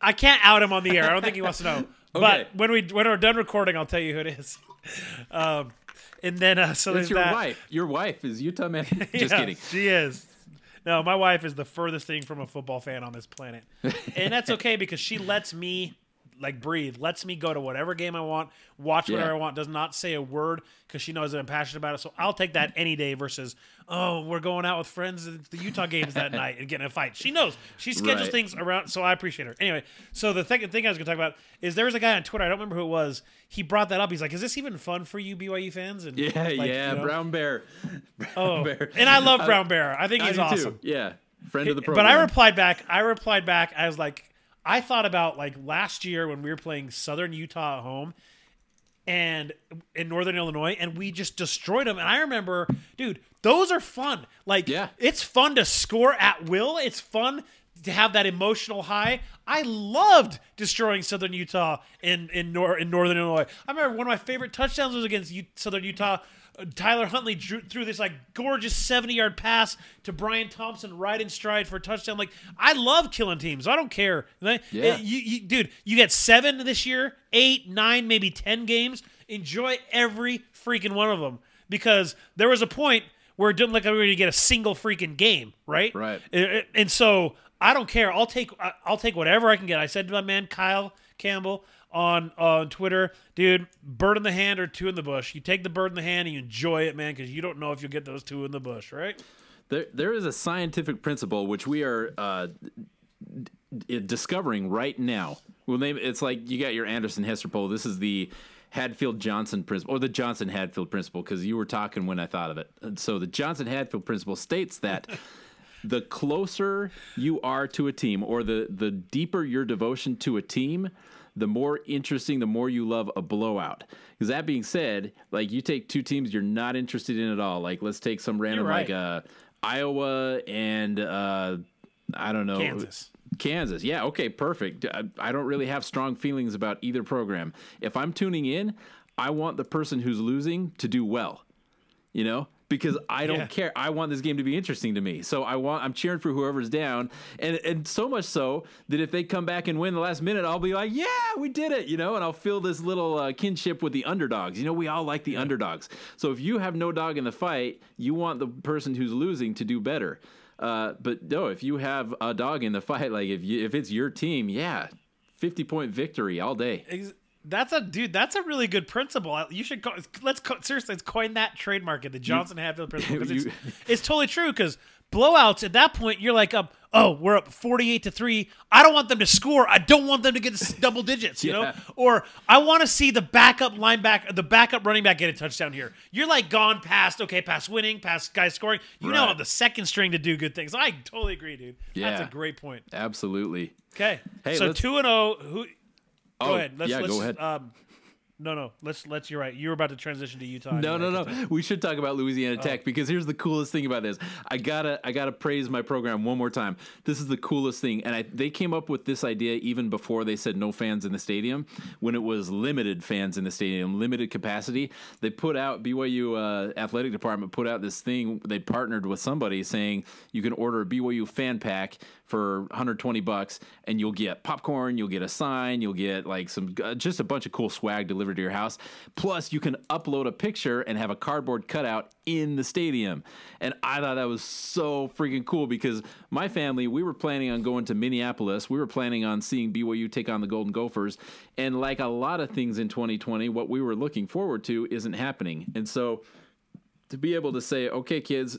I, 0.00 0.12
can't 0.12 0.40
out 0.44 0.62
him 0.62 0.72
on 0.72 0.82
the 0.84 0.98
air. 0.98 1.04
I 1.08 1.12
don't 1.12 1.22
think 1.22 1.34
he 1.36 1.42
wants 1.42 1.58
to 1.58 1.64
know. 1.64 1.86
Okay. 2.16 2.46
But 2.52 2.54
when 2.54 2.70
we 2.70 2.82
when 2.92 3.06
we're 3.08 3.16
done 3.16 3.34
recording, 3.34 3.76
I'll 3.76 3.86
tell 3.86 3.98
you 3.98 4.14
who 4.14 4.20
it 4.20 4.26
is. 4.38 4.56
Um, 5.32 5.72
and 6.22 6.38
then 6.38 6.58
uh, 6.60 6.74
so 6.74 6.92
That's 6.92 7.08
there's 7.08 7.10
your 7.10 7.18
that. 7.24 7.32
wife. 7.32 7.66
Your 7.70 7.86
wife 7.86 8.24
is 8.24 8.40
Utah 8.40 8.68
man. 8.68 8.84
Just 9.12 9.12
Yeah, 9.12 9.38
kidding. 9.40 9.56
She 9.70 9.88
is. 9.88 10.24
No, 10.86 11.02
my 11.02 11.16
wife 11.16 11.44
is 11.44 11.56
the 11.56 11.64
furthest 11.64 12.06
thing 12.06 12.22
from 12.22 12.38
a 12.40 12.46
football 12.46 12.78
fan 12.80 13.02
on 13.02 13.12
this 13.12 13.26
planet, 13.26 13.64
and 14.14 14.32
that's 14.32 14.48
okay 14.50 14.76
because 14.76 15.00
she 15.00 15.18
lets 15.18 15.52
me 15.52 15.94
like 16.40 16.60
breathe, 16.60 16.96
lets 16.98 17.24
me 17.24 17.36
go 17.36 17.54
to 17.54 17.60
whatever 17.60 17.94
game 17.94 18.16
I 18.16 18.20
want, 18.20 18.50
watch 18.78 19.08
whatever 19.08 19.30
Yeah. 19.30 19.36
I 19.36 19.38
want, 19.38 19.54
does 19.56 19.68
not 19.68 19.94
say 19.94 20.14
a 20.14 20.22
word 20.22 20.62
because 20.86 21.00
she 21.00 21.12
knows 21.12 21.32
that 21.32 21.38
I'm 21.38 21.46
passionate 21.46 21.78
about 21.78 21.94
it. 21.94 21.98
So 22.00 22.12
I'll 22.18 22.32
take 22.32 22.54
that 22.54 22.72
any 22.76 22.96
day 22.96 23.14
versus 23.14 23.54
oh 23.88 24.22
we're 24.22 24.40
going 24.40 24.64
out 24.64 24.78
with 24.78 24.86
friends 24.86 25.26
at 25.28 25.50
the 25.50 25.58
Utah 25.58 25.86
games 25.86 26.14
that 26.14 26.32
night 26.42 26.58
and 26.58 26.68
getting 26.68 26.86
a 26.86 26.90
fight. 26.90 27.16
She 27.16 27.30
knows 27.30 27.56
she 27.76 27.92
schedules 27.92 28.22
Right. 28.22 28.32
things 28.32 28.54
around, 28.54 28.88
so 28.88 29.02
I 29.02 29.12
appreciate 29.12 29.46
her. 29.46 29.54
Anyway, 29.60 29.84
so 30.12 30.32
the 30.32 30.44
second 30.44 30.70
thing 30.72 30.86
I 30.86 30.90
was 30.90 30.98
going 30.98 31.04
to 31.06 31.10
talk 31.12 31.16
about 31.18 31.36
is 31.62 31.74
there 31.76 31.84
was 31.84 31.94
a 31.94 32.00
guy 32.00 32.14
on 32.16 32.22
Twitter 32.24 32.44
I 32.44 32.48
don't 32.48 32.58
remember 32.58 32.76
who 32.76 32.82
it 32.82 32.88
was. 32.88 33.22
He 33.48 33.62
brought 33.62 33.88
that 33.90 34.00
up. 34.00 34.10
He's 34.10 34.20
like, 34.22 34.32
"Is 34.32 34.40
this 34.40 34.58
even 34.58 34.76
fun 34.78 35.04
for 35.04 35.18
you 35.18 35.36
BYU 35.36 35.72
fans?" 35.72 36.04
And 36.04 36.18
Yeah, 36.18 36.30
like, 36.34 36.56
yeah, 36.68 36.90
you 36.92 36.96
know, 36.98 37.02
Brown 37.04 37.30
Bear. 37.30 37.62
Brown 38.18 38.30
Oh, 38.36 38.64
Bear. 38.64 38.90
and 38.96 39.08
I 39.08 39.18
love 39.20 39.44
Brown 39.46 39.68
Bear. 39.68 39.96
I 40.00 40.08
think 40.08 40.22
I 40.22 40.26
he's 40.28 40.34
do 40.36 40.42
too. 40.42 40.46
awesome. 40.46 40.78
Yeah, 40.82 41.12
friend 41.50 41.68
of 41.68 41.76
the 41.76 41.82
program. 41.82 42.04
But. 42.06 42.10
I 42.10 42.20
replied 42.20 42.56
back. 42.56 42.84
I 42.88 43.00
replied 43.00 43.46
back. 43.46 43.72
I 43.76 43.86
was 43.86 43.98
like, 43.98 44.28
I 44.64 44.80
thought 44.80 45.06
about 45.06 45.36
like 45.36 45.54
last 45.64 46.04
year 46.04 46.26
when 46.28 46.42
we 46.42 46.50
were 46.50 46.56
playing 46.56 46.90
Southern 46.90 47.32
Utah 47.32 47.78
at 47.78 47.82
home 47.82 48.14
and 49.06 49.52
in 49.94 50.08
Northern 50.08 50.36
Illinois, 50.36 50.76
and 50.80 50.96
we 50.96 51.10
just 51.12 51.36
destroyed 51.36 51.86
them. 51.86 51.98
And 51.98 52.08
I 52.08 52.18
remember, 52.20 52.66
dude, 52.96 53.20
those 53.42 53.70
are 53.70 53.80
fun. 53.80 54.26
Like, 54.46 54.66
Yeah. 54.68 54.88
it's 54.98 55.22
fun 55.22 55.56
to 55.56 55.64
score 55.66 56.14
at 56.14 56.44
will. 56.48 56.78
It's 56.78 57.00
fun 57.00 57.44
to 57.82 57.92
have 57.92 58.14
that 58.14 58.24
emotional 58.24 58.84
high. 58.84 59.20
I 59.46 59.60
loved 59.62 60.38
destroying 60.56 61.02
Southern 61.02 61.34
Utah 61.34 61.78
in 62.02 62.30
in, 62.30 62.52
Nor- 62.52 62.78
in 62.78 62.88
Northern 62.88 63.18
Illinois. 63.18 63.44
I 63.68 63.72
remember 63.72 63.98
one 63.98 64.06
of 64.06 64.10
my 64.10 64.16
favorite 64.16 64.54
touchdowns 64.54 64.94
was 64.94 65.04
against 65.04 65.30
U- 65.30 65.44
Southern 65.54 65.84
Utah. 65.84 66.18
Tyler 66.74 67.06
Huntley 67.06 67.34
drew, 67.34 67.60
threw 67.60 67.84
this 67.84 67.98
like 67.98 68.12
gorgeous 68.34 68.74
70 68.76 69.14
yard 69.14 69.36
pass 69.36 69.76
to 70.04 70.12
Bryan 70.12 70.48
Thompson 70.48 70.96
right 70.96 71.20
in 71.20 71.28
stride 71.28 71.66
for 71.66 71.76
a 71.76 71.80
touchdown. 71.80 72.16
Like 72.16 72.30
I 72.58 72.72
love 72.74 73.10
killing 73.10 73.38
teams. 73.38 73.66
I 73.66 73.76
don't 73.76 73.90
care. 73.90 74.26
Yeah. 74.40 74.54
uh, 74.94 74.98
you, 75.00 75.18
you, 75.18 75.40
dude, 75.40 75.70
you 75.84 75.96
get 75.96 76.12
seven 76.12 76.58
this 76.58 76.86
year, 76.86 77.16
eight, 77.32 77.68
nine, 77.68 78.06
maybe 78.08 78.30
ten 78.30 78.66
games. 78.66 79.02
Enjoy 79.28 79.78
every 79.90 80.42
freaking 80.54 80.92
one 80.92 81.10
of 81.10 81.18
them 81.20 81.38
because 81.68 82.14
there 82.36 82.48
was 82.48 82.62
a 82.62 82.66
point 82.66 83.04
where 83.36 83.50
it 83.50 83.56
didn't 83.56 83.72
look 83.72 83.84
like 83.84 83.90
we 83.92 83.98
were 83.98 84.04
going 84.04 84.10
to 84.10 84.16
get 84.16 84.28
a 84.28 84.32
single 84.32 84.74
freaking 84.74 85.16
game, 85.16 85.54
right? 85.66 85.92
Right. 85.94 86.20
And- 86.32 86.44
and- 86.44 86.66
And 86.74 86.90
so 86.92 87.34
I 87.60 87.72
don't 87.74 87.88
care. 87.88 88.12
I'll 88.12 88.26
take 88.26 88.50
I'll 88.84 88.98
take 88.98 89.16
whatever 89.16 89.48
I 89.48 89.56
can 89.56 89.66
get. 89.66 89.78
I 89.80 89.86
said 89.86 90.06
to 90.08 90.12
my 90.12 90.20
man 90.20 90.46
Kyle 90.46 90.92
Campbell 91.18 91.64
on 91.94 92.32
on 92.36 92.68
Twitter, 92.68 93.12
dude, 93.34 93.66
bird 93.82 94.16
in 94.16 94.22
the 94.22 94.32
hand 94.32 94.60
or 94.60 94.66
two 94.66 94.88
in 94.88 94.94
the 94.94 95.02
bush. 95.02 95.34
You 95.34 95.40
take 95.40 95.62
the 95.62 95.70
bird 95.70 95.92
in 95.92 95.94
the 95.94 96.02
hand 96.02 96.28
and 96.28 96.34
you 96.34 96.40
enjoy 96.40 96.82
it, 96.82 96.96
man, 96.96 97.14
because 97.14 97.30
you 97.30 97.40
don't 97.40 97.58
know 97.58 97.72
if 97.72 97.80
you'll 97.80 97.90
get 97.90 98.04
those 98.04 98.22
two 98.22 98.44
in 98.44 98.50
the 98.50 98.60
bush, 98.60 98.92
right? 98.92 99.22
There, 99.68 99.86
there 99.94 100.12
is 100.12 100.26
a 100.26 100.32
scientific 100.32 101.00
principle 101.00 101.46
which 101.46 101.66
we 101.66 101.84
are 101.84 102.12
uh, 102.18 102.48
d- 103.86 104.00
discovering 104.00 104.68
right 104.68 104.98
now. 104.98 105.38
Well, 105.66 105.78
name 105.78 105.98
it's 106.00 106.20
like 106.20 106.50
you 106.50 106.60
got 106.60 106.74
your 106.74 106.84
Anderson 106.84 107.24
Hester 107.24 107.48
poll. 107.48 107.68
This 107.68 107.86
is 107.86 107.98
the 107.98 108.30
Hadfield 108.70 109.20
Johnson 109.20 109.62
principle, 109.62 109.94
or 109.94 109.98
the 109.98 110.08
Johnson 110.08 110.48
Hadfield 110.48 110.90
principle, 110.90 111.22
because 111.22 111.46
you 111.46 111.56
were 111.56 111.64
talking 111.64 112.06
when 112.06 112.18
I 112.18 112.26
thought 112.26 112.50
of 112.50 112.58
it. 112.58 112.70
And 112.82 112.98
so 112.98 113.18
the 113.20 113.26
Johnson 113.26 113.68
Hadfield 113.68 114.04
principle 114.04 114.36
states 114.36 114.78
that 114.78 115.06
the 115.84 116.00
closer 116.00 116.90
you 117.16 117.40
are 117.42 117.66
to 117.68 117.86
a 117.86 117.92
team, 117.92 118.22
or 118.24 118.42
the 118.42 118.66
the 118.68 118.90
deeper 118.90 119.44
your 119.44 119.64
devotion 119.64 120.16
to 120.16 120.36
a 120.36 120.42
team, 120.42 120.90
the 121.36 121.46
more 121.46 121.80
interesting, 121.86 122.38
the 122.38 122.46
more 122.46 122.70
you 122.70 122.88
love 122.88 123.10
a 123.16 123.22
blowout. 123.22 123.84
Because 124.12 124.28
that 124.28 124.46
being 124.46 124.62
said, 124.62 125.12
like 125.30 125.50
you 125.50 125.60
take 125.60 125.88
two 125.88 126.02
teams 126.02 126.32
you're 126.32 126.42
not 126.42 126.76
interested 126.76 127.18
in 127.18 127.30
at 127.32 127.40
all. 127.40 127.60
Like 127.60 127.82
let's 127.82 128.00
take 128.00 128.20
some 128.20 128.40
random 128.40 128.66
right. 128.66 128.88
like 128.88 128.90
uh, 128.90 129.20
Iowa 129.62 130.38
and 130.46 131.00
uh, 131.00 131.56
I 132.12 132.32
don't 132.32 132.46
know 132.46 132.58
Kansas. 132.58 133.10
Kansas. 133.38 133.82
Yeah, 133.82 134.04
okay, 134.04 134.28
perfect. 134.28 134.84
I, 134.84 135.02
I 135.18 135.32
don't 135.32 135.46
really 135.46 135.66
have 135.66 135.84
strong 135.84 136.14
feelings 136.14 136.54
about 136.54 136.78
either 136.82 137.02
program. 137.02 137.52
If 137.80 137.96
I'm 137.96 138.12
tuning 138.12 138.46
in, 138.46 138.74
I 139.18 139.30
want 139.30 139.56
the 139.56 139.64
person 139.64 140.00
who's 140.00 140.20
losing 140.20 140.72
to 140.78 140.88
do 140.88 141.04
well. 141.04 141.44
You 142.12 142.24
know, 142.24 142.48
because 142.68 142.98
I 143.08 143.26
don't 143.26 143.38
Yeah. 143.40 143.46
care. 143.46 143.72
I 143.76 143.90
want 143.90 144.10
this 144.10 144.20
game 144.20 144.36
to 144.38 144.42
be 144.42 144.56
interesting 144.56 144.94
to 144.94 145.00
me. 145.00 145.22
So 145.22 145.42
I 145.42 145.56
want 145.56 145.84
I'm 145.84 145.92
cheering 145.92 146.18
for 146.18 146.32
whoever's 146.32 146.68
down, 146.68 147.10
and 147.38 147.56
and 147.64 147.86
so 147.86 148.08
much 148.08 148.24
so 148.24 148.64
that 148.88 149.00
if 149.00 149.10
they 149.10 149.22
come 149.24 149.44
back 149.44 149.68
and 149.68 149.78
win 149.78 149.94
the 149.94 150.00
last 150.00 150.22
minute, 150.22 150.44
I'll 150.44 150.58
be 150.58 150.74
like, 150.74 150.90
yeah, 150.92 151.04
we 151.38 151.48
did 151.48 151.72
it, 151.72 151.86
you 151.88 151.96
know, 151.96 152.14
and 152.14 152.24
I'll 152.24 152.32
feel 152.32 152.60
this 152.60 152.80
little 152.80 153.18
uh, 153.18 153.32
kinship 153.32 153.82
with 153.82 153.92
the 153.92 154.04
underdogs. 154.04 154.58
You 154.58 154.64
know, 154.64 154.72
we 154.72 154.88
all 154.88 155.04
like 155.04 155.24
the 155.24 155.36
underdogs. 155.36 155.88
So 156.16 156.30
if 156.32 156.40
you 156.40 156.58
have 156.58 156.74
no 156.74 156.90
dog 156.92 157.18
in 157.18 157.24
the 157.24 157.32
fight, 157.32 157.82
you 157.96 158.14
want 158.14 158.38
the 158.38 158.46
person 158.48 158.94
who's 158.94 159.12
losing 159.12 159.54
to 159.54 159.64
do 159.64 159.80
better. 159.80 160.20
Uh, 160.58 160.94
but 161.00 161.22
no, 161.28 161.46
if 161.48 161.62
you 161.62 161.78
have 161.78 162.14
a 162.20 162.32
dog 162.32 162.62
in 162.62 162.72
the 162.72 162.80
fight, 162.80 163.10
like 163.12 163.28
if 163.28 163.42
you 163.42 163.64
if 163.64 163.74
it's 163.74 163.90
your 163.90 164.08
team, 164.08 164.48
yeah, 164.48 164.88
fifty 165.34 165.64
point 165.64 165.90
victory 165.92 166.40
all 166.40 166.54
day. 166.54 166.84
Ex- 166.88 167.12
That's 167.44 167.72
a 167.72 167.80
dude. 167.80 168.12
That's 168.12 168.36
a 168.36 168.42
really 168.42 168.66
good 168.66 168.88
principle. 168.88 169.32
Uh, 169.32 169.46
you 169.50 169.64
should 169.64 169.82
co- 169.82 169.92
let's 170.22 170.40
co- 170.40 170.60
seriously 170.62 170.94
let's 170.94 171.02
coin 171.02 171.34
that 171.34 171.56
trademark 171.56 172.04
it, 172.04 172.12
the 172.12 172.18
Johnson 172.18 172.56
Hadfield 172.56 172.90
principle 172.90 173.18
because 173.18 173.30
it's, 173.46 173.54
it's 173.86 174.02
totally 174.02 174.26
true. 174.26 174.46
Because 174.50 174.78
blowouts 175.12 175.62
at 175.62 175.72
that 175.74 175.94
point, 175.94 176.20
you're 176.20 176.32
like 176.32 176.54
up. 176.54 176.74
Oh, 176.96 177.10
we're 177.10 177.36
up 177.36 177.50
forty-eight 177.52 178.04
to 178.04 178.12
three. 178.12 178.48
I 178.70 178.84
don't 178.84 178.94
want 178.94 179.08
them 179.08 179.18
to 179.18 179.26
score. 179.26 179.68
I 179.68 179.78
don't 179.78 180.06
want 180.06 180.22
them 180.22 180.34
to 180.34 180.40
get 180.40 180.54
double 180.80 181.02
digits. 181.02 181.42
You 181.42 181.52
know, 181.52 181.72
or 181.96 182.24
I 182.48 182.58
want 182.58 182.82
to 182.82 182.86
see 182.86 183.10
the 183.10 183.20
backup 183.20 183.74
linebacker, 183.74 184.32
the 184.34 184.44
backup 184.44 184.86
running 184.86 185.02
back 185.02 185.18
get 185.18 185.28
a 185.28 185.32
touchdown 185.32 185.72
here. 185.72 185.92
You're 186.12 186.28
like 186.28 186.48
gone 186.50 186.80
past 186.80 187.20
okay, 187.20 187.42
past 187.42 187.68
winning, 187.68 187.98
past 187.98 188.32
guys 188.32 188.54
scoring. 188.54 188.78
You 189.00 189.10
now 189.10 189.22
Right. 189.22 189.28
have 189.30 189.38
the 189.38 189.44
second 189.44 189.86
string 189.86 190.12
to 190.12 190.18
do 190.18 190.36
good 190.36 190.54
things. 190.54 190.72
I 190.72 190.92
totally 191.04 191.32
agree, 191.32 191.56
dude. 191.56 191.76
Yeah. 191.94 192.10
That's 192.10 192.28
a 192.28 192.32
great 192.32 192.56
point. 192.58 192.84
Absolutely. 192.92 193.72
Okay, 193.94 194.20
Hey, 194.44 194.56
so 194.56 194.72
two 194.72 194.96
and 194.98 195.04
zero. 195.04 195.34
Who? 195.40 195.66
Go 196.40 196.46
Oh, 196.48 196.54
ahead. 196.56 196.72
Let's, 196.78 196.90
yeah, 196.90 196.98
let's, 196.98 197.12
go 197.12 197.20
ahead. 197.22 197.38
Um, 197.38 197.72
no, 198.44 198.54
no. 198.54 198.72
Let's 198.82 199.06
let's. 199.06 199.30
You're 199.30 199.40
right. 199.40 199.54
You 199.54 199.68
were 199.68 199.74
about 199.74 199.88
to 199.88 199.96
transition 199.96 200.38
to 200.40 200.46
Utah. 200.46 200.78
No, 200.78 200.96
no, 200.96 201.10
no. 201.10 201.46
We 201.48 201.62
should 201.62 201.80
talk 201.80 201.96
about 201.98 202.16
Louisiana 202.16 202.56
Oh. 202.58 202.62
Tech 202.62 202.84
because 202.84 203.08
here's 203.08 203.26
the 203.26 203.34
coolest 203.34 203.72
thing 203.72 203.86
about 203.86 204.02
this. 204.02 204.18
I 204.48 204.58
gotta, 204.58 205.00
I 205.02 205.12
gotta 205.12 205.32
praise 205.32 205.68
my 205.70 205.82
program 205.82 206.24
one 206.24 206.38
more 206.38 206.50
time. 206.50 206.76
This 207.04 207.18
is 207.18 207.26
the 207.26 207.36
coolest 207.38 207.80
thing, 207.80 208.04
and 208.04 208.14
I, 208.14 208.22
they 208.22 208.50
came 208.50 208.74
up 208.74 208.88
with 208.88 209.06
this 209.06 209.24
idea 209.24 209.56
even 209.56 209.88
before 209.90 210.24
they 210.24 210.36
said 210.36 210.56
no 210.56 210.70
fans 210.70 211.04
in 211.04 211.12
the 211.12 211.18
stadium. 211.18 211.66
When 212.00 212.14
it 212.14 212.22
was 212.22 212.50
limited 212.50 213.02
fans 213.02 213.38
in 213.38 213.44
the 213.44 213.50
stadium, 213.50 213.98
limited 213.98 214.30
capacity, 214.30 214.92
they 215.20 215.30
put 215.30 215.56
out 215.56 215.82
BYU 215.82 216.36
uh, 216.36 216.72
athletic 216.78 217.10
department 217.12 217.50
put 217.50 217.66
out 217.66 217.80
this 217.80 218.00
thing. 218.02 218.40
They 218.46 218.58
partnered 218.58 219.06
with 219.06 219.20
somebody 219.20 219.62
saying 219.62 220.04
you 220.32 220.42
can 220.42 220.52
order 220.52 220.82
a 220.82 220.86
BYU 220.86 221.26
fan 221.26 221.58
pack 221.58 221.96
for 222.26 222.60
120 222.62 223.20
bucks 223.20 223.60
and 223.84 224.00
you'll 224.00 224.12
get 224.12 224.42
popcorn, 224.42 224.98
you'll 224.98 225.08
get 225.08 225.22
a 225.22 225.28
sign, 225.28 225.80
you'll 225.80 225.92
get 225.92 226.26
like 226.26 226.48
some 226.48 226.74
uh, 226.82 226.94
just 226.94 227.20
a 227.20 227.24
bunch 227.24 227.46
of 227.46 227.52
cool 227.52 227.70
swag 227.70 228.06
delivered 228.08 228.33
to 228.34 228.42
your 228.42 228.50
house. 228.50 228.78
Plus 229.16 229.52
you 229.52 229.60
can 229.60 229.76
upload 229.88 230.26
a 230.26 230.32
picture 230.32 230.82
and 230.82 230.98
have 230.98 231.10
a 231.10 231.16
cardboard 231.16 231.68
cutout 231.68 232.10
in 232.26 232.56
the 232.56 232.64
stadium. 232.64 233.24
And 233.60 233.74
I 233.82 234.00
thought 234.00 234.14
that 234.14 234.24
was 234.24 234.42
so 234.42 235.08
freaking 235.16 235.44
cool 235.44 235.66
because 235.66 236.02
my 236.30 236.48
family, 236.48 236.86
we 236.86 237.02
were 237.02 237.14
planning 237.14 237.50
on 237.50 237.62
going 237.62 237.84
to 237.86 237.94
Minneapolis. 237.94 238.68
We 238.68 238.78
were 238.78 238.86
planning 238.86 239.24
on 239.24 239.40
seeing 239.40 239.72
BYU 239.72 240.10
take 240.10 240.28
on 240.28 240.40
the 240.40 240.46
Golden 240.46 240.72
Gophers. 240.72 241.18
And 241.56 241.80
like 241.80 242.00
a 242.00 242.06
lot 242.06 242.40
of 242.40 242.50
things 242.50 242.78
in 242.78 242.88
2020, 242.88 243.48
what 243.48 243.68
we 243.68 243.80
were 243.80 243.94
looking 243.94 244.26
forward 244.26 244.64
to 244.64 244.86
isn't 244.90 245.14
happening. 245.14 245.72
And 245.74 245.88
so 245.88 246.22
to 247.10 247.18
be 247.18 247.34
able 247.34 247.52
to 247.52 247.60
say, 247.60 247.88
okay, 247.88 248.20
kids, 248.20 248.58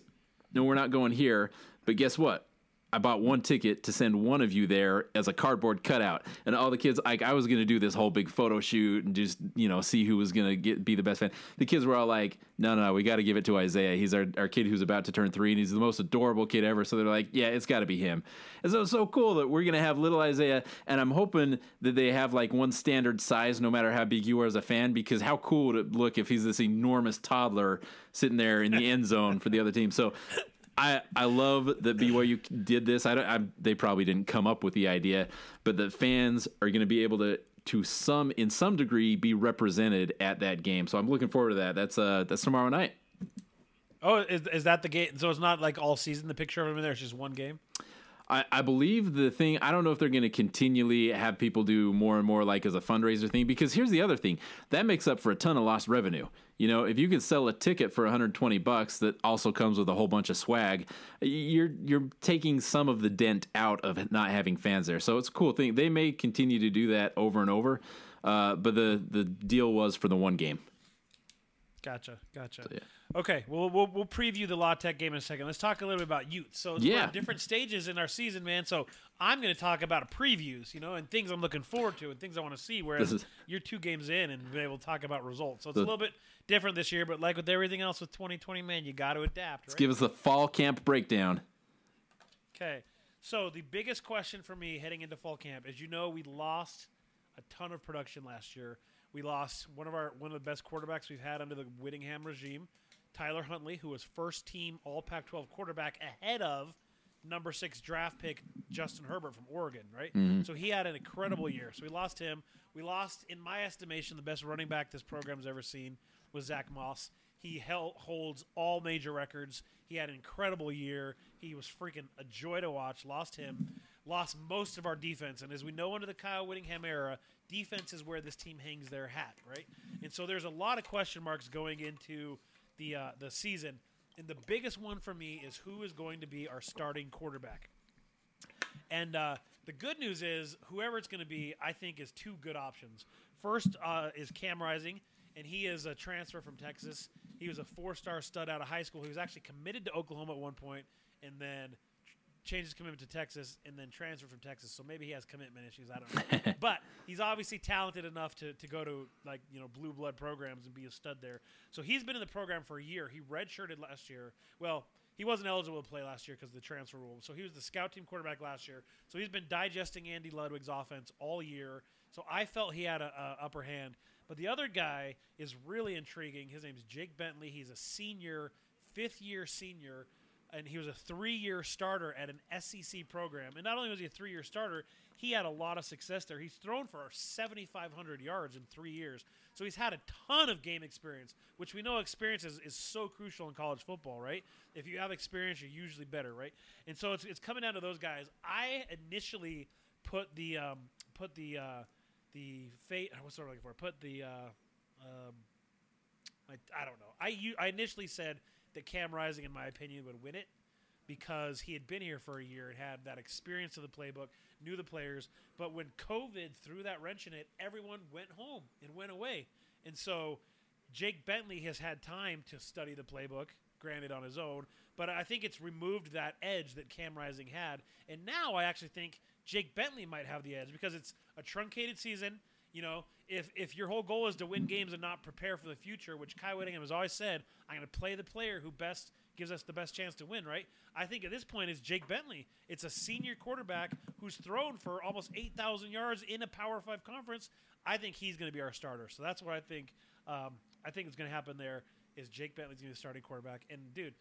no, 0.54 0.64
we're 0.64 0.76
not 0.76 0.92
going 0.92 1.12
here, 1.12 1.52
but 1.86 1.98
guess 1.98 2.18
what? 2.18 2.48
I 2.96 2.98
bought 2.98 3.20
one 3.20 3.42
ticket 3.42 3.84
to 3.84 3.92
send 3.92 4.16
one 4.16 4.40
of 4.40 4.54
you 4.54 4.68
there 4.68 5.08
as 5.16 5.28
a 5.28 5.34
cardboard 5.34 5.84
cutout, 5.84 6.24
and 6.46 6.56
all 6.56 6.72
the 6.72 6.78
kids. 6.78 6.98
Like 7.04 7.22
I 7.22 7.34
was 7.34 7.46
gonna 7.46 7.66
do 7.66 7.78
this 7.78 7.94
whole 7.94 8.10
big 8.10 8.30
photo 8.30 8.62
shoot 8.62 9.04
and 9.04 9.14
just 9.14 9.38
you 9.54 9.68
know 9.68 9.82
see 9.82 10.06
who 10.06 10.16
was 10.16 10.32
gonna 10.32 10.56
get 10.56 10.86
be 10.86 10.96
the 10.96 11.04
best 11.04 11.20
fan. 11.20 11.32
The 11.58 11.66
kids 11.66 11.86
were 11.86 11.94
all 11.94 12.08
like, 12.08 12.38
"No, 12.58 12.74
no, 12.74 12.84
no 12.84 12.94
we 12.94 13.04
got 13.04 13.18
to 13.18 13.24
give 13.24 13.36
it 13.36 13.44
to 13.46 13.58
Isaiah. 13.58 13.98
He's 13.98 14.14
our, 14.14 14.26
our 14.38 14.48
kid 14.48 14.68
who's 14.68 14.82
about 14.82 15.04
to 15.06 15.12
turn 15.12 15.30
three, 15.30 15.52
and 15.52 15.60
he's 15.60 15.72
the 15.72 15.80
most 15.80 16.00
adorable 16.00 16.46
kid 16.46 16.64
ever." 16.64 16.86
So 16.86 16.96
they're 16.96 17.06
like, 17.06 17.28
"Yeah, 17.34 17.48
it's 17.48 17.66
got 17.66 17.82
to 17.82 17.86
be 17.86 17.98
him." 17.98 18.24
And 18.64 18.72
so 18.72 18.84
it's 18.84 18.92
so 18.92 19.06
cool 19.06 19.36
that 19.36 19.50
we're 19.50 19.66
gonna 19.66 19.82
have 19.82 19.98
little 19.98 20.22
Isaiah, 20.22 20.64
and 20.88 21.02
I'm 21.02 21.12
hoping 21.12 21.60
that 21.82 21.96
they 21.96 22.14
have 22.14 22.34
like 22.34 22.54
one 22.54 22.72
standard 22.72 23.20
size, 23.20 23.60
no 23.60 23.70
matter 23.70 23.92
how 23.92 24.06
big 24.06 24.26
you 24.26 24.40
are 24.40 24.46
as 24.46 24.56
a 24.56 24.62
fan, 24.62 24.94
because 24.94 25.22
how 25.22 25.36
cool 25.36 25.68
would 25.68 25.76
it 25.76 25.92
look 25.92 26.18
if 26.18 26.30
he's 26.30 26.46
this 26.46 26.62
enormous 26.62 27.18
toddler 27.18 27.82
sitting 28.14 28.38
there 28.38 28.64
in 28.64 28.72
the 28.72 28.90
end 28.90 29.06
zone 29.06 29.40
for 29.40 29.50
the 29.50 29.60
other 29.60 29.74
team? 29.74 29.92
So 29.92 30.14
I 30.78 31.02
I 31.16 31.26
love 31.26 31.66
that 31.66 31.98
BYU 31.98 32.66
did 32.66 32.86
this. 32.86 33.06
I 33.06 33.16
don't. 33.16 33.26
I, 33.26 33.40
they 33.60 33.76
probably 33.76 34.06
didn't 34.06 34.28
come 34.28 34.46
up 34.46 34.64
with 34.64 34.74
the 34.74 34.88
idea, 34.88 35.28
but 35.64 35.78
the 35.78 35.90
fans 35.90 36.48
are 36.62 36.70
going 36.70 36.82
to 36.82 36.86
be 36.86 37.04
able 37.04 37.20
to 37.20 37.40
to 37.66 37.84
some 37.84 38.32
in 38.38 38.50
some 38.50 38.76
degree 38.76 39.16
be 39.16 39.34
represented 39.34 40.14
at 40.20 40.40
that 40.42 40.64
game. 40.64 40.88
So 40.88 40.98
I'm 40.98 41.10
looking 41.10 41.30
forward 41.30 41.50
to 41.50 41.56
that. 41.56 41.76
That's 41.76 41.98
uh 41.98 42.26
that's 42.28 42.42
tomorrow 42.42 42.70
night. 42.70 42.94
Oh, 44.02 44.18
is, 44.18 44.48
is 44.54 44.66
that 44.66 44.84
the 44.84 44.90
game? 44.90 45.18
So 45.18 45.30
it's 45.32 45.40
not 45.40 45.60
like 45.60 45.80
all 45.80 45.96
season. 45.96 46.28
The 46.28 46.36
picture 46.36 46.62
of 46.62 46.68
him 46.68 46.78
in 46.78 46.84
there. 46.84 46.92
It's 46.92 47.02
just 47.02 47.14
one 47.14 47.32
game. 47.34 47.60
I, 48.28 48.44
I 48.52 48.62
believe 48.62 49.14
the 49.14 49.30
thing. 49.30 49.60
I 49.60 49.72
don't 49.72 49.84
know 49.84 49.92
if 49.92 50.00
they're 50.00 50.10
going 50.10 50.24
to 50.24 50.30
continually 50.30 51.12
have 51.12 51.38
people 51.38 51.64
do 51.64 51.94
more 51.94 52.18
and 52.18 52.26
more 52.26 52.44
like 52.44 52.66
as 52.66 52.74
a 52.74 52.82
fundraiser 52.82 53.30
thing. 53.30 53.46
Because 53.46 53.74
here's 53.74 53.92
the 53.92 54.02
other 54.02 54.18
thing 54.18 54.40
that 54.72 54.86
makes 54.86 55.08
up 55.08 55.20
for 55.20 55.32
a 55.32 55.36
ton 55.36 55.58
of 55.58 55.64
lost 55.64 55.88
revenue. 55.88 56.28
You 56.58 56.68
know, 56.70 56.86
if 56.86 56.98
you 56.98 57.10
can 57.10 57.20
sell 57.20 57.48
a 57.50 57.54
ticket 57.54 57.94
for 57.94 58.06
120 58.06 58.58
bucks 58.60 59.00
that 59.00 59.16
also 59.24 59.52
comes 59.52 59.78
with 59.78 59.90
a 59.90 59.94
whole 59.94 60.08
bunch 60.08 60.30
of 60.30 60.38
swag, 60.38 60.88
you're 61.22 61.72
you're 61.86 62.10
taking 62.22 62.62
some 62.62 62.90
of 62.90 63.02
the 63.02 63.10
dent 63.10 63.48
out 63.54 63.82
of 63.82 64.12
not 64.12 64.32
having 64.32 64.56
fans 64.58 64.88
there. 64.88 65.00
So 65.00 65.18
it's 65.18 65.30
a 65.30 65.34
cool 65.34 65.52
thing. 65.52 65.76
They 65.76 65.90
may 65.90 66.12
continue 66.12 66.60
to 66.60 66.70
do 66.70 66.88
that 66.94 67.14
over 67.18 67.42
and 67.42 67.50
over, 67.50 67.82
uh, 68.24 68.56
but 68.56 68.74
the 68.74 69.02
the 69.10 69.24
deal 69.26 69.72
was 69.74 69.96
for 69.96 70.08
the 70.08 70.16
one 70.16 70.38
game. 70.38 70.60
Gotcha, 71.86 72.18
gotcha. 72.34 72.68
yeah. 72.72 72.80
Okay, 73.16 73.46
well, 73.48 73.70
we'll 73.70 73.86
we'll 73.86 74.06
preview 74.08 74.48
the 74.48 74.58
La 74.58 74.74
Tech 74.74 74.98
game 74.98 75.14
in 75.14 75.20
a 75.20 75.22
second. 75.22 75.46
Let's 75.46 75.60
talk 75.60 75.82
a 75.82 75.86
little 75.86 76.00
bit 76.00 76.08
about 76.08 76.32
youth. 76.34 76.48
So 76.54 76.78
Yeah. 76.78 77.12
different 77.12 77.40
stages 77.40 77.88
in 77.88 78.00
our 78.00 78.08
season, 78.08 78.44
man. 78.44 78.66
So 78.66 78.88
I'm 79.20 79.40
going 79.40 79.54
to 79.54 79.60
talk 79.60 79.84
about 79.84 80.10
previews, 80.10 80.74
you 80.74 80.80
know, 80.80 80.96
and 80.96 81.08
things 81.10 81.30
I'm 81.30 81.42
looking 81.42 81.62
forward 81.62 81.98
to 82.00 82.10
and 82.10 82.20
things 82.20 82.38
I 82.38 82.42
want 82.42 82.58
to 82.58 82.62
see. 82.62 82.82
Whereas 82.82 83.14
is- 83.14 83.26
you're 83.46 83.60
two 83.60 83.78
games 83.78 84.10
in 84.10 84.32
and 84.32 84.52
be 84.52 84.60
able 84.60 84.80
to 84.80 84.84
talk 84.86 85.04
about 85.04 85.24
results. 85.24 85.64
So 85.64 85.70
it's 85.70 85.76
The- 85.76 85.82
a 85.82 85.86
little 85.86 85.98
bit 85.98 86.14
different 86.48 86.76
this 86.76 86.92
year. 86.92 87.06
But 87.06 87.20
like 87.22 87.38
with 87.38 87.48
everything 87.48 87.82
else 87.82 88.02
with 88.02 88.12
2020, 88.12 88.64
man, 88.64 88.84
you 88.84 88.92
got 88.92 89.14
to 89.14 89.22
adapt. 89.22 89.68
Right? 89.68 89.78
Give 89.78 89.92
us 89.92 90.00
the 90.00 90.10
fall 90.10 90.48
camp 90.48 90.84
breakdown. 90.84 91.42
Okay. 92.56 92.84
So 93.22 93.50
the 93.52 93.62
biggest 93.62 94.04
question 94.04 94.42
for 94.42 94.56
me 94.56 94.80
heading 94.80 95.02
into 95.02 95.16
fall 95.16 95.38
camp, 95.38 95.66
as 95.68 95.80
you 95.80 95.88
know, 95.88 96.10
we 96.10 96.24
lost 96.24 96.88
a 97.38 97.42
ton 97.54 97.72
of 97.72 97.84
production 97.86 98.24
last 98.26 98.56
year. 98.56 98.80
We 99.16 99.22
lost 99.22 99.68
one 99.74 99.88
of 99.88 99.94
our 99.94 100.12
one 100.20 100.30
of 100.30 100.34
the 100.34 100.44
best 100.44 100.66
quarterbacks 100.66 101.10
we've 101.10 101.22
had 101.22 101.42
under 101.42 101.56
the 101.56 101.64
Whittingham 101.80 102.26
regime, 102.26 102.68
Tyler 103.14 103.44
Huntley, 103.44 103.78
who 103.78 103.88
was 103.88 104.04
first 104.04 104.46
team 104.46 104.78
All 104.84 105.02
Pac-12 105.02 105.50
quarterback 105.50 105.98
ahead 106.02 106.42
of 106.42 106.74
number 107.24 107.54
six 107.54 107.80
draft 107.80 108.20
pick 108.20 108.44
Justin 108.70 109.06
Herbert 109.06 109.34
from 109.34 109.46
Oregon, 109.50 109.84
right? 109.98 110.14
Mm-hmm. 110.14 110.42
So 110.42 110.54
he 110.54 110.68
had 110.68 110.86
an 110.86 110.98
incredible 110.98 111.48
year. 111.48 111.72
So 111.74 111.84
we 111.84 111.88
lost 111.88 112.20
him. 112.20 112.44
We 112.76 112.82
lost, 112.82 113.24
in 113.30 113.40
my 113.40 113.64
estimation, 113.64 114.18
the 114.18 114.22
best 114.22 114.44
running 114.44 114.68
back 114.68 114.92
this 114.92 115.02
program's 115.02 115.48
ever 115.48 115.62
seen 115.62 115.96
was 116.34 116.44
Zach 116.48 116.70
Moss. 116.70 117.10
He 117.38 117.58
held, 117.58 117.94
holds 117.96 118.44
all 118.56 118.82
major 118.82 119.14
records. 119.14 119.64
He 119.88 119.96
had 119.96 120.10
an 120.10 120.16
incredible 120.16 120.74
year. 120.74 121.16
He 121.40 121.56
was 121.56 121.66
freaking 121.66 122.08
a 122.20 122.26
joy 122.26 122.60
to 122.60 122.70
watch. 122.70 123.06
Lost 123.06 123.38
him. 123.38 123.80
Lost 124.06 124.38
most 124.50 124.78
of 124.78 124.86
our 124.86 124.96
defense. 124.96 125.42
And 125.42 125.52
as 125.52 125.64
we 125.64 125.72
know, 125.72 125.96
under 125.96 126.06
the 126.06 126.14
Kyle 126.14 126.46
Whittingham 126.46 126.86
era, 126.86 127.18
defense 127.50 127.92
is 127.92 128.06
where 128.06 128.22
this 128.22 128.36
team 128.36 128.58
hangs 128.64 128.90
their 128.90 129.08
hat, 129.08 129.36
right? 129.50 129.66
And 130.04 130.14
so 130.14 130.26
there's 130.26 130.44
a 130.44 130.50
lot 130.50 130.78
of 130.78 130.84
question 130.84 131.24
marks 131.24 131.50
going 131.50 131.80
into 131.80 132.38
the 132.78 132.96
uh, 132.96 133.10
the 133.20 133.32
season. 133.32 133.80
And 134.18 134.28
the 134.28 134.36
biggest 134.46 134.80
one 134.80 135.00
for 135.00 135.14
me 135.14 135.42
is 135.46 135.58
who 135.58 135.84
is 135.84 135.92
going 135.92 136.22
to 136.22 136.28
be 136.28 136.48
our 136.48 136.62
starting 136.62 137.08
quarterback. 137.10 137.70
And 138.92 139.16
uh, 139.16 139.38
the 139.66 139.74
good 139.74 140.00
news 140.00 140.22
is, 140.22 140.56
whoever 140.66 140.98
it's 140.98 141.08
going 141.08 141.20
to 141.20 141.28
be, 141.28 141.56
I 141.62 141.74
think, 141.74 142.00
is 142.00 142.12
two 142.12 142.36
good 142.42 142.56
options. 142.56 143.06
First 143.42 143.76
uh, 143.84 144.10
is 144.16 144.32
Cam 144.32 144.62
Rising, 144.62 145.02
and 145.36 145.46
he 145.46 145.66
is 145.66 145.86
a 145.86 145.96
transfer 145.96 146.42
from 146.42 146.56
Texas. 146.56 147.10
He 147.40 147.50
was 147.50 147.60
a 147.60 147.66
four-star 147.66 148.22
stud 148.22 148.48
out 148.50 148.62
of 148.62 148.68
high 148.68 148.84
school. 148.84 149.02
He 149.02 149.10
was 149.10 149.18
actually 149.18 149.42
committed 149.42 149.86
to 149.86 149.92
Oklahoma 149.92 150.34
at 150.34 150.38
one 150.38 150.54
point, 150.54 150.86
and 151.24 151.34
then 151.40 151.76
changed 152.46 152.68
his 152.68 152.74
commitment 152.74 153.00
to 153.02 153.08
Texas, 153.08 153.58
and 153.66 153.78
then 153.78 153.90
transferred 153.90 154.30
from 154.30 154.40
Texas. 154.40 154.72
So 154.72 154.84
maybe 154.88 155.06
he 155.06 155.12
has 155.12 155.26
commitment 155.26 155.66
issues. 155.68 155.90
I 155.90 156.00
don't 156.00 156.46
know, 156.46 156.54
but 156.60 156.78
he's 157.06 157.20
obviously 157.20 157.58
talented 157.58 158.06
enough 158.06 158.36
to, 158.36 158.54
to 158.54 158.68
go 158.68 158.86
to 158.86 159.08
like 159.26 159.42
you 159.52 159.60
know 159.60 159.68
blue 159.68 159.92
blood 159.92 160.16
programs 160.16 160.66
and 160.66 160.74
be 160.74 160.86
a 160.86 160.92
stud 160.92 161.18
there. 161.22 161.42
So 161.72 161.82
he's 161.82 162.04
been 162.04 162.16
in 162.16 162.22
the 162.22 162.28
program 162.28 162.64
for 162.64 162.78
a 162.78 162.84
year. 162.84 163.10
He 163.12 163.20
redshirted 163.20 163.82
last 163.82 164.10
year. 164.10 164.34
Well, 164.60 164.86
he 165.18 165.26
wasn't 165.26 165.48
eligible 165.48 165.82
to 165.82 165.90
play 165.90 166.04
last 166.04 166.28
year 166.28 166.38
because 166.40 166.54
of 166.54 166.56
the 166.56 166.62
transfer 166.62 166.98
rule. 166.98 167.18
So 167.22 167.34
he 167.34 167.42
was 167.42 167.54
the 167.54 167.62
scout 167.62 167.94
team 167.94 168.04
quarterback 168.06 168.42
last 168.42 168.68
year. 168.68 168.84
So 169.08 169.18
he's 169.18 169.30
been 169.30 169.46
digesting 169.50 170.08
Andy 170.10 170.30
Ludwig's 170.30 170.70
offense 170.70 171.12
all 171.20 171.42
year. 171.42 171.84
So 172.12 172.24
I 172.30 172.46
felt 172.46 172.74
he 172.74 172.84
had 172.84 173.02
a, 173.02 173.12
a 173.42 173.46
upper 173.46 173.62
hand. 173.62 173.96
But 174.28 174.38
the 174.38 174.48
other 174.48 174.68
guy 174.68 175.16
is 175.38 175.56
really 175.66 175.96
intriguing. 175.96 176.50
His 176.50 176.64
name's 176.64 176.84
Jake 176.84 177.16
Bentley. 177.16 177.50
He's 177.50 177.70
a 177.70 177.76
senior, 177.76 178.52
fifth 178.94 179.22
year 179.22 179.46
senior 179.46 180.08
and 180.54 180.68
he 180.68 180.78
was 180.78 180.88
a 180.88 180.94
three-year 180.94 181.64
starter 181.64 182.14
at 182.18 182.30
an 182.30 182.40
SEC 182.60 183.08
program. 183.10 183.54
And 183.56 183.64
not 183.64 183.78
only 183.78 183.90
was 183.90 184.00
he 184.00 184.06
a 184.06 184.10
three-year 184.10 184.44
starter, 184.44 184.86
he 185.16 185.32
had 185.32 185.46
a 185.46 185.50
lot 185.50 185.78
of 185.78 185.86
success 185.86 186.26
there. 186.26 186.40
He's 186.40 186.54
thrown 186.54 186.88
for 186.88 187.08
7,500 187.12 188.22
yards 188.22 188.56
in 188.56 188.64
three 188.70 188.92
years, 188.92 189.24
so 189.54 189.64
he's 189.64 189.76
had 189.76 189.94
a 189.94 190.00
ton 190.28 190.50
of 190.50 190.62
game 190.62 190.84
experience, 190.84 191.34
which 191.58 191.74
we 191.74 191.82
know 191.82 192.00
experience 192.00 192.44
is, 192.44 192.60
is 192.66 192.76
so 192.76 193.08
crucial 193.08 193.48
in 193.48 193.54
college 193.54 193.84
football, 193.84 194.20
right? 194.20 194.44
If 194.74 194.88
you 194.88 195.00
have 195.00 195.12
experience, 195.12 195.62
you're 195.62 195.72
usually 195.72 196.06
better, 196.06 196.34
right? 196.34 196.54
And 196.88 196.98
so 196.98 197.14
it's, 197.14 197.24
it's 197.24 197.40
coming 197.40 197.62
down 197.62 197.76
to 197.76 197.80
those 197.80 197.98
guys. 197.98 198.30
I 198.44 198.84
initially 199.10 199.68
put 200.04 200.36
the 200.36 200.58
um, 200.58 200.80
put 201.14 201.34
the 201.36 201.58
uh, 201.58 201.84
the 202.34 202.68
fate. 202.88 203.12
What's 203.22 203.38
what 203.38 203.46
I'm 203.46 203.50
looking 203.50 203.64
for? 203.64 203.74
Put 203.74 204.00
the 204.02 204.24
uh, 204.24 204.50
um, 205.02 205.34
I, 206.50 206.54
I 206.82 206.86
don't 206.86 207.00
know. 207.00 207.14
I 207.20 207.54
I 207.60 207.68
initially 207.68 208.08
said 208.08 208.40
that 208.76 208.86
Cam 208.86 209.14
Rising, 209.14 209.44
in 209.44 209.52
my 209.52 209.66
opinion, 209.66 210.06
would 210.06 210.24
win 210.24 210.36
it 210.36 210.48
because 211.08 211.62
he 211.62 211.74
had 211.74 211.88
been 211.88 212.02
here 212.02 212.20
for 212.20 212.40
a 212.40 212.44
year 212.44 212.70
and 212.70 212.78
had 212.78 213.00
that 213.06 213.18
experience 213.18 213.78
of 213.78 213.84
the 213.84 213.90
playbook, 213.90 214.30
knew 214.64 214.76
the 214.76 214.84
players. 214.84 215.30
But 215.58 215.74
when 215.74 215.88
COVID 215.98 216.50
threw 216.64 216.84
that 216.84 217.02
wrench 217.02 217.28
in 217.28 217.34
it, 217.34 217.48
everyone 217.60 218.00
went 218.14 218.32
home 218.38 218.64
and 218.84 218.96
went 218.96 219.12
away. 219.12 219.48
And 219.86 219.98
so 219.98 220.40
Jake 220.94 221.26
Bentley 221.26 221.60
has 221.62 221.78
had 221.80 222.02
time 222.02 222.44
to 222.50 222.60
study 222.60 222.94
the 222.94 223.04
playbook, 223.04 223.48
granted 223.80 224.12
on 224.12 224.24
his 224.24 224.38
own, 224.38 224.66
but 224.98 225.10
I 225.10 225.24
think 225.24 225.44
it's 225.44 225.62
removed 225.62 226.14
that 226.14 226.36
edge 226.42 226.76
that 226.76 226.90
Cam 226.90 227.18
Rising 227.18 227.48
had. 227.48 227.82
And 228.10 228.26
now 228.26 228.56
I 228.56 228.64
actually 228.64 228.88
think 228.90 229.20
Jake 229.46 229.76
Bentley 229.76 230.06
might 230.06 230.26
have 230.26 230.44
the 230.44 230.56
edge 230.56 230.72
because 230.72 230.96
it's 230.96 231.14
a 231.38 231.44
truncated 231.44 232.00
season. 232.00 232.40
You 232.76 232.82
know, 232.82 233.06
if 233.30 233.50
if 233.56 233.78
your 233.78 233.88
whole 233.88 234.04
goal 234.04 234.28
is 234.28 234.36
to 234.36 234.46
win 234.46 234.66
games 234.66 234.92
and 234.92 235.02
not 235.02 235.24
prepare 235.24 235.56
for 235.56 235.70
the 235.70 235.78
future, 235.78 236.18
which 236.18 236.36
Kyle 236.36 236.58
Whittingham 236.58 236.82
has 236.82 236.92
always 236.92 237.14
said, 237.14 237.42
I'm 237.70 237.78
going 237.78 237.88
to 237.90 238.00
play 238.00 238.16
the 238.16 238.24
player 238.26 238.60
who 238.62 238.70
best 238.70 239.14
gives 239.38 239.50
us 239.50 239.64
the 239.64 239.72
best 239.72 239.96
chance 239.96 240.14
to 240.16 240.26
win, 240.26 240.44
right? 240.44 240.66
I 240.94 241.06
think 241.06 241.24
at 241.24 241.32
this 241.32 241.46
point 241.46 241.70
is 241.70 241.80
Jake 241.80 242.06
Bentley. 242.06 242.48
It's 242.68 242.84
a 242.84 242.90
senior 242.90 243.34
quarterback 243.36 243.92
who's 244.20 244.36
thrown 244.36 244.78
for 244.78 245.02
almost 245.02 245.32
8,000 245.34 245.90
yards 245.90 246.22
in 246.28 246.42
a 246.42 246.48
Power 246.48 246.82
Five 246.82 247.06
conference. 247.06 247.50
I 247.86 247.96
think 247.96 248.18
he's 248.18 248.36
going 248.36 248.52
to 248.52 248.54
be 248.54 248.62
our 248.62 248.74
starter. 248.74 249.08
So 249.08 249.24
that's 249.24 249.42
what 249.42 249.54
I 249.54 249.62
think. 249.62 249.94
Um, 250.28 250.56
I 250.86 250.92
think 250.92 251.08
is 251.08 251.16
going 251.16 251.30
to 251.30 251.34
happen 251.34 251.58
there. 251.58 251.84
Is 252.18 252.28
Jake 252.28 252.56
Bentley's 252.56 252.80
going 252.80 252.88
to 252.88 252.92
be 252.92 252.94
the 252.94 252.98
starting 252.98 253.22
quarterback? 253.22 253.62
And 253.70 253.94
dude, 253.94 254.16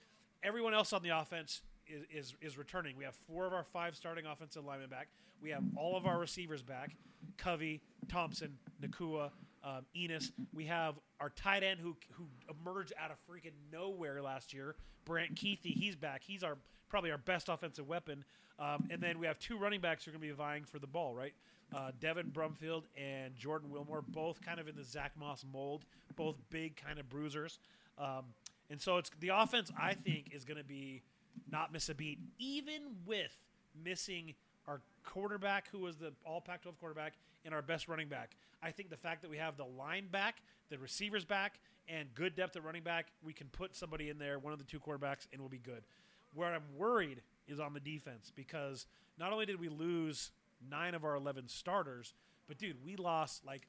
everyone 0.45 0.75
else 0.75 0.93
on 0.93 1.03
the 1.03 1.11
offense 1.11 1.63
is, 1.87 2.05
is, 2.11 2.35
is 2.41 2.59
returning. 2.59 2.97
We 2.97 3.05
have 3.05 3.15
four 3.29 3.47
of 3.47 3.53
our 3.53 3.65
five 3.65 3.97
starting 3.97 4.27
offensive 4.27 4.65
linemen 4.65 4.89
back. 4.89 5.09
We 5.43 5.51
have 5.51 5.63
all 5.77 5.97
of 5.97 6.07
our 6.07 6.19
receivers 6.19 6.63
back: 6.63 6.97
Covey, 7.37 7.81
Thompson, 8.09 8.57
Nacua, 8.83 9.31
um, 9.63 9.87
Enis. 9.97 10.31
We 10.53 10.67
have 10.67 10.95
our 11.21 11.31
tight 11.31 11.63
end 11.63 11.81
who 11.81 11.97
who 12.13 12.27
emerged 12.49 12.93
out 13.03 13.11
of 13.11 13.17
freaking 13.29 13.53
nowhere 13.73 14.23
last 14.23 14.53
year, 14.53 14.77
Brant 15.05 15.35
Kuithe. 15.35 15.59
He's 15.63 15.97
back. 15.97 16.23
He's 16.23 16.43
our 16.43 16.57
probably 16.89 17.11
our 17.11 17.19
best 17.19 17.49
offensive 17.49 17.89
weapon. 17.89 18.25
Um, 18.59 18.87
and 18.91 19.01
then 19.01 19.19
we 19.19 19.27
have 19.27 19.39
two 19.39 19.59
running 19.59 19.81
backs 19.81 20.05
who 20.05 20.11
are 20.11 20.13
going 20.13 20.23
to 20.23 20.29
be 20.29 20.33
vying 20.33 20.65
for 20.65 20.79
the 20.79 20.87
ball, 20.87 21.15
right? 21.15 21.33
Uh, 21.75 21.91
Devin 21.99 22.31
Brumfield 22.31 22.85
and 22.97 23.35
Jordan 23.35 23.71
Wilmore, 23.71 24.03
both 24.03 24.41
kind 24.41 24.61
of 24.61 24.69
in 24.69 24.77
the 24.77 24.85
Zach 24.85 25.13
Moss 25.19 25.45
mold, 25.53 25.85
both 26.15 26.37
big 26.51 26.77
kind 26.77 27.01
of 27.01 27.09
bruisers. 27.09 27.59
Um, 27.99 28.27
and 28.71 28.81
so 28.81 28.99
it's 28.99 29.11
the 29.19 29.31
offense. 29.31 29.73
I 29.77 29.95
think 29.95 30.31
is 30.33 30.45
going 30.45 30.59
to 30.59 30.65
be 30.65 31.03
not 31.51 31.73
miss 31.73 31.89
a 31.89 31.95
beat, 31.95 32.19
even 32.39 32.83
with 33.07 33.37
missing 33.85 34.35
our 34.67 34.81
quarterback, 35.05 35.69
who 35.71 35.81
was 35.81 35.97
the 35.97 36.13
All 36.25 36.41
Pac-12 36.41 36.79
quarterback, 36.79 37.15
and 37.45 37.55
our 37.55 37.63
best 37.63 37.89
running 37.89 38.09
back. 38.09 38.37
I 38.63 38.71
think 38.71 38.91
the 38.91 38.97
fact 38.97 39.23
that 39.23 39.31
we 39.31 39.37
have 39.37 39.57
the 39.57 39.65
line 39.65 40.07
back, 40.11 40.37
the 40.71 40.79
receivers 40.79 41.25
back, 41.25 41.59
and 41.89 42.09
good 42.15 42.35
depth 42.35 42.57
at 42.57 42.65
running 42.65 42.83
back, 42.83 43.09
we 43.23 43.33
can 43.33 43.49
put 43.49 43.77
somebody 43.77 44.09
in 44.09 44.19
there, 44.19 44.39
one 44.39 44.53
of 44.53 44.59
the 44.59 44.65
two 44.65 44.81
quarterbacks, 44.81 45.27
and 45.33 45.41
we'll 45.41 45.51
be 45.51 45.59
good. 45.59 45.83
Where 46.35 46.53
I'm 46.53 46.63
worried 46.77 47.21
is 47.47 47.61
on 47.61 47.75
the 47.75 47.81
defense 47.81 48.33
because 48.35 48.87
not 49.19 49.33
only 49.33 49.47
did 49.47 49.61
we 49.61 49.69
lose 49.69 50.31
nine 50.71 50.95
of 50.95 51.05
our 51.05 51.15
11 51.15 51.49
starters, 51.49 52.15
but 52.49 52.59
dude, 52.59 52.83
we 52.85 52.97
lost 52.97 53.45
like 53.45 53.69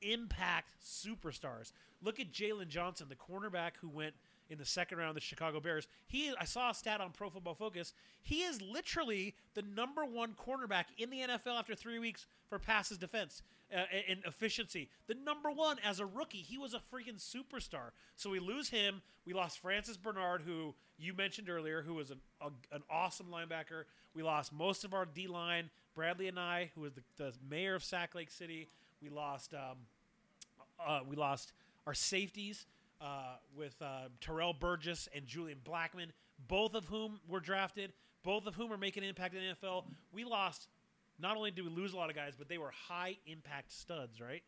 impact 0.00 0.74
superstars. 0.84 1.72
Look 2.02 2.20
at 2.20 2.32
Jalen 2.32 2.68
Johnson, 2.68 3.08
the 3.08 3.16
cornerback 3.16 3.72
who 3.80 3.88
went 3.88 4.14
in 4.50 4.58
the 4.58 4.64
second 4.64 4.98
round 4.98 5.10
of 5.10 5.14
the 5.14 5.20
Chicago 5.20 5.60
Bears. 5.60 5.86
He, 6.06 6.32
I 6.38 6.44
saw 6.44 6.70
a 6.70 6.74
stat 6.74 7.00
on 7.00 7.10
Pro 7.10 7.30
Football 7.30 7.54
Focus. 7.54 7.92
He 8.22 8.42
is 8.42 8.60
literally 8.60 9.34
the 9.54 9.62
number 9.62 10.04
one 10.04 10.34
cornerback 10.34 10.84
in 10.98 11.10
the 11.10 11.20
NFL 11.20 11.58
after 11.58 11.74
three 11.74 11.98
weeks 11.98 12.26
for 12.48 12.58
passes 12.58 12.98
defense 12.98 13.42
uh, 13.74 13.84
and 14.08 14.20
efficiency. 14.26 14.88
The 15.06 15.14
number 15.14 15.50
one 15.50 15.78
as 15.84 16.00
a 16.00 16.06
rookie. 16.06 16.38
He 16.38 16.58
was 16.58 16.74
a 16.74 16.78
freaking 16.78 17.18
superstar. 17.18 17.90
So 18.16 18.30
we 18.30 18.38
lose 18.38 18.68
him. 18.68 19.02
We 19.26 19.32
lost 19.32 19.58
Francis 19.58 19.96
Bernard, 19.96 20.42
who 20.42 20.74
you 20.98 21.14
mentioned 21.14 21.48
earlier, 21.48 21.82
who 21.82 21.94
was 21.94 22.10
an, 22.10 22.20
a, 22.40 22.48
an 22.72 22.82
awesome 22.90 23.26
linebacker. 23.26 23.84
We 24.14 24.22
lost 24.22 24.52
most 24.52 24.84
of 24.84 24.94
our 24.94 25.06
D 25.06 25.26
line. 25.26 25.70
Bradlee 25.96 26.32
Anae, 26.32 26.70
who 26.74 26.82
was 26.82 26.92
the, 26.92 27.02
the 27.16 27.32
mayor 27.48 27.74
of 27.74 27.84
Sac 27.84 28.14
Lake 28.14 28.30
City. 28.30 28.68
We 29.00 29.08
lost. 29.08 29.54
Um, 29.54 29.78
uh, 30.84 31.00
we 31.08 31.16
lost 31.16 31.52
our 31.86 31.94
safeties 31.94 32.66
uh, 33.04 33.36
with 33.56 33.74
uh, 33.82 34.08
Terrell 34.20 34.54
Burgess 34.54 35.08
and 35.14 35.26
Julian 35.26 35.58
Blackmon, 35.62 36.08
both 36.48 36.74
of 36.74 36.86
whom 36.86 37.20
were 37.28 37.40
drafted, 37.40 37.92
both 38.22 38.46
of 38.46 38.54
whom 38.54 38.72
are 38.72 38.78
making 38.78 39.02
an 39.02 39.10
impact 39.10 39.34
in 39.34 39.42
the 39.42 39.54
NFL. 39.54 39.84
We 40.12 40.24
lost. 40.24 40.68
Not 41.18 41.36
only 41.36 41.50
did 41.50 41.64
we 41.64 41.70
lose 41.70 41.92
a 41.92 41.96
lot 41.96 42.10
of 42.10 42.16
guys, 42.16 42.32
but 42.36 42.48
they 42.48 42.58
were 42.58 42.72
high 42.88 43.18
impact 43.26 43.72
studs, 43.72 44.20
right? 44.20 44.42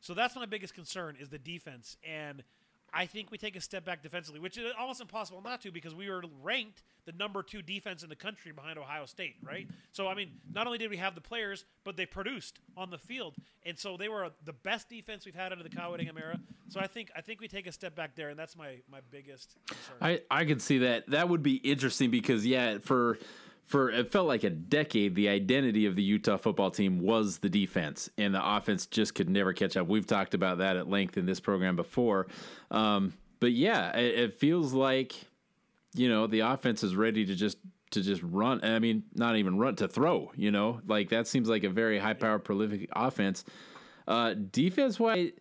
So 0.00 0.14
that's 0.14 0.36
my 0.36 0.46
biggest 0.46 0.74
concern 0.74 1.16
is 1.20 1.28
the 1.28 1.38
defense, 1.38 1.96
and 2.08 2.44
I 2.92 3.06
think 3.06 3.30
we 3.30 3.38
take 3.38 3.56
a 3.56 3.60
step 3.60 3.84
back 3.84 4.02
defensively, 4.02 4.40
which 4.40 4.56
is 4.56 4.72
almost 4.78 5.00
impossible 5.00 5.42
not 5.42 5.60
to 5.62 5.70
because 5.70 5.94
we 5.94 6.08
were 6.08 6.22
ranked 6.42 6.82
the 7.04 7.12
number 7.12 7.42
two 7.42 7.62
defense 7.62 8.02
in 8.02 8.08
the 8.08 8.16
country 8.16 8.52
behind 8.52 8.78
Ohio 8.78 9.06
State, 9.06 9.36
right? 9.42 9.68
So, 9.92 10.08
I 10.08 10.14
mean, 10.14 10.32
not 10.52 10.66
only 10.66 10.78
did 10.78 10.90
we 10.90 10.96
have 10.96 11.14
the 11.14 11.20
players, 11.20 11.64
but 11.84 11.96
they 11.96 12.06
produced 12.06 12.58
on 12.76 12.90
the 12.90 12.98
field, 12.98 13.34
and 13.64 13.78
so 13.78 13.96
they 13.96 14.08
were 14.08 14.30
the 14.44 14.52
best 14.52 14.88
defense 14.88 15.24
we've 15.24 15.34
had 15.34 15.52
under 15.52 15.64
the 15.64 15.70
Kyle 15.70 15.90
Whittingham 15.90 16.18
era. 16.18 16.38
So, 16.68 16.80
I 16.80 16.86
think 16.86 17.10
I 17.16 17.20
think 17.20 17.40
we 17.40 17.48
take 17.48 17.66
a 17.66 17.72
step 17.72 17.94
back 17.94 18.14
there, 18.14 18.28
and 18.28 18.38
that's 18.38 18.56
my 18.56 18.76
my 18.90 19.00
biggest 19.10 19.56
concern. 19.66 19.96
I 20.00 20.20
I 20.30 20.44
could 20.44 20.62
see 20.62 20.78
that. 20.78 21.08
That 21.10 21.28
would 21.28 21.42
be 21.42 21.56
interesting 21.56 22.10
because 22.10 22.44
yeah, 22.46 22.78
for 22.78 23.18
for 23.68 23.90
it 23.90 24.10
felt 24.10 24.26
like 24.26 24.44
a 24.44 24.50
decade 24.50 25.14
the 25.14 25.28
identity 25.28 25.84
of 25.84 25.94
the 25.94 26.02
Utah 26.02 26.38
football 26.38 26.70
team 26.70 27.00
was 27.00 27.38
the 27.38 27.50
defense 27.50 28.08
and 28.16 28.34
the 28.34 28.56
offense 28.56 28.86
just 28.86 29.14
could 29.14 29.28
never 29.28 29.52
catch 29.52 29.76
up. 29.76 29.86
We've 29.86 30.06
talked 30.06 30.32
about 30.32 30.58
that 30.58 30.76
at 30.76 30.88
length 30.88 31.18
in 31.18 31.26
this 31.26 31.38
program 31.38 31.76
before. 31.76 32.28
Um, 32.70 33.12
but 33.40 33.52
yeah, 33.52 33.94
it, 33.96 34.18
it, 34.18 34.34
feels 34.40 34.72
like 34.72 35.14
you 35.94 36.08
know 36.08 36.26
the 36.26 36.40
offense 36.40 36.82
is 36.82 36.96
ready 36.96 37.26
to 37.26 37.34
just 37.34 37.58
to 37.90 38.00
just 38.00 38.22
run. 38.22 38.64
I 38.64 38.78
mean, 38.78 39.04
not 39.14 39.36
even 39.36 39.58
run 39.58 39.76
to 39.76 39.86
throw. 39.86 40.32
You 40.34 40.50
know, 40.50 40.80
like 40.86 41.10
that 41.10 41.26
seems 41.26 41.48
like 41.48 41.64
a 41.64 41.70
very 41.70 41.98
high 41.98 42.14
power 42.14 42.38
prolific 42.38 42.88
offense. 42.96 43.44
Uh, 44.06 44.32
defense 44.32 44.98
wise, 44.98 45.32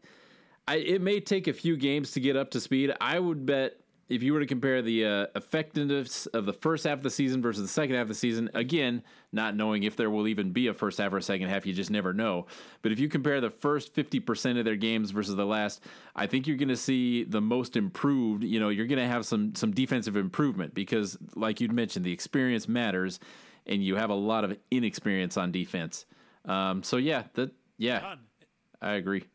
it 0.67 1.01
may 1.01 1.21
take 1.21 1.47
a 1.47 1.53
few 1.53 1.77
games 1.77 2.11
to 2.11 2.19
get 2.19 2.35
up 2.35 2.51
to 2.51 2.59
speed. 2.59 2.93
I 2.99 3.19
would 3.19 3.45
bet 3.45 3.77
if 4.09 4.23
you 4.23 4.33
were 4.33 4.39
to 4.39 4.45
compare 4.45 4.81
the 4.81 5.05
uh, 5.05 5.25
effectiveness 5.35 6.27
of 6.27 6.45
the 6.45 6.53
first 6.53 6.85
half 6.85 6.99
of 6.99 7.03
the 7.03 7.09
season 7.09 7.41
versus 7.41 7.61
the 7.61 7.67
second 7.67 7.95
half 7.95 8.03
of 8.03 8.07
the 8.07 8.15
season, 8.15 8.49
again, 8.53 9.03
not 9.33 9.55
knowing 9.55 9.83
if 9.83 9.95
there 9.97 10.09
will 10.09 10.27
even 10.27 10.51
be 10.51 10.67
a 10.67 10.73
first 10.73 10.97
half 10.97 11.11
or 11.11 11.17
a 11.17 11.21
second 11.21 11.49
half, 11.49 11.65
you 11.65 11.73
just 11.73 11.91
never 11.91 12.13
know. 12.13 12.45
But 12.81 12.93
if 12.93 12.99
you 12.99 13.09
compare 13.09 13.41
the 13.41 13.49
first 13.49 13.93
50% 13.93 14.59
of 14.59 14.65
their 14.65 14.77
games 14.77 15.11
versus 15.11 15.35
the 15.35 15.45
last, 15.45 15.83
I 16.15 16.25
think 16.25 16.47
you're 16.47 16.57
going 16.57 16.69
to 16.69 16.77
see 16.77 17.25
the 17.25 17.41
most 17.41 17.75
improved. 17.75 18.43
You 18.43 18.59
know, 18.59 18.69
you're 18.69 18.87
going 18.87 18.99
to 18.99 19.07
have 19.07 19.25
some 19.25 19.53
some 19.55 19.71
defensive 19.71 20.15
improvement 20.15 20.73
because, 20.73 21.17
like 21.35 21.59
you'd 21.59 21.73
mentioned, 21.73 22.05
the 22.05 22.13
experience 22.13 22.67
matters, 22.67 23.19
and 23.65 23.83
you 23.83 23.95
have 23.97 24.09
a 24.09 24.15
lot 24.15 24.45
of 24.45 24.57
inexperience 24.71 25.35
on 25.35 25.51
defense. 25.51 26.05
Um, 26.45 26.81
so 26.81 26.95
yeah, 26.95 27.23
that 27.33 27.51
yeah, 27.77 28.15
I 28.81 28.93
agree 28.93 29.25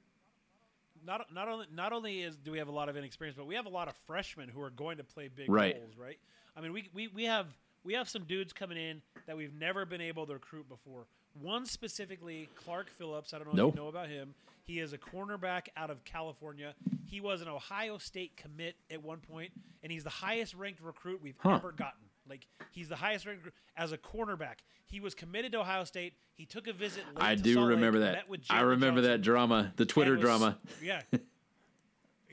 not 1.05 1.27
not 1.33 1.49
only 1.49 1.67
not 1.75 1.93
only 1.93 2.23
is 2.23 2.37
do 2.37 2.51
we 2.51 2.59
have 2.59 2.69
a 2.69 2.73
lot 2.73 2.89
of 2.89 2.97
inexperience, 2.97 3.37
but 3.37 3.47
we 3.47 3.55
have 3.55 3.67
a 3.67 3.71
lot 3.71 3.89
of 3.89 3.95
freshmen 4.07 4.49
who 4.49 4.61
are 4.61 4.71
going 4.71 4.99
to 4.99 5.05
play 5.05 5.29
big 5.29 5.51
right. 5.51 5.77
roles, 5.77 5.97
right? 5.97 6.19
I 6.57 6.61
mean, 6.61 6.73
we, 6.73 6.89
we 6.95 7.09
we 7.09 7.25
have 7.25 7.47
we 7.85 7.95
have 7.95 8.09
some 8.09 8.25
dudes 8.25 8.53
coming 8.53 8.79
in 8.79 9.03
that 9.27 9.37
we've 9.37 9.55
never 9.55 9.85
been 9.85 10.01
able 10.01 10.27
to 10.27 10.35
recruit 10.35 10.69
before. 10.69 11.07
One 11.41 11.67
specifically, 11.67 12.49
Clark 12.55 12.91
Phillips. 12.91 13.33
I 13.33 13.39
don't 13.39 13.49
know 13.49 13.53
nope. 13.55 13.75
if 13.75 13.77
you 13.77 13.83
know 13.83 13.89
about 13.89 14.09
him. 14.09 14.35
He 14.65 14.79
is 14.79 14.93
a 14.93 14.99
cornerback 14.99 15.69
out 15.77 15.91
of 15.91 16.05
California. 16.05 16.75
He 17.07 17.21
was 17.21 17.43
an 17.43 17.49
Ohio 17.49 17.99
State 17.99 18.37
commit 18.37 18.77
at 18.91 19.03
one 19.03 19.19
point, 19.19 19.51
and 19.83 19.91
he's 19.91 20.05
the 20.05 20.11
highest 20.11 20.55
ranked 20.55 20.81
recruit 20.81 21.21
we've 21.23 21.37
huh. 21.39 21.57
ever 21.57 21.73
gotten. 21.73 22.01
Like 22.29 22.47
he's 22.70 22.89
the 22.89 22.97
highest 22.97 23.27
ranked 23.27 23.49
as 23.77 23.93
a 23.93 23.99
cornerback. 23.99 24.57
He 24.87 25.01
was 25.01 25.14
committed 25.14 25.53
to 25.53 25.61
Ohio 25.61 25.85
State. 25.85 26.14
He 26.35 26.47
took 26.47 26.66
a 26.68 26.73
visit. 26.73 27.05
I 27.16 27.35
do 27.35 27.64
remember 27.64 27.99
Lake, 27.99 28.16
that. 28.29 28.41
I 28.51 28.61
remember 28.61 29.01
Johnson, 29.01 29.12
that 29.12 29.23
drama, 29.23 29.73
the 29.77 29.87
Twitter 29.87 30.12
was, 30.12 30.20
drama. 30.20 30.59
Yeah, 30.83 31.03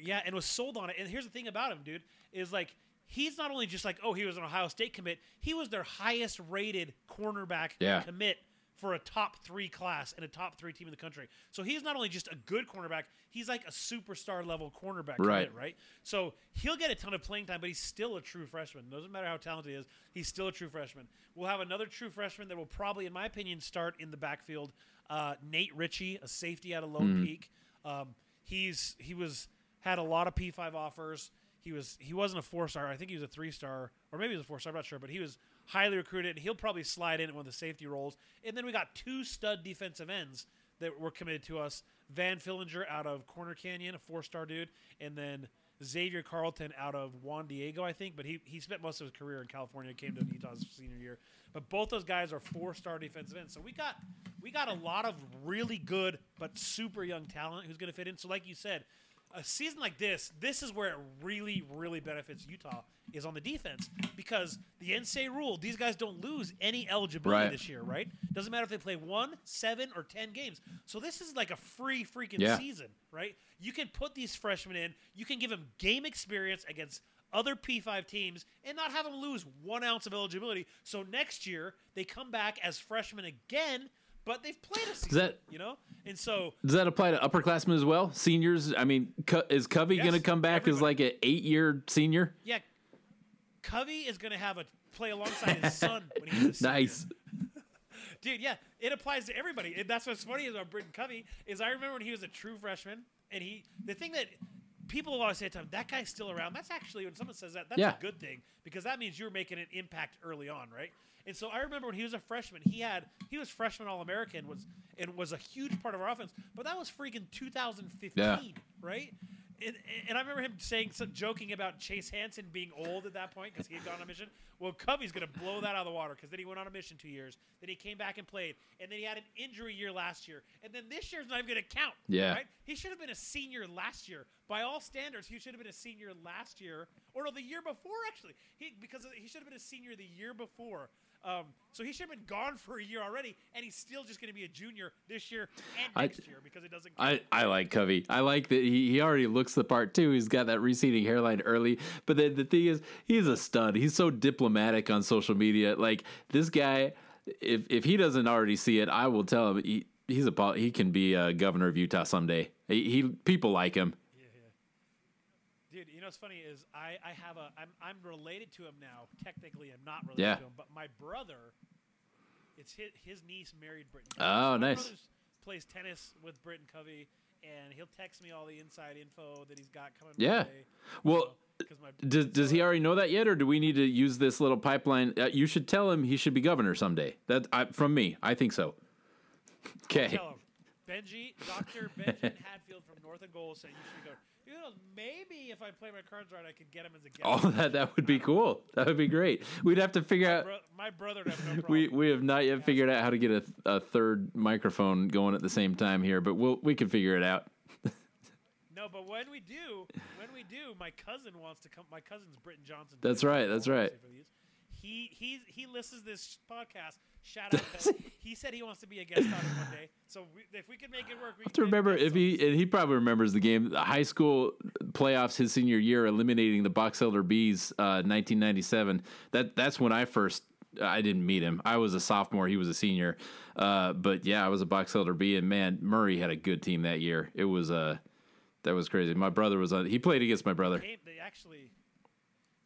yeah, 0.02 0.22
and 0.26 0.36
was 0.36 0.46
sold 0.46 0.78
on 0.78 0.90
it. 0.90 0.98
And 1.00 1.08
here's 1.08 1.26
the 1.26 1.32
thing 1.32 1.48
about 1.48 1.72
him, 1.72 1.80
dude, 1.84 2.04
is 2.32 2.54
like 2.54 2.76
he's 3.08 3.38
not 3.38 3.52
only 3.52 3.66
just 3.66 3.86
like 3.86 3.98
oh 4.04 4.14
he 4.14 4.26
was 4.26 4.38
an 4.38 4.44
Ohio 4.44 4.68
State 4.68 4.94
commit. 4.94 5.20
He 5.40 5.54
was 5.54 5.70
their 5.70 5.84
highest 5.84 6.40
rated 6.50 6.94
cornerback 7.10 7.72
yeah. 7.80 8.02
commit 8.02 8.38
for 8.80 8.94
a 8.94 9.00
top 9.00 9.44
three 9.44 9.68
class 9.70 10.14
and 10.16 10.24
a 10.24 10.28
top 10.28 10.58
three 10.58 10.72
team 10.74 10.88
in 10.88 10.92
the 10.92 10.98
country. 10.98 11.28
So 11.52 11.64
he's 11.64 11.84
not 11.84 11.96
only 11.96 12.08
just 12.10 12.28
a 12.28 12.36
good 12.46 12.66
cornerback, 12.68 13.04
he's 13.30 13.50
like 13.50 13.64
a 13.68 13.72
superstar 13.72 14.46
level 14.46 14.72
cornerback, 14.82 15.16
Right. 15.20 15.48
commit, 15.48 15.54
right? 15.54 15.76
So 16.04 16.34
he'll 16.54 16.78
get 16.78 16.90
a 16.90 16.96
ton 16.96 17.14
of 17.14 17.22
playing 17.22 17.46
time, 17.48 17.60
but 17.60 17.68
he's 17.68 17.80
still 17.82 18.16
a 18.16 18.22
true 18.22 18.46
freshman. 18.46 18.90
Doesn't 18.90 19.12
matter 19.12 19.28
how 19.28 19.38
talented 19.38 19.72
he 19.72 19.78
is, 19.78 19.86
he's 20.14 20.28
still 20.30 20.48
a 20.48 20.52
true 20.52 20.70
freshman. 20.70 21.08
We'll 21.36 21.50
have 21.50 21.60
another 21.60 21.86
true 21.86 22.10
freshman 22.10 22.48
that 22.48 22.58
will 22.58 22.66
probably, 22.66 23.06
in 23.06 23.14
my 23.14 23.26
opinion, 23.26 23.60
start 23.60 23.96
in 24.00 24.12
the 24.12 24.18
backfield. 24.18 24.72
Uh, 25.10 25.34
Nate 25.42 25.76
Ritchie, 25.76 26.20
a 26.22 26.28
safety 26.28 26.74
out 26.74 26.84
of 26.84 26.92
Lone 26.92 27.22
Peak. 27.24 27.52
Um, 27.84 28.16
he's 28.44 28.96
he 29.00 29.14
was 29.14 29.48
had 29.82 29.98
a 30.00 30.04
lot 30.04 30.28
of 30.28 30.36
P 30.36 30.52
five 30.52 30.76
offers. 30.76 31.32
He 31.62 31.72
was 31.72 31.98
he 32.00 32.14
wasn't 32.14 32.40
a 32.40 32.42
four 32.44 32.68
star. 32.68 32.88
I 32.88 32.96
think 32.96 33.10
he 33.10 33.16
was 33.18 33.24
a 33.24 33.28
three 33.28 33.52
star, 33.52 33.92
or 34.12 34.20
maybe 34.20 34.32
he 34.32 34.38
was 34.38 34.46
a 34.46 34.48
four 34.48 34.60
star. 34.60 34.72
I'm 34.72 34.76
not 34.76 34.86
sure, 34.86 35.00
but 35.00 35.10
he 35.10 35.20
was 35.20 35.38
highly 35.70 35.98
recruited. 35.98 36.36
and 36.36 36.40
He'll 36.40 36.56
probably 36.56 36.84
slide 36.84 37.22
in 37.22 37.30
at 37.30 37.36
one 37.36 37.42
of 37.42 37.46
the 37.46 37.58
safety 37.58 37.88
roles. 37.88 38.18
And 38.44 38.56
then 38.58 38.66
we 38.66 38.72
got 38.72 38.94
two 38.96 39.24
stud 39.24 39.64
defensive 39.64 40.10
ends 40.10 40.46
that 40.80 41.00
were 41.00 41.12
committed 41.12 41.44
to 41.44 41.60
us: 41.60 41.84
Van 42.10 42.38
Fillinger 42.38 42.84
out 42.90 43.06
of 43.08 43.26
Corner 43.28 43.54
Canyon, 43.54 43.96
a 43.96 44.00
four 44.00 44.24
star 44.24 44.46
dude, 44.46 44.70
and 45.00 45.16
then 45.16 45.48
Xavier 45.84 46.24
Carlton 46.24 46.74
out 46.78 46.96
of 46.96 47.24
Juan 47.24 47.48
Diego, 47.48 47.84
I 47.84 47.94
think. 47.94 48.16
But 48.16 48.26
he 48.26 48.40
he 48.44 48.60
spent 48.60 48.82
most 48.82 49.02
of 49.02 49.08
his 49.08 49.14
career 49.18 49.42
in 49.42 49.48
California. 49.48 49.94
Came 49.94 50.16
to 50.16 50.26
Utah's 50.26 50.66
senior 50.76 50.98
year. 50.98 51.20
But 51.54 51.70
both 51.70 51.90
those 51.90 52.04
guys 52.04 52.32
are 52.32 52.40
four 52.40 52.74
star 52.74 53.00
defensive 53.00 53.38
ends. 53.38 53.54
So 53.54 53.62
we 53.62 53.72
got 53.72 53.96
we 54.42 54.52
got 54.52 54.68
a 54.68 54.74
lot 54.74 55.06
of 55.06 55.16
really 55.44 55.78
good 55.78 56.20
but 56.38 56.58
super 56.58 57.04
young 57.04 57.26
talent 57.26 57.68
who's 57.68 57.78
going 57.78 57.92
to 57.92 57.96
fit 57.96 58.08
in. 58.08 58.18
So 58.18 58.28
like 58.28 58.48
you 58.48 58.56
said 58.56 58.84
a 59.34 59.44
season 59.44 59.80
like 59.80 59.98
this, 59.98 60.32
this 60.40 60.64
is 60.64 60.74
where 60.74 60.90
it 60.90 60.96
really, 61.22 61.64
really 61.70 62.00
benefits 62.00 62.46
Utah 62.48 62.82
is 63.12 63.26
on 63.26 63.34
the 63.34 63.42
defense 63.42 63.90
because 64.16 64.60
the 64.80 64.92
NCAA 64.92 65.30
rule, 65.30 65.58
these 65.58 65.76
guys 65.78 65.96
don't 65.96 66.22
lose 66.22 66.54
any 66.62 66.88
eligibility 66.90 67.44
Right. 67.44 67.52
this 67.52 67.68
year, 67.68 67.82
right? 67.82 68.08
Doesn't 68.36 68.52
matter 68.52 68.64
if 68.64 68.70
they 68.70 68.78
play 68.78 68.96
one, 68.96 69.36
seven, 69.44 69.92
or 69.96 70.04
ten 70.04 70.32
games. 70.32 70.62
So 70.86 71.00
this 71.00 71.20
is 71.22 71.36
like 71.36 71.52
a 71.52 71.56
free 71.56 72.04
freaking 72.04 72.40
Yeah. 72.40 72.58
season, 72.58 72.88
right? 73.12 73.36
You 73.60 73.72
can 73.74 73.88
put 73.88 74.14
these 74.16 74.36
freshmen 74.36 74.76
in, 74.76 74.94
you 75.16 75.26
can 75.26 75.40
give 75.40 75.50
them 75.50 75.72
game 75.80 76.06
experience 76.06 76.64
against 76.70 77.02
other 77.32 77.56
P5 77.56 78.08
teams 78.08 78.46
and 78.64 78.76
not 78.76 78.92
have 78.92 79.06
them 79.06 79.16
lose 79.16 79.46
one 79.62 79.84
ounce 79.84 80.08
of 80.08 80.14
eligibility. 80.14 80.66
So 80.84 81.04
next 81.04 81.46
year 81.46 81.76
they 81.94 82.04
come 82.04 82.32
back 82.32 82.58
as 82.64 82.80
freshmen 82.80 83.26
again, 83.26 83.90
but 84.26 84.44
they've 84.44 84.62
played 84.62 84.88
a 84.88 84.96
season, 84.96 85.18
that- 85.20 85.40
you 85.50 85.58
know? 85.60 85.78
And 86.06 86.18
so 86.18 86.54
Does 86.66 86.74
that 86.76 86.88
apply 86.88 87.12
to 87.12 87.18
upperclassmen 87.18 87.76
as 87.76 87.86
well? 87.86 88.12
Seniors? 88.14 88.74
I 88.76 88.84
mean, 88.84 89.14
Co- 89.28 89.44
is 89.50 89.68
Covey 89.68 89.98
Yes, 89.98 90.06
going 90.06 90.16
to 90.16 90.22
come 90.22 90.42
back 90.42 90.68
as 90.68 90.82
like 90.82 91.00
an 91.02 91.12
eight 91.22 91.44
year 91.44 91.84
senior? 91.88 92.34
Yeah, 92.44 92.60
Covey 93.62 94.00
is 94.08 94.18
going 94.18 94.32
to 94.32 94.38
have 94.38 94.58
a 94.58 94.66
play 94.94 95.12
alongside 95.12 95.58
his 95.64 95.74
son 95.76 96.04
when 96.20 96.30
he's 96.30 96.62
a. 96.62 96.64
Nice. 96.68 97.06
dude. 98.22 98.40
Yeah, 98.42 98.56
it 98.80 98.92
applies 98.92 99.26
to 99.26 99.36
everybody, 99.36 99.76
and 99.78 99.88
that's 99.88 100.08
what's 100.08 100.24
funny 100.24 100.48
about 100.48 100.70
Britain 100.72 100.90
Covey 100.94 101.26
is 101.46 101.62
I 101.62 101.68
remember 101.70 101.94
when 101.94 102.02
he 102.02 102.12
was 102.12 102.24
a 102.24 102.28
true 102.28 102.58
freshman, 102.58 103.00
and 103.32 103.44
he 103.44 103.64
the 103.86 103.94
thing 103.94 104.14
that 104.14 104.28
people 104.88 105.22
always 105.22 105.38
say 105.38 105.50
to 105.50 105.60
him 105.60 105.68
that 105.72 105.88
guy's 105.90 106.10
still 106.10 106.32
around. 106.32 106.54
That's 106.56 106.72
actually 106.72 107.06
when 107.06 107.16
someone 107.16 107.36
says 107.36 107.54
that, 107.54 107.66
that's 107.70 107.80
Yeah. 107.80 107.96
a 107.98 108.02
good 108.02 108.20
thing 108.20 108.42
because 108.64 108.86
that 108.86 108.98
means 109.00 109.20
you're 109.20 109.30
making 109.30 109.60
an 109.60 109.68
impact 109.72 110.18
early 110.24 110.50
on, 110.50 110.70
right? 110.76 110.92
And 111.30 111.38
so 111.38 111.50
I 111.50 111.60
remember 111.60 111.86
when 111.88 111.96
he 111.96 112.02
was 112.02 112.16
a 112.16 112.20
freshman, 112.20 112.64
he 112.68 112.80
had 112.82 113.06
he 113.30 113.38
was 113.38 113.50
freshman 113.50 113.88
All 113.88 114.02
American 114.02 114.48
was 114.48 114.66
and 114.98 115.16
was 115.16 115.32
a 115.32 115.38
huge 115.38 115.80
part 115.84 115.94
of 115.94 116.02
our 116.02 116.10
offense, 116.10 116.34
but 116.56 116.66
that 116.66 116.76
was 116.76 116.90
freaking 116.92 117.30
2015, 117.32 118.12
Yeah. 118.16 118.40
right? 118.82 119.14
And, 119.66 119.76
and 120.08 120.18
I 120.18 120.22
remember 120.22 120.42
him 120.42 120.54
saying, 120.58 120.92
some, 120.94 121.12
joking 121.14 121.52
about 121.52 121.80
Chase 121.80 122.10
Hansen 122.10 122.46
being 122.52 122.72
old 122.78 123.06
at 123.06 123.14
that 123.14 123.32
point 123.32 123.54
because 123.54 123.68
he 123.68 123.76
had 123.76 123.84
gone 123.86 123.96
on 123.96 124.02
a 124.02 124.06
mission. 124.06 124.30
Well, 124.58 124.72
Covey's 124.72 125.12
going 125.12 125.28
to 125.28 125.40
blow 125.40 125.60
that 125.62 125.76
out 125.76 125.82
of 125.82 125.86
the 125.86 125.92
water 125.92 126.16
because 126.16 126.30
then 126.30 126.40
he 126.40 126.46
went 126.46 126.60
on 126.60 126.68
a 126.68 126.70
mission 126.70 126.98
two 126.98 127.10
years. 127.10 127.38
Then 127.62 127.70
he 127.70 127.76
came 127.76 127.98
back 127.98 128.18
and 128.18 128.26
played. 128.26 128.56
And 128.80 128.90
then 128.90 129.00
he 129.00 129.04
had 129.06 129.18
an 129.18 129.24
injury 129.36 129.74
year 129.74 129.92
last 129.92 130.28
year. 130.30 130.44
And 130.64 130.74
then 130.74 130.84
this 130.90 131.12
year's 131.12 131.28
not 131.28 131.40
even 131.40 131.50
going 131.54 131.62
to 131.64 131.76
count. 131.76 131.94
Yeah. 132.08 132.34
Right? 132.36 132.46
He 132.64 132.76
should 132.76 132.90
have 132.92 133.00
been 133.00 133.10
a 133.10 133.16
senior 133.16 133.66
last 133.68 134.08
year. 134.08 134.26
By 134.48 134.62
all 134.62 134.80
standards, 134.80 135.28
he 135.28 135.40
should 135.40 135.54
have 135.54 135.62
been 135.62 135.70
a 135.70 135.74
senior 135.74 136.12
last 136.26 136.62
year. 136.62 136.88
Or 137.14 137.26
no, 137.26 137.32
the 137.32 137.42
year 137.42 137.62
before, 137.62 137.92
actually. 138.08 138.34
He, 138.58 138.74
because 138.80 139.06
he 139.14 139.28
should 139.28 139.42
have 139.42 139.48
been 139.48 139.58
a 139.58 139.60
senior 139.60 139.94
the 139.96 140.06
year 140.06 140.34
before. 140.34 140.90
Um, 141.24 141.46
so 141.72 141.84
he 141.84 141.92
should 141.92 142.10
have 142.10 142.12
been 142.12 142.26
gone 142.26 142.58
for 142.58 142.80
a 142.80 142.84
year 142.84 143.02
already. 143.02 143.36
And 143.54 143.64
he's 143.64 143.76
still 143.76 144.04
just 144.04 144.20
going 144.20 144.30
to 144.30 144.34
be 144.34 144.44
a 144.44 144.48
junior 144.48 144.92
this 145.08 145.32
year 145.32 145.50
and 145.78 145.92
I- 145.96 146.02
next 146.04 146.26
year 146.28 146.38
because 146.44 146.64
it 146.64 146.72
doesn't 146.72 146.96
count. 146.96 147.22
I, 147.32 147.44
I 147.44 147.46
like 147.46 147.70
Covey. 147.70 148.06
I 148.10 148.22
like 148.22 148.48
that 148.50 148.64
he, 148.64 148.92
he 148.92 149.02
already 149.02 149.28
looks 149.28 149.54
the 149.54 149.64
part 149.64 149.94
too. 149.94 150.12
He's 150.12 150.28
got 150.28 150.48
that 150.48 150.60
receding 150.62 151.04
hairline 151.04 151.42
early. 151.42 151.80
But 152.06 152.18
then 152.18 152.36
the 152.36 152.44
thing 152.44 152.66
is, 152.66 152.82
he's 153.06 153.28
a 153.28 153.38
stud. 153.38 153.76
He's 153.76 153.94
so 153.96 154.10
diplomatic 154.10 154.90
on 154.90 155.04
social 155.04 155.36
media. 155.36 155.76
Like 155.76 156.04
this 156.30 156.50
guy, 156.50 156.94
if 157.42 157.68
if 157.70 157.84
he 157.84 157.98
doesn't 157.98 158.28
already 158.28 158.56
see 158.56 158.80
it, 158.80 158.90
I 158.90 159.08
will 159.08 159.24
tell 159.24 159.52
him 159.52 159.64
he, 159.64 159.86
he's 160.08 160.28
a 160.28 160.54
he 160.56 160.72
can 160.72 160.92
be 160.92 161.14
a 161.14 161.34
governor 161.34 161.68
of 161.68 161.78
Utah 161.78 162.04
someday. 162.04 162.50
He, 162.68 162.90
he 162.90 163.04
people 163.04 163.52
like 163.52 163.76
him. 163.76 163.94
Yeah, 164.18 164.26
yeah. 164.36 165.80
Dude, 165.84 165.94
you 165.94 165.99
know 165.99 165.99
what's 166.10 166.18
funny 166.18 166.38
is 166.38 166.66
I, 166.74 166.98
I 167.06 167.12
have 167.24 167.38
a 167.38 167.52
I'm 167.56 167.70
I'm 167.80 167.98
related 168.04 168.52
to 168.54 168.64
him 168.64 168.74
now. 168.82 169.06
Technically, 169.24 169.70
I'm 169.72 169.86
not 169.86 170.02
related 170.06 170.22
Yeah. 170.24 170.36
to 170.38 170.42
him, 170.42 170.54
but 170.58 170.66
my 170.76 170.88
brother, 171.00 171.54
it's 172.58 172.74
his, 172.74 172.90
his 173.06 173.22
niece 173.28 173.54
married 173.62 173.86
Britain. 173.92 174.10
Oh, 174.20 174.58
my 174.58 174.58
nice. 174.58 174.92
plays 175.44 175.66
tennis 175.66 176.16
with 176.24 176.44
Britain 176.44 176.66
Covey, 176.74 177.06
and 177.44 177.72
he'll 177.76 177.86
text 177.96 178.24
me 178.24 178.32
all 178.32 178.48
the 178.48 178.58
inside 178.58 178.98
info 179.00 179.46
that 179.50 179.60
he's 179.60 179.70
got 179.70 179.92
coming. 180.00 180.16
Yeah. 180.18 180.46
Well, 181.04 181.36
Does, 182.08 182.26
does 182.26 182.50
he 182.50 182.60
already 182.60 182.80
know 182.80 182.96
that 182.96 183.12
yet, 183.12 183.28
or 183.28 183.36
do 183.36 183.46
we 183.46 183.60
need 183.60 183.76
to 183.76 183.86
use 183.86 184.18
this 184.18 184.40
little 184.42 184.58
pipeline? 184.58 185.14
Uh, 185.16 185.26
you 185.32 185.46
should 185.46 185.68
tell 185.68 185.92
him 185.92 186.04
he 186.06 186.18
should 186.18 186.34
be 186.34 186.42
governor 186.42 186.74
someday. 186.74 187.18
That 187.28 187.46
I, 187.54 187.66
from 187.66 187.94
me, 187.94 188.18
I 188.24 188.34
think 188.34 188.52
so. 188.54 188.74
Okay. 189.84 190.08
tell 190.08 190.30
him. 190.30 190.36
Benji, 190.90 191.34
Dr. 191.46 191.92
Benjamin 191.96 192.32
Hadfield 192.44 192.82
from 192.88 192.96
Northern 193.04 193.30
Goal 193.32 193.54
said 193.54 193.70
you 193.70 193.78
should 193.96 194.06
go. 194.06 194.18
Maybe 194.96 195.52
if 195.52 195.62
I 195.62 195.72
play 195.72 195.90
my 195.92 196.02
cards 196.10 196.32
right, 196.32 196.44
I 196.48 196.52
could 196.52 196.72
get 196.72 196.86
him 196.86 196.92
as 196.96 197.06
a 197.06 197.10
guest. 197.10 197.22
Oh, 197.24 197.50
that 197.58 197.74
that 197.74 197.96
would 197.96 198.06
be 198.06 198.20
cool. 198.20 198.62
That 198.76 198.88
would 198.88 198.98
be 198.98 199.08
great. 199.08 199.44
We'd 199.64 199.78
have 199.78 199.94
to 199.94 200.02
figure 200.02 200.30
out. 200.30 200.46
Bro- 200.46 200.58
my 200.78 200.90
brother 200.90 201.24
would 201.24 201.34
have 201.34 201.58
no. 201.58 201.64
We 201.70 201.88
we 201.88 202.10
have 202.10 202.24
not 202.24 202.46
yet 202.46 202.64
figured 202.66 202.90
out 202.90 203.04
how 203.04 203.10
to 203.10 203.18
get 203.18 203.32
a, 203.32 203.44
a 203.66 203.80
third 203.80 204.32
microphone 204.36 205.08
going 205.08 205.36
at 205.36 205.42
the 205.42 205.50
same 205.50 205.76
time 205.76 206.04
here, 206.04 206.22
but 206.22 206.36
we'll 206.36 206.60
we 206.62 206.76
can 206.76 206.90
figure 206.90 207.16
it 207.16 207.24
out. 207.24 207.46
No, 208.76 208.88
but 208.90 209.06
when 209.08 209.30
we 209.30 209.42
do, 209.42 209.86
when 210.18 210.30
we 210.34 210.44
do, 210.44 210.74
my 210.80 210.92
cousin 210.92 211.38
wants 211.42 211.60
to 211.62 211.70
come. 211.70 211.84
My 211.92 212.00
cousin's 212.00 212.38
Britton 212.42 212.64
Johnson. 212.64 212.98
That's 213.02 213.26
right, 213.26 213.46
that's 213.48 213.68
right. 213.68 213.92
He 214.82 215.10
he 215.12 215.40
he 215.48 215.68
listens 215.68 216.02
to 216.02 216.10
this 216.10 216.38
podcast. 216.50 216.98
Shout 217.22 217.54
out! 217.54 217.62
To, 217.80 217.94
he 218.20 218.34
said 218.34 218.54
he 218.54 218.64
wants 218.64 218.80
to 218.82 218.88
be 218.88 219.00
a 219.00 219.06
guest 219.06 219.22
on 219.22 219.28
it 219.28 219.58
one 219.58 219.72
day. 219.72 219.90
So 220.08 220.26
we, 220.34 220.58
if 220.58 220.70
we 220.70 220.78
can 220.78 220.90
make 220.90 221.10
it 221.10 221.22
work, 221.22 221.36
we 221.38 221.44
have 221.44 221.54
to 221.54 221.62
remember 221.62 221.96
if 221.96 222.14
he 222.14 222.48
and 222.48 222.56
he 222.56 222.66
probably 222.66 222.96
remembers 222.96 223.34
the 223.34 223.40
game, 223.40 223.70
the 223.70 223.80
high 223.80 224.04
school 224.04 224.54
playoffs 224.92 225.36
his 225.36 225.52
senior 225.52 225.78
year, 225.78 226.06
eliminating 226.06 226.64
the 226.64 226.70
Box 226.70 227.02
Elder 227.02 227.24
Bees, 227.24 227.72
uh, 227.78 228.02
1997. 228.04 229.04
That 229.32 229.56
that's 229.56 229.80
when 229.80 229.92
I 229.92 230.06
first. 230.06 230.44
I 230.82 231.02
didn't 231.02 231.26
meet 231.26 231.42
him. 231.42 231.64
I 231.66 231.78
was 231.78 231.96
a 231.96 232.00
sophomore. 232.00 232.48
He 232.48 232.56
was 232.56 232.68
a 232.68 232.76
senior. 232.76 233.18
Uh, 233.56 233.92
but 233.94 234.24
yeah, 234.24 234.46
I 234.46 234.50
was 234.50 234.62
a 234.62 234.68
Box 234.68 234.96
Elder 234.96 235.16
Bee, 235.16 235.36
and 235.36 235.50
man, 235.50 235.80
Murray 235.82 236.20
had 236.20 236.30
a 236.30 236.36
good 236.36 236.62
team 236.62 236.84
that 236.84 237.02
year. 237.02 237.32
It 237.34 237.46
was 237.46 237.72
uh, 237.72 237.98
that 238.64 238.74
was 238.74 238.90
crazy. 238.90 239.14
My 239.14 239.30
brother 239.30 239.58
was 239.58 239.74
on. 239.74 239.86
He 239.86 240.00
played 240.00 240.22
against 240.22 240.46
my 240.46 240.54
brother. 240.54 240.80
They 240.80 240.98
actually, 241.22 241.72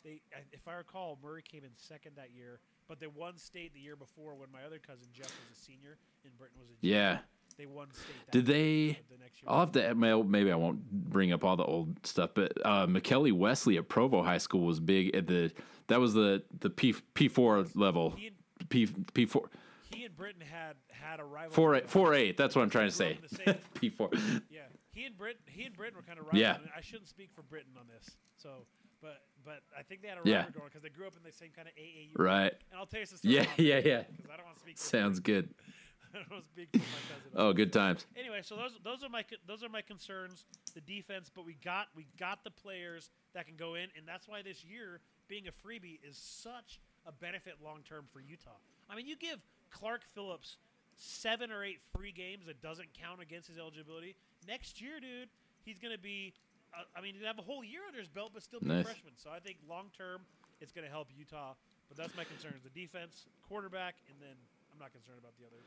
they 0.04 0.22
if 0.52 0.68
I 0.68 0.74
recall, 0.74 1.18
Murray 1.24 1.42
came 1.42 1.64
in 1.64 1.70
second 1.78 2.16
that 2.18 2.30
year, 2.36 2.60
but 2.88 3.00
they 3.00 3.08
won 3.08 3.38
state 3.38 3.74
the 3.74 3.80
year 3.80 3.96
before 3.96 4.36
when 4.36 4.52
my 4.52 4.64
other 4.66 4.80
cousin 4.80 5.08
Jeff 5.14 5.28
was 5.28 5.58
a 5.58 5.62
senior 5.62 5.98
and 6.24 6.38
Britain 6.38 6.58
was 6.60 6.70
a 6.70 6.82
junior. 6.82 6.96
Yeah. 6.98 7.18
They 7.58 7.66
won 7.68 7.92
state. 7.94 8.08
That 8.26 8.32
Did 8.32 8.46
they? 8.48 9.00
The 9.12 9.18
next 9.20 9.42
year. 9.42 9.48
I'll 9.48 9.60
have 9.60 9.72
to. 9.74 9.94
Maybe 10.24 10.52
I 10.52 10.56
won't 10.56 10.90
bring 10.92 11.32
up 11.32 11.44
all 11.44 11.56
the 11.56 11.64
old 11.66 12.04
stuff, 12.06 12.32
but 12.34 12.52
uh, 12.66 12.88
McKelly 12.88 13.32
Wesley 13.32 13.78
at 13.78 13.88
Provo 13.90 14.24
High 14.24 14.40
School 14.40 14.62
was 14.62 14.80
big 14.80 15.16
at 15.16 15.28
the. 15.28 15.52
That 15.88 16.00
was 16.00 16.14
the 16.16 16.42
the 16.62 16.70
P 16.72 16.96
P 17.14 17.28
four 17.28 17.66
level. 17.76 18.12
He 18.18 18.28
and- 18.28 18.70
P 18.70 18.88
P 19.14 19.26
four 19.26 19.50
he 19.94 20.06
and 20.06 20.16
Britton 20.18 20.42
had 20.42 20.76
had 20.90 21.20
a 21.20 21.24
rival. 21.24 21.52
four 21.54 21.76
eight 21.76 21.88
four 21.88 22.14
eight. 22.16 22.38
That's 22.38 22.56
what 22.56 22.64
I'm 22.64 22.70
trying 22.72 22.90
to 22.90 22.96
say. 22.96 23.12
up 23.12 23.18
in 23.18 23.28
the 23.30 23.36
same- 23.52 23.58
P 23.76 23.90
four. 23.90 24.10
Yeah, 24.50 24.62
he 24.92 25.04
and 25.06 25.16
Britain, 25.16 25.42
he 25.46 25.66
and 25.66 25.76
Britain 25.76 25.96
were 25.96 26.02
kind 26.02 26.18
of 26.18 26.26
rivals. 26.26 26.42
Yeah. 26.42 26.58
I 26.76 26.82
shouldn't 26.82 27.08
speak 27.08 27.30
for 27.36 27.44
Britain 27.44 27.74
on 27.78 27.86
this. 27.94 28.16
So, 28.36 28.66
but 29.02 29.22
but 29.46 29.62
I 29.78 29.84
think 29.84 30.02
they 30.02 30.08
had 30.08 30.18
a 30.18 30.22
Yeah. 30.30 30.36
rivalry 30.38 30.54
going 30.54 30.68
because 30.70 30.82
they 30.84 30.90
grew 30.90 31.08
up 31.08 31.16
in 31.18 31.24
the 31.24 31.32
same 31.32 31.50
kind 31.56 31.68
of 31.68 31.74
AAU. 31.76 32.14
Right. 32.18 32.54
And 32.72 32.80
I'll 32.80 32.86
tell 32.86 33.00
you 33.00 33.06
some 33.06 33.18
story. 33.18 33.36
Yeah, 33.36 33.46
yeah, 33.58 33.78
yeah. 33.84 34.04
Because 34.16 34.32
I 34.32 34.38
don't 34.38 34.46
want 34.46 34.58
to 34.58 34.62
speak. 34.64 34.78
Sounds 34.78 35.20
good. 35.20 35.54
I 36.14 36.18
don't 36.20 36.32
want 36.32 36.44
to 36.44 36.50
speak 36.50 36.70
for 36.72 36.78
my 36.78 36.84
cousin. 36.84 37.32
Oh, 37.36 37.54
good 37.54 37.74
times. 37.74 38.06
Anyway, 38.16 38.42
so 38.44 38.56
those 38.56 38.78
those 38.84 39.04
are 39.04 39.10
my 39.10 39.26
those 39.48 39.64
are 39.64 39.70
my 39.70 39.82
concerns. 39.82 40.46
The 40.76 40.82
defense, 40.82 41.32
but 41.34 41.44
we 41.46 41.54
got 41.64 41.88
we 41.96 42.06
got 42.20 42.44
the 42.44 42.52
players 42.52 43.10
that 43.34 43.48
can 43.48 43.56
go 43.56 43.74
in, 43.76 43.90
and 43.98 44.08
that's 44.08 44.28
why 44.28 44.42
this 44.44 44.64
year 44.64 45.02
being 45.28 45.48
a 45.48 45.52
freebie 45.52 46.00
is 46.08 46.18
such 46.18 46.80
a 47.08 47.12
benefit 47.12 47.56
long 47.64 47.82
term 47.88 48.06
for 48.14 48.20
Utah. 48.20 48.52
I 48.90 48.96
mean, 48.96 49.08
you 49.08 49.16
give 49.16 49.40
Clark 49.72 50.02
Phillips 50.14 50.58
seven 50.96 51.52
or 51.52 51.64
eight 51.64 51.80
free 51.96 52.12
games 52.12 52.46
that 52.46 52.62
doesn't 52.62 52.90
count 52.94 53.20
against 53.22 53.48
his 53.48 53.58
eligibility. 53.58 54.16
Next 54.48 54.80
year, 54.82 55.00
dude, 55.00 55.30
he's 55.64 55.80
going 55.80 55.94
to 55.96 56.00
be. 56.02 56.34
Uh, 56.74 56.84
I 56.98 57.02
mean, 57.02 57.16
gonna 57.16 57.28
have 57.28 57.40
a 57.40 57.46
whole 57.46 57.64
year 57.64 57.82
under 57.88 58.00
his 58.00 58.10
belt, 58.10 58.32
but 58.34 58.44
still 58.44 58.60
be 58.60 58.70
a 58.70 58.84
freshman. 58.84 59.14
So 59.16 59.30
I 59.30 59.40
think 59.40 59.58
long 59.70 59.92
term, 59.96 60.22
it's 60.60 60.72
going 60.72 60.86
to 60.86 60.92
help 60.92 61.10
Utah. 61.16 61.54
But 61.88 61.98
that's 61.98 62.16
my 62.18 62.24
concerns: 62.24 62.64
the 62.64 62.74
defense, 62.74 63.26
quarterback, 63.48 63.96
and 64.10 64.18
then 64.20 64.36
I'm 64.72 64.80
not 64.80 64.92
concerned 64.92 65.20
about 65.20 65.34
the 65.38 65.46
other 65.46 65.58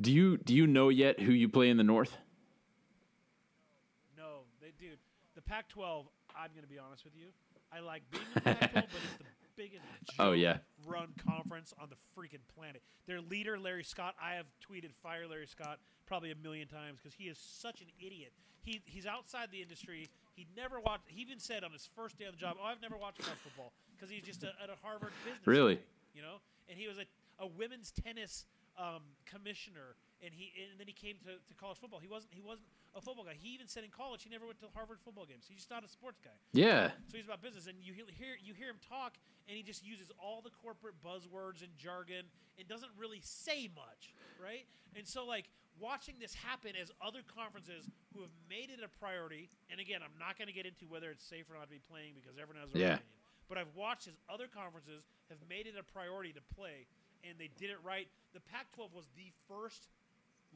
Do 0.00 0.12
you 0.12 0.36
do 0.38 0.54
you 0.54 0.66
know 0.66 0.88
yet 0.88 1.20
who 1.20 1.32
you 1.32 1.48
play 1.48 1.68
in 1.70 1.76
the 1.76 1.84
North? 1.84 2.16
No, 4.16 4.42
they, 4.60 4.72
dude. 4.80 4.98
The 5.36 5.42
Pac-12. 5.42 6.06
I'm 6.36 6.50
going 6.50 6.62
to 6.62 6.68
be 6.68 6.78
honest 6.78 7.04
with 7.04 7.14
you. 7.16 7.28
I 7.72 7.80
like 7.80 8.02
being 8.10 8.24
in 8.24 8.34
the 8.34 8.40
Pac-12, 8.40 8.72
but 8.72 8.84
it's 8.84 9.18
the 9.18 9.24
biggest 9.58 9.82
Oh, 10.18 10.32
yeah. 10.32 10.58
run 10.86 11.08
conference 11.26 11.74
on 11.82 11.88
the 11.90 11.96
freaking 12.16 12.40
planet. 12.56 12.80
Their 13.06 13.20
leader, 13.20 13.58
Larry 13.58 13.84
Scott. 13.84 14.14
I 14.22 14.34
have 14.34 14.46
tweeted 14.64 14.94
fire 15.02 15.26
Larry 15.28 15.46
Scott 15.48 15.78
probably 16.06 16.30
a 16.30 16.36
million 16.36 16.68
times 16.68 16.98
because 17.02 17.14
he 17.14 17.24
is 17.24 17.36
such 17.38 17.80
an 17.82 17.88
idiot. 18.00 18.32
He 18.62 18.80
he's 18.86 19.06
outside 19.06 19.48
the 19.50 19.60
industry. 19.62 20.08
He 20.34 20.46
never 20.56 20.78
watched. 20.80 21.04
He 21.08 21.20
even 21.22 21.38
said 21.40 21.64
on 21.64 21.72
his 21.72 21.88
first 21.96 22.18
day 22.18 22.26
on 22.26 22.32
the 22.32 22.38
job, 22.38 22.56
"Oh, 22.60 22.64
I've 22.64 22.80
never 22.82 22.96
watched 22.96 23.18
college 23.22 23.38
football 23.42 23.72
because 23.96 24.10
he's 24.10 24.22
just 24.22 24.42
a, 24.44 24.48
at 24.62 24.70
a 24.70 24.76
Harvard 24.82 25.12
business." 25.24 25.46
Really? 25.46 25.76
guy, 25.76 25.82
you 26.14 26.22
know, 26.22 26.36
and 26.68 26.78
he 26.78 26.86
was 26.88 26.98
a, 26.98 27.04
a 27.42 27.46
women's 27.46 27.90
tennis 27.92 28.44
um, 28.78 29.02
commissioner, 29.26 29.96
and 30.24 30.34
he 30.34 30.52
and 30.58 30.78
then 30.78 30.86
he 30.86 30.92
came 30.92 31.16
to, 31.24 31.38
to 31.38 31.52
college 31.58 31.78
football. 31.78 32.00
He 32.00 32.08
wasn't 32.08 32.32
he 32.34 32.42
wasn't 32.42 32.66
a 32.96 33.00
football 33.00 33.24
guy. 33.24 33.36
He 33.38 33.54
even 33.54 33.68
said 33.68 33.84
in 33.84 33.90
college 33.90 34.22
he 34.24 34.30
never 34.30 34.46
went 34.46 34.58
to 34.60 34.66
Harvard 34.74 34.98
football 35.04 35.26
games. 35.26 35.44
He's 35.46 35.58
just 35.58 35.70
not 35.70 35.84
a 35.84 35.88
sports 35.88 36.18
guy. 36.24 36.34
Yeah. 36.52 36.90
So 37.10 37.16
he's 37.16 37.26
about 37.26 37.42
business, 37.42 37.66
and 37.66 37.76
you 37.82 37.92
hear 37.92 38.34
you 38.42 38.54
hear 38.54 38.68
him 38.70 38.80
talk, 38.88 39.14
and 39.46 39.56
he 39.56 39.62
just 39.62 39.84
uses 39.84 40.10
all 40.18 40.40
the 40.42 40.50
corporate 40.62 40.98
buzzwords 41.04 41.62
and 41.62 41.70
jargon, 41.78 42.26
and 42.58 42.66
doesn't 42.66 42.92
really 42.98 43.20
say 43.22 43.70
much, 43.74 44.14
right? 44.42 44.66
And 44.96 45.06
so 45.06 45.24
like 45.26 45.46
watching 45.78 46.18
this 46.18 46.34
happen 46.34 46.72
as 46.74 46.90
other 46.98 47.22
conferences 47.22 47.86
who 48.14 48.22
have 48.26 48.34
made 48.50 48.70
it 48.74 48.82
a 48.82 48.90
priority, 48.98 49.48
and 49.70 49.78
again, 49.78 50.00
I'm 50.02 50.16
not 50.18 50.34
going 50.36 50.48
to 50.50 50.54
get 50.56 50.66
into 50.66 50.86
whether 50.90 51.10
it's 51.14 51.22
safe 51.22 51.46
or 51.50 51.54
not 51.54 51.70
to 51.70 51.74
be 51.78 51.82
playing 51.86 52.18
because 52.18 52.34
everyone 52.34 52.58
has 52.62 52.72
their 52.74 52.82
Yeah. 52.82 52.98
opinion. 52.98 53.14
But 53.48 53.56
I've 53.56 53.72
watched 53.78 54.08
as 54.10 54.18
other 54.28 54.44
conferences 54.50 55.06
have 55.30 55.38
made 55.48 55.64
it 55.70 55.72
a 55.78 55.86
priority 55.86 56.34
to 56.34 56.42
play, 56.52 56.84
and 57.24 57.38
they 57.38 57.48
did 57.56 57.70
it 57.70 57.78
right. 57.86 58.08
The 58.34 58.40
Pac-12 58.44 58.92
was 58.92 59.06
the 59.16 59.30
first 59.48 59.86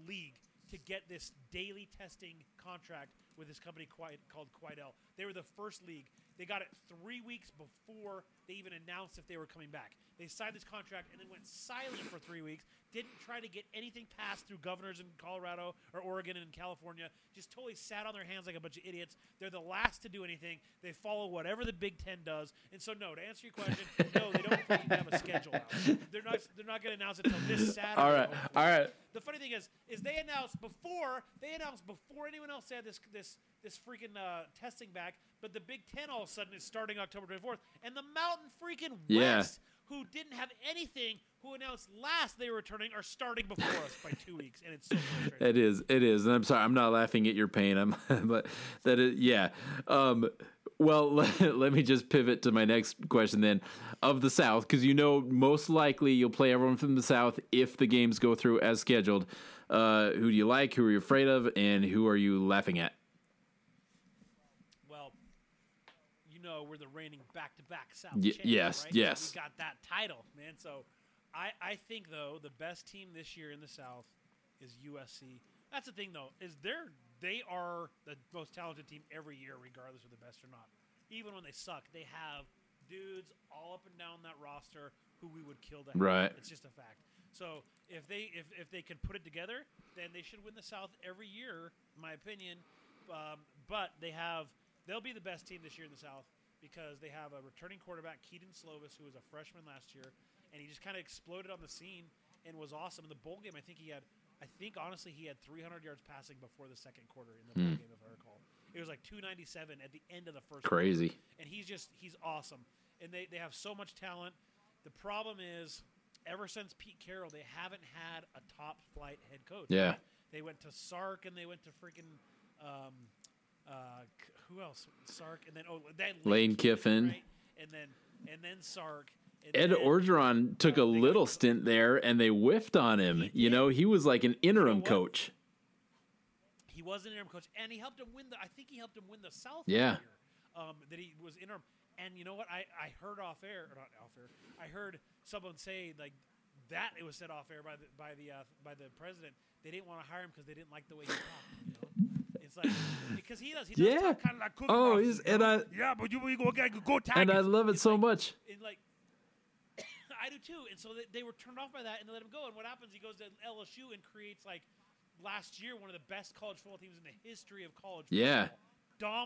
league 0.07 0.35
to 0.71 0.79
get 0.79 1.03
this 1.09 1.33
daily 1.53 1.89
testing 1.99 2.35
contract 2.63 3.11
with 3.37 3.49
this 3.49 3.59
company 3.59 3.87
called 3.87 4.49
Quidel. 4.53 4.93
They 5.17 5.25
were 5.25 5.33
the 5.33 5.45
first 5.57 5.87
league. 5.87 6.07
They 6.39 6.45
got 6.45 6.63
it 6.63 6.69
three 6.89 7.21
weeks 7.21 7.51
before 7.51 8.25
they 8.49 8.55
even 8.55 8.73
announced 8.73 9.19
if 9.19 9.27
they 9.29 9.37
were 9.37 9.47
coming 9.47 9.71
back. 9.71 9.97
They 10.23 10.29
signed 10.29 10.55
this 10.55 10.63
contract 10.63 11.09
and 11.11 11.21
then 11.21 11.27
went 11.29 11.45
silent 11.49 11.99
for 12.09 12.17
three 12.21 12.43
weeks. 12.43 12.65
Didn't 12.95 13.19
try 13.27 13.41
to 13.41 13.49
get 13.49 13.65
anything 13.75 14.07
passed 14.17 14.47
through 14.47 14.59
governors 14.59 15.01
in 15.01 15.07
Colorado 15.19 15.75
or 15.93 16.01
Oregon 16.01 16.37
and 16.37 16.53
California. 16.53 17.09
Just 17.35 17.51
totally 17.51 17.75
sat 17.75 18.07
on 18.07 18.15
their 18.15 18.23
hands 18.23 18.47
like 18.47 18.55
a 18.55 18.61
bunch 18.61 18.77
of 18.77 18.85
idiots. 18.87 19.17
They're 19.41 19.51
the 19.51 19.59
last 19.59 20.03
to 20.03 20.09
do 20.09 20.23
anything. 20.23 20.59
They 20.81 20.93
follow 20.93 21.27
whatever 21.27 21.65
the 21.65 21.73
Big 21.73 21.99
Ten 21.99 22.19
does. 22.25 22.53
And 22.71 22.81
so, 22.81 22.93
no, 22.93 23.17
to 23.17 23.21
answer 23.27 23.49
your 23.49 23.53
question, 23.65 23.85
no, 24.15 24.31
they 24.31 24.43
don't 24.43 24.93
have 24.93 25.09
a 25.11 25.19
schedule 25.19 25.57
out. 25.57 25.69
They're 26.13 26.23
not. 26.23 26.39
They're 26.55 26.67
not 26.67 26.85
going 26.85 26.97
to 26.97 27.03
announce 27.03 27.19
it 27.19 27.27
until 27.27 27.41
this 27.49 27.75
Saturday. 27.75 28.01
All 28.01 28.13
right. 28.13 28.29
hopefully. 28.29 28.51
All 28.55 28.67
right. 28.67 28.95
The 29.13 29.21
funny 29.21 29.39
thing 29.39 29.53
is, 29.53 29.71
is 29.89 30.03
they 30.03 30.17
announced 30.17 30.61
before 30.61 31.25
they 31.41 31.55
announced 31.55 31.85
before 31.87 32.29
anyone 32.29 32.51
else 32.51 32.71
had 32.71 32.85
this 32.85 33.01
this 33.13 33.39
this 33.65 33.77
freaking 33.79 34.17
uh, 34.17 34.43
testing 34.61 34.91
back. 34.95 35.15
But 35.41 35.53
the 35.53 35.61
Big 35.61 35.81
Ten 35.97 36.11
all 36.11 36.23
of 36.23 36.29
a 36.29 36.33
sudden 36.33 36.55
is 36.55 36.63
starting 36.63 36.99
October 37.01 37.27
24th, 37.27 37.59
and 37.83 37.97
the 37.97 38.03
Mountain 38.15 38.47
freaking 38.63 38.99
Yeah. 39.09 39.39
West, 39.39 39.61
who 39.93 40.05
didn't 40.11 40.33
have 40.33 40.49
anything, 40.69 41.17
who 41.43 41.55
announced 41.55 41.91
last 42.01 42.39
they 42.39 42.49
were 42.49 42.57
returning, 42.57 42.91
are 42.97 43.03
starting 43.03 43.47
before 43.47 43.69
us 43.85 43.95
by 44.03 44.11
two 44.25 44.37
weeks, 44.37 44.61
and 44.65 44.73
it's 44.73 44.89
so 44.89 44.97
frustrating. 44.97 45.49
It 45.49 45.59
is. 45.59 45.83
It 45.89 46.03
is. 46.03 46.25
And 46.25 46.35
I'm 46.35 46.45
sorry. 46.45 46.63
I'm 46.63 46.73
not 46.73 46.93
laughing 46.93 47.29
at 47.29 47.35
your 47.35 47.49
pain. 47.49 47.77
I'm, 47.77 47.95
but 48.25 48.47
that 48.85 48.99
is. 48.99 49.19
Yeah. 49.19 49.51
Um, 49.87 50.29
well, 50.79 51.13
let, 51.13 51.41
let 51.57 51.73
me 51.73 51.83
just 51.83 52.09
pivot 52.09 52.43
to 52.43 52.53
my 52.53 52.65
next 52.65 52.97
question 53.09 53.41
then. 53.43 53.61
Of 54.03 54.21
the 54.21 54.31
South, 54.31 54.67
because 54.67 54.85
you 54.85 54.95
know 54.95 55.21
most 55.21 55.71
likely 55.71 56.13
you'll 56.13 56.31
play 56.31 56.53
everyone 56.53 56.77
from 56.77 56.97
the 56.97 57.03
South 57.03 57.39
if 57.53 57.77
the 57.77 57.87
games 57.87 58.19
go 58.19 58.35
through 58.35 58.61
as 58.61 58.81
scheduled. 58.81 59.27
Uh, 59.71 60.11
who 60.11 60.31
do 60.31 60.37
you 60.37 60.47
like? 60.47 60.75
Who 60.75 60.85
are 60.87 60.91
you 60.91 60.99
afraid 60.99 61.29
of? 61.29 61.49
And 61.55 61.85
who 61.85 62.09
are 62.09 62.17
you 62.17 62.45
laughing 62.45 62.79
at? 62.81 62.95
Well, 64.89 65.13
we're 66.63 66.77
the 66.79 66.89
reigning 66.89 67.21
back-to-back 67.35 67.89
South 67.95 68.13
Y- 68.17 68.31
champs, 68.31 68.45
yes, 68.45 68.85
right? 68.85 68.95
yes. 68.95 69.21
So 69.21 69.33
we 69.35 69.41
got 69.43 69.53
that 69.59 69.77
title, 69.87 70.25
man. 70.37 70.55
So 70.59 70.85
I, 71.35 71.51
I 71.61 71.77
think 71.89 72.11
though 72.11 72.39
the 72.43 72.51
best 72.59 72.87
team 72.91 73.09
this 73.15 73.37
year 73.37 73.51
in 73.53 73.61
the 73.61 73.69
South 73.69 74.05
is 74.61 74.77
USC. 74.87 75.41
That's 75.73 75.87
the 75.87 75.93
thing 75.93 76.11
though 76.13 76.31
is 76.41 76.57
they're 76.63 76.93
they 77.21 77.43
are 77.49 77.89
the 78.05 78.17
most 78.35 78.53
talented 78.55 78.89
team 78.89 79.03
every 79.15 79.37
year, 79.37 79.55
regardless 79.63 80.05
of 80.05 80.11
the 80.11 80.17
best 80.25 80.43
or 80.45 80.49
not. 80.51 80.67
Even 81.11 81.35
when 81.35 81.45
they 81.45 81.53
suck, 81.53 81.85
they 81.93 82.05
have 82.11 82.45
dudes 82.91 83.31
all 83.51 83.75
up 83.75 83.83
and 83.87 83.97
down 83.99 84.19
that 84.25 84.35
roster 84.43 84.93
who 85.21 85.29
we 85.29 85.41
would 85.43 85.61
kill 85.63 85.85
to 85.85 85.93
have. 85.93 86.01
Right. 86.01 86.33
It's 86.37 86.49
just 86.49 86.65
a 86.65 86.71
fact. 86.75 86.99
So 87.33 87.63
if 87.89 88.07
they 88.09 88.31
if, 88.35 88.45
if 88.61 88.71
they 88.71 88.83
can 88.83 88.99
put 89.07 89.17
it 89.17 89.25
together, 89.25 89.65
then 89.97 90.11
they 90.13 90.23
should 90.23 90.45
win 90.45 90.55
the 90.55 90.63
South 90.63 90.91
every 91.09 91.29
year, 91.29 91.73
in 91.97 92.03
my 92.03 92.13
opinion. 92.13 92.59
Um, 93.11 93.41
but 93.69 93.91
they 94.01 94.11
have 94.11 94.47
they'll 94.87 95.01
be 95.01 95.13
the 95.13 95.21
best 95.21 95.47
team 95.47 95.61
this 95.63 95.79
year 95.79 95.87
in 95.87 95.93
the 95.93 95.99
South 95.99 96.25
because 96.63 97.03
they 97.03 97.11
have 97.11 97.35
a 97.35 97.43
returning 97.43 97.83
quarterback, 97.83 98.23
Kedon 98.23 98.55
Slovis, 98.55 98.95
who 98.97 99.05
was 99.05 99.19
a 99.19 99.25
freshman 99.35 99.67
last 99.67 99.95
year, 99.95 100.07
and 100.55 100.63
he 100.63 100.69
just 100.71 100.81
kind 100.81 100.97
of 100.97 101.03
exploded 101.03 101.51
on 101.51 101.59
the 101.61 101.69
scene 101.69 102.07
and 102.47 102.57
was 102.57 102.73
awesome 102.73 103.05
in 103.05 103.11
the 103.11 103.19
bowl 103.19 103.43
game. 103.43 103.53
I 103.59 103.61
think 103.61 103.79
he 103.79 103.91
had, 103.91 104.03
I 104.41 104.47
think 104.59 104.79
honestly, 104.79 105.11
he 105.11 105.27
had 105.27 105.39
300 105.43 105.83
yards 105.85 106.01
passing 106.07 106.37
before 106.41 106.67
the 106.71 106.77
second 106.79 107.11
quarter 107.11 107.35
in 107.43 107.47
the 107.51 107.55
bowl 107.59 107.77
game, 107.77 107.93
if 107.93 108.01
I 108.07 108.11
recall. 108.11 108.39
It 108.75 108.81
was 108.81 108.89
like 108.89 109.03
297 109.03 109.79
at 109.85 109.93
the 109.93 110.01
end 110.09 110.29
of 110.29 110.35
the 110.35 110.41
first. 110.41 110.65
quarter 110.65 110.83
Crazy. 110.83 111.13
and 111.39 111.47
he's 111.49 111.67
just 111.67 111.91
he's 111.99 112.17
awesome. 112.23 112.65
And 113.03 113.13
they, 113.13 113.27
they 113.31 113.37
have 113.37 113.53
so 113.55 113.75
much 113.75 113.95
talent. 113.95 114.33
The 114.85 114.91
problem 114.91 115.39
is, 115.43 115.83
ever 116.27 116.49
since 116.49 116.75
Pete 116.79 116.97
Carroll, 117.05 117.29
they 117.29 117.45
haven't 117.55 117.83
had 117.93 118.25
a 118.35 118.41
top 118.57 118.79
flight 118.95 119.19
head 119.31 119.41
coach. 119.49 119.67
Yeah. 119.69 119.95
They 120.33 120.41
went 120.41 120.61
to 120.61 120.69
Sark 120.71 121.27
and 121.27 121.37
they 121.37 121.45
went 121.47 121.61
to 121.65 121.71
freaking 121.71 122.17
um, 122.65 122.95
uh, 123.69 124.07
who 124.55 124.63
else? 124.63 124.87
Sark 125.07 125.43
and 125.47 125.57
then 125.57 125.65
oh 125.71 125.81
then 125.97 126.15
Lane 126.25 126.55
Kiffin. 126.57 127.09
right? 127.09 127.23
and 127.61 127.69
then 127.73 127.89
and 128.33 128.43
then 128.43 128.57
Sark. 128.61 129.11
And 129.45 129.57
Ed 129.57 129.71
then- 129.77 129.85
Orgeron 129.85 130.57
took 130.59 130.77
a 130.77 130.85
little 130.85 131.27
stint 131.27 131.65
there, 131.65 131.97
and 131.97 132.21
they 132.21 132.29
whiffed 132.29 132.77
on 132.77 133.01
him. 133.01 133.29
You 133.33 133.51
know, 133.51 133.69
he 133.69 133.85
was 133.85 134.07
like 134.07 134.23
an 134.23 134.37
interim 134.43 134.79
what? 134.79 134.85
coach. 134.87 135.33
He 136.67 136.81
was 136.83 137.05
an 137.05 137.13
interim 137.13 137.29
coach, 137.29 137.47
and 137.61 137.71
he 137.73 137.79
helped 137.79 137.99
him 138.01 138.07
win 138.15 138.27
the. 138.31 138.37
I 138.37 138.47
think 138.55 138.69
he 138.71 138.79
helped 138.79 138.97
him 138.97 139.05
win 139.11 139.21
the 139.23 139.31
South. 139.33 139.65
Yeah. 139.67 139.99
that 139.99 140.01
year, 140.01 140.69
um, 140.71 140.77
that 140.91 140.99
he 140.99 141.15
was 141.23 141.37
interim, 141.37 141.61
and 141.99 142.15
you 142.17 142.25
know 142.25 142.35
what? 142.35 142.47
I, 142.51 142.65
I 142.79 142.95
heard 143.03 143.21
off 143.21 143.39
air, 143.43 143.67
or 143.71 143.75
not 143.77 143.91
off 144.03 144.13
air. 144.17 144.31
I 144.63 144.69
heard 144.69 144.99
someone 145.25 145.59
say 145.59 145.93
like 145.99 146.13
that. 146.71 146.91
It 146.99 147.05
was 147.05 147.17
said 147.17 147.31
off 147.31 147.51
air 147.51 147.63
by 147.63 147.77
the 147.77 147.87
by 147.99 148.15
the 148.17 148.31
uh, 148.31 148.45
by 148.65 148.75
the 148.75 148.89
president. 148.99 149.35
They 149.65 149.71
didn't 149.71 149.87
want 149.87 150.01
to 150.05 150.11
hire 150.11 150.23
him 150.23 150.31
because 150.33 150.47
they 150.47 150.55
didn't 150.55 150.71
like 150.73 150.89
the 150.89 150.97
way 150.97 151.05
he 151.05 151.13
talked. 151.13 151.51
You 151.67 151.73
know, 151.75 152.12
it's 152.57 152.57
like 152.65 153.17
because 153.17 153.41
he 153.41 153.53
does. 153.53 153.69
He 153.69 153.75
does 153.75 153.87
Yeah. 153.95 154.01
talk 154.01 154.23
kind 154.23 154.35
of 154.37 154.41
like 154.41 154.55
Cookie 154.57 154.67
Oh, 154.73 154.99
he's 154.99 155.21
and 155.21 155.41
know? 155.41 155.63
I 155.63 155.77
yeah, 155.77 155.95
but 155.99 156.13
you, 156.13 156.21
you 156.29 156.37
go 156.37 156.51
go 156.53 156.69
go 156.85 156.99
Tigers. 156.99 157.21
and 157.23 157.31
I 157.31 157.41
love 157.41 157.69
it 157.69 157.73
It's 157.73 157.83
so 157.83 157.93
like- 157.93 158.01
much. 158.01 158.35
and 158.51 158.61
like 158.63 158.79
I 160.23 160.29
do 160.29 160.37
too. 160.39 160.67
And 160.71 160.79
so 160.79 160.91
they, 160.95 161.05
they 161.13 161.23
were 161.23 161.33
turned 161.33 161.59
off 161.59 161.73
by 161.73 161.83
that, 161.83 162.01
and 162.01 162.09
they 162.09 162.13
let 162.13 162.23
him 162.23 162.29
go. 162.33 162.47
And 162.47 162.55
what 162.57 162.67
happens? 162.67 162.93
He 162.93 163.01
goes 163.01 163.17
to 163.19 163.25
LSU 163.47 163.93
and 163.93 164.03
creates 164.05 164.45
like 164.47 164.63
last 165.23 165.63
year 165.63 165.77
one 165.77 165.89
of 165.89 165.95
the 165.95 166.07
best 166.13 166.35
college 166.35 166.59
football 166.59 166.79
teams 166.79 166.97
in 166.99 167.05
the 167.05 167.17
history 167.29 167.65
of 167.65 167.75
college. 167.75 168.07
Yeah. 168.11 168.43
football. 168.53 168.59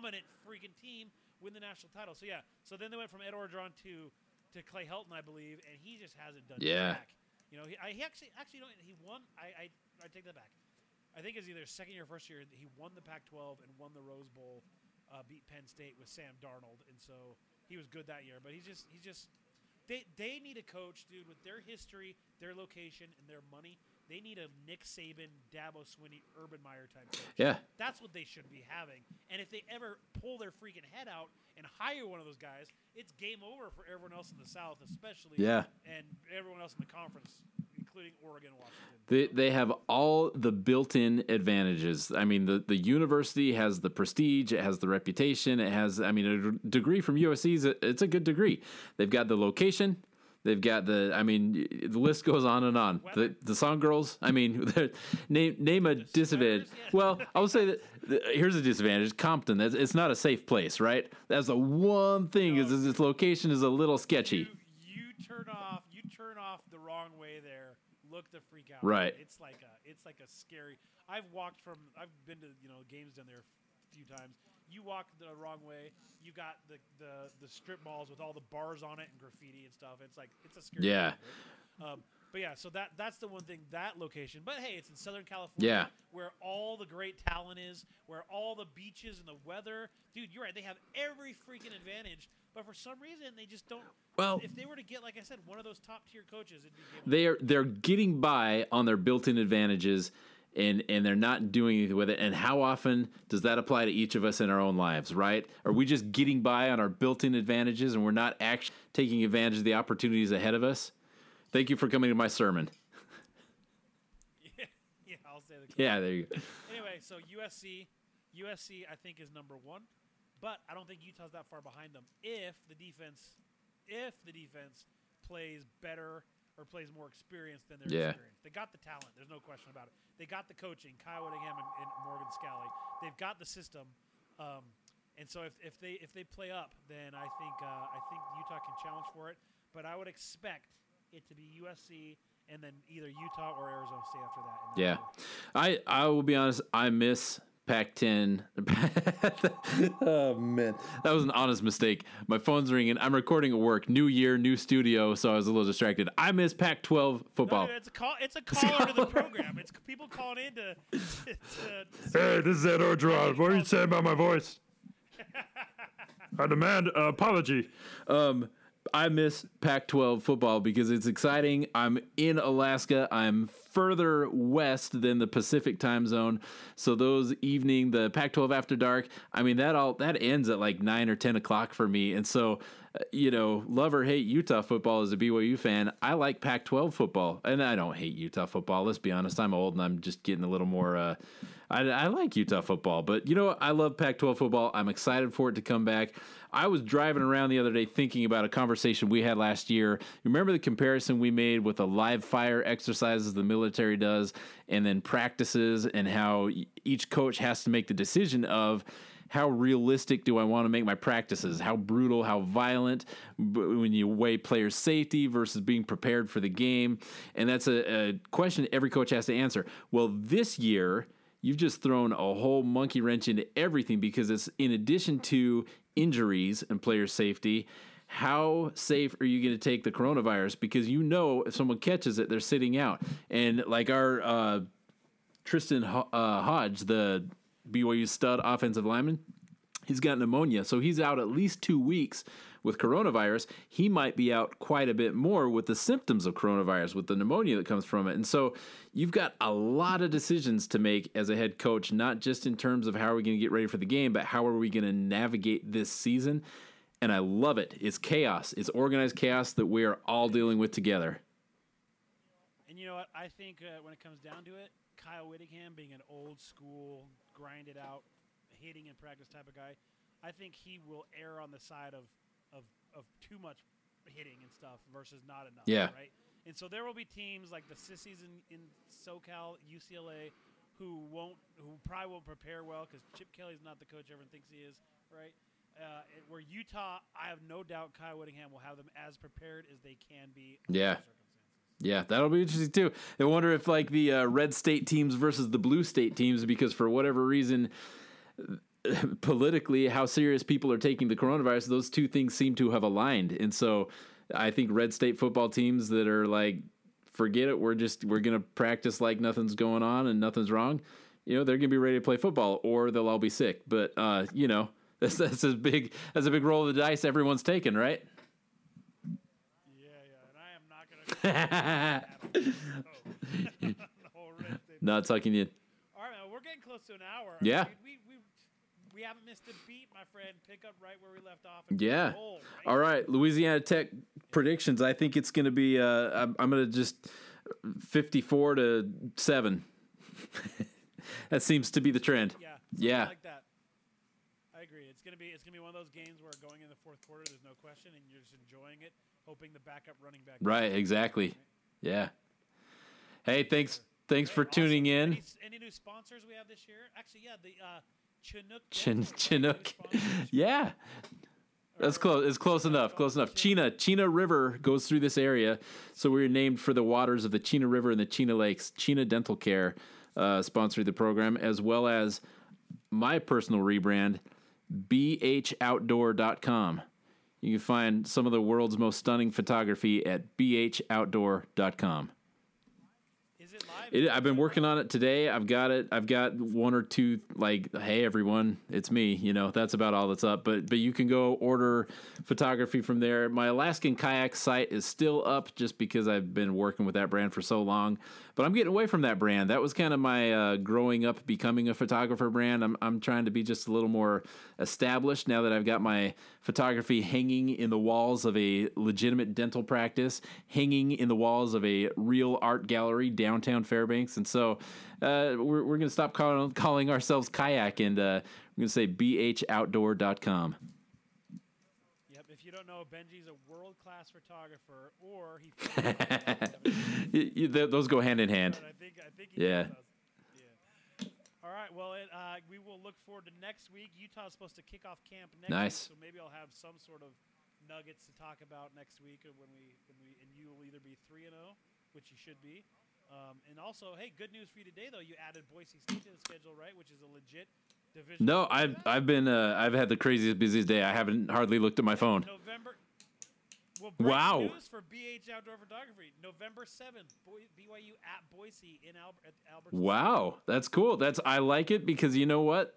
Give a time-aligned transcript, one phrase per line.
[0.00, 1.08] dominant freaking team,
[1.42, 2.14] win the national title.
[2.14, 4.10] So yeah, so then they went from Ed Orgeron to
[4.54, 6.94] to Clay Helton, I believe, and he just hasn't done Yeah.
[6.96, 7.08] jack.
[7.52, 9.20] You know, he, I, he actually actually don't, he won.
[9.36, 9.64] I, I
[10.02, 10.48] I take that back.
[11.16, 12.40] I think it's either second year, or first year.
[12.50, 14.62] He won the Pac-12 and won the Rose Bowl,
[15.12, 17.36] uh, beat Penn State with Sam Darnold, and so
[17.68, 18.36] he was good that year.
[18.42, 19.28] But he's just he's just
[19.88, 23.78] they they need a coach, dude, with their history, their location, and their money.
[24.08, 27.26] They need a Nick Saban, Dabo Swinney, Urban Meyer type coach.
[27.36, 27.56] Yeah.
[27.76, 29.02] That's what they should be having.
[29.30, 32.66] And if they ever pull their freaking head out and hire one of those guys,
[32.94, 35.64] it's game over for everyone else in the South, especially Yeah.
[35.90, 37.42] and everyone else in the conference,
[37.96, 38.82] including Oregon, Washington.
[39.08, 42.12] They they have all the built-in advantages.
[42.14, 46.00] I mean, the, the university has the prestige, it has the reputation, it has.
[46.00, 48.62] I mean, a degree from USC is a, it's a good degree.
[48.96, 49.96] They've got the location.
[50.44, 51.12] They've got the.
[51.14, 53.00] I mean, the list goes on and on.
[53.14, 54.18] The the song girls.
[54.20, 54.72] I mean,
[55.28, 56.68] name name a disadvantage.
[56.92, 59.16] Well, I will say that the, here's a disadvantage.
[59.16, 59.58] Compton.
[59.58, 61.10] That's, it's not a safe place, right?
[61.28, 64.36] That's the one thing is, is its location is a little sketchy.
[64.36, 67.76] You, you turn off you turn off the wrong way there
[68.10, 68.84] look the freak out.
[68.84, 69.14] Right.
[69.20, 70.78] It's like a it's like a scary.
[71.08, 74.36] I've walked from I've been to you know games down there a few times.
[74.68, 75.90] You walk the wrong way,
[76.22, 79.64] you got the the the strip malls with all the bars on it and graffiti
[79.64, 79.98] and stuff.
[80.04, 80.86] It's like it's a scary.
[80.88, 81.12] Yeah.
[81.80, 81.92] right?
[81.92, 82.00] Um,
[82.32, 84.40] but yeah, so that that's the one thing that location.
[84.44, 85.86] But hey, it's in Southern California, Yeah.
[86.10, 89.88] where all the great talent is, where all the beaches and the weather.
[90.14, 90.54] Dude, you're right.
[90.54, 93.82] They have every freaking advantage, but for some reason they just don't.
[94.16, 96.62] Well- if they were to get, like I said, one of those top tier coaches,
[96.64, 96.72] it'd
[97.04, 100.10] be they are they're getting by on their built-in advantages
[100.56, 102.18] and and they're not doing anything with it.
[102.18, 105.46] And how often does that apply to each of us in our own lives right?
[105.66, 109.58] Are we just getting by on our built-in advantages and we're not actually taking advantage
[109.58, 110.92] of the opportunities ahead of us?
[111.52, 112.70] Thank you for coming to my sermon.
[114.58, 114.64] Yeah,
[115.06, 115.82] yeah, I'll say the.
[115.82, 116.36] yeah there you go.
[116.72, 117.86] Anyway, so USC,
[118.34, 119.82] USC, I think is number one,
[120.46, 122.06] but I don't think Utah's that far behind them.
[122.22, 123.34] If the defense,
[123.90, 124.86] if the defense
[125.26, 126.22] plays better
[126.54, 128.08] or plays more experienced than their Yeah.
[128.14, 129.10] experience, they got the talent.
[129.18, 129.92] There's no question about it.
[130.22, 132.70] They got the coaching, Kyle Whittingham and, and Morgan Scalley.
[133.02, 133.88] They've got the system.
[134.38, 134.62] Um,
[135.18, 138.22] and so if, if they if they play up, then I think uh, I think
[138.38, 139.38] Utah can challenge for it.
[139.74, 140.70] But I would expect
[141.12, 142.16] it to be USC
[142.48, 144.58] and then either Utah or Arizona State after that.
[144.76, 144.96] that yeah
[145.56, 148.42] i i will be honest i miss Pac-10.
[150.02, 152.04] oh man, that was an honest mistake.
[152.28, 152.96] My phone's ringing.
[152.98, 153.88] I'm recording at work.
[153.88, 156.08] New year, new studio, so I was a little distracted.
[156.16, 157.66] I miss Pac-12 football.
[157.66, 158.14] No, it's a call.
[158.20, 159.58] It's a caller to the program.
[159.58, 160.74] It's people calling in to.
[160.92, 160.98] to,
[162.12, 163.36] to Hey, this is Ed Orgeron.
[163.36, 164.60] What are you saying about my voice?
[166.38, 167.68] I demand an apology.
[168.06, 168.48] Um,
[168.92, 171.66] I miss Pac 12 football because it's exciting.
[171.74, 173.08] I'm in Alaska.
[173.10, 176.40] I'm further west than the Pacific time zone.
[176.76, 180.58] So those evening, the Pac 12 after dark, I mean, that all that ends at
[180.58, 182.14] like nine or 10 o'clock for me.
[182.14, 182.58] And so,
[183.12, 186.94] you know, love or hate Utah football as a BYU fan, I like Pac 12
[186.94, 187.40] football.
[187.44, 188.84] And I don't hate Utah football.
[188.84, 189.40] Let's be honest.
[189.40, 190.96] I'm old and I'm just getting a little more.
[190.96, 191.14] Uh,
[191.70, 193.56] I, I like Utah football, but you know?
[193.60, 194.70] I love Pac 12 football.
[194.72, 196.14] I'm excited for it to come back.
[196.52, 199.98] I was driving around the other day thinking about a conversation we had last year.
[200.24, 204.32] Remember the comparison we made with the live fire exercises the military does,
[204.68, 206.48] and then practices, and how
[206.84, 208.84] each coach has to make the decision of
[209.28, 211.60] how realistic do I want to make my practices?
[211.60, 213.04] How brutal, how violent
[213.38, 216.98] when you weigh player safety versus being prepared for the game?
[217.34, 219.66] And that's a, a question every coach has to answer.
[219.90, 221.06] Well, this year,
[221.40, 225.64] you've just thrown a whole monkey wrench into everything because it's in addition to
[225.96, 227.66] injuries and player safety.
[228.08, 230.60] How safe are you going to take the coronavirus?
[230.60, 233.02] Because you know if someone catches it, they're sitting out.
[233.30, 234.60] And like our uh,
[235.44, 237.24] Tristan Ho- uh, Hodge, the
[237.70, 239.18] BYU stud offensive lineman,
[239.86, 242.24] he's got pneumonia, so he's out at least two weeks
[242.62, 243.46] with coronavirus.
[243.68, 247.16] He might be out quite a bit more with the symptoms of coronavirus, with the
[247.16, 248.14] pneumonia that comes from it.
[248.14, 248.54] And so
[248.92, 252.56] you've got a lot of decisions to make as a head coach, not just in
[252.56, 254.58] terms of how are we going to get ready for the game, but how are
[254.58, 256.42] we going to navigate this season.
[257.00, 257.74] And I love it.
[257.80, 258.52] It's chaos.
[258.56, 261.20] It's organized chaos that we are all dealing with together.
[262.68, 263.06] and you know what?
[263.14, 267.06] I think uh, when it comes down to it, Kyle Whittingham being an old school,
[267.36, 268.02] grinded out,
[268.50, 269.76] hitting and practice type of guy,
[270.24, 272.08] I think he will err on the side of
[272.56, 272.64] of,
[272.96, 273.60] of too much
[274.08, 275.66] hitting and stuff versus not enough.
[275.66, 275.92] Yeah.
[275.92, 276.12] Right.
[276.46, 280.30] And so there will be teams like the sissies in, in SoCal, UCLA,
[280.78, 284.46] who won't, who probably won't prepare well because Chip Kelly's not the coach everyone thinks
[284.48, 284.76] he is.
[285.10, 285.34] Right.
[285.76, 289.80] Uh, where Utah, I have no doubt Kyle Whittingham will have them as prepared as
[289.82, 290.58] they can be.
[290.68, 290.96] under Yeah.
[291.80, 292.92] Yeah, that'll be interesting too.
[293.20, 296.72] I wonder if like the uh, red state teams versus the blue state teams, because
[296.72, 297.68] for whatever reason,
[299.20, 303.32] politically, how serious people are taking the coronavirus, those two things seem to have aligned,
[303.32, 303.88] and so
[304.34, 306.58] I think red state football teams that are like,
[307.12, 310.80] forget it, we're just we're gonna practice like nothing's going on and nothing's wrong.
[311.24, 313.62] You know, they're gonna be ready to play football, or they'll all be sick.
[313.68, 314.70] But uh, you know,
[315.00, 318.02] that's that's a big that's a big roll of the dice everyone's taking, right?
[319.04, 319.12] Yeah,
[319.88, 320.62] yeah, and I am
[321.24, 322.44] not gonna.
[323.62, 323.74] no,
[324.38, 324.82] red tape.
[324.82, 325.46] Not sucking you.
[325.96, 327.36] All right, man, we're getting close to an hour.
[327.40, 327.64] Yeah.
[327.84, 328.18] We, we
[328.94, 330.28] we haven't missed a beat, my friend.
[330.48, 331.64] Pick up right where we left off.
[331.68, 332.12] and Yeah.
[332.14, 332.70] roll, right?
[332.70, 333.88] All right, Louisiana Tech
[334.30, 334.80] predictions.
[334.80, 335.78] I think it's going to be.
[335.78, 336.96] Uh, I'm, I'm going to just
[337.88, 338.88] fifty-four to
[339.18, 339.64] seven.
[341.30, 342.34] that seems to be the trend.
[342.40, 342.56] Yeah.
[342.76, 343.04] Yeah.
[343.06, 343.42] Like that.
[344.58, 344.88] I agree.
[344.88, 346.98] It's gonna be it's gonna be one of those games where going in the fourth
[347.06, 348.92] quarter, there's no question, and you're just enjoying it,
[349.26, 350.36] hoping the backup running back.
[350.40, 350.72] Right.
[350.72, 351.34] Exactly.
[351.80, 352.08] Yeah.
[353.24, 353.80] Hey, thanks.
[354.08, 354.52] Thanks for Awesome.
[354.52, 355.12] tuning in.
[355.12, 356.76] Any, any new sponsors we have this year?
[356.96, 357.80] Actually, yeah, the uh,
[358.22, 358.62] Chinook.
[358.70, 359.74] Chin, Chinook.
[360.30, 360.70] Yeah.
[361.78, 362.26] That's close.
[362.26, 362.94] It's close enough.
[362.96, 363.34] Close enough.
[363.34, 365.58] Chena Chena River goes through this area,
[365.92, 368.72] so we are named for the waters of the Chena River and the Chena Lakes.
[368.78, 369.74] Chena Dental Care
[370.16, 372.22] uh, sponsored the program, as well as
[372.90, 374.20] my personal rebrand,
[374.72, 376.80] bhoutdoor.com.
[377.40, 382.10] You can find some of the world's most stunning photography at bhoutdoor.com.
[383.38, 383.94] Is it live?
[383.94, 385.28] It, I've been working on it today.
[385.28, 385.88] I've got it.
[385.92, 389.14] I've got one or two like, hey everyone, it's me.
[389.14, 390.42] You know, that's about all that's up.
[390.42, 391.86] But but you can go order
[392.24, 393.28] photography from there.
[393.28, 397.32] My Alaskan kayak site is still up just because I've been working with that brand
[397.32, 397.98] for so long.
[398.36, 399.48] But I'm getting away from that brand.
[399.48, 402.62] That was kind of my uh, growing up, becoming a photographer brand.
[402.62, 404.24] I'm I'm trying to be just a little more
[404.58, 409.62] established now that I've got my photography hanging in the walls of a legitimate dental
[409.62, 414.18] practice, hanging in the walls of a real art gallery downtown Fairbanks.
[414.18, 414.58] And so
[415.00, 418.20] uh, we're, we're to stop calling, calling ourselves Kayak and uh,
[418.56, 420.56] we're to say bhoutdoor.com.
[422.56, 425.52] Don't know, Benji's a world class photographer, or he.
[427.12, 428.56] Y- y- th- those go hand in hand.
[428.64, 429.68] I think I think Yeah.
[430.32, 431.12] Yeah.
[431.44, 431.68] All right.
[431.68, 433.92] Well, it, uh, we will look forward to next week.
[434.00, 435.76] Utah's supposed to kick off camp next Nice.
[435.84, 437.12] week, so maybe I'll have some sort of
[437.68, 440.96] nuggets to talk about next week when we when we and you will either be
[441.12, 441.60] three and zero,
[441.92, 442.64] which you should be.
[443.12, 445.04] Um, and also, hey, good news for you today though.
[445.04, 446.72] You added Boise State to the schedule, right?
[446.72, 447.52] Which is a legit.
[448.18, 448.76] No, I've.
[448.84, 450.82] I've been uh, I've had the craziest busiest day.
[450.82, 452.24] I haven't hardly looked at my phone.
[452.26, 452.76] November.
[453.80, 454.38] Well, Wow.
[454.54, 459.34] news for BH Outdoor Photography, November seventh, BYU at Boise in Albert.
[459.52, 460.96] Albert Wow, that's cool.
[460.96, 462.74] That's I like it because you know what?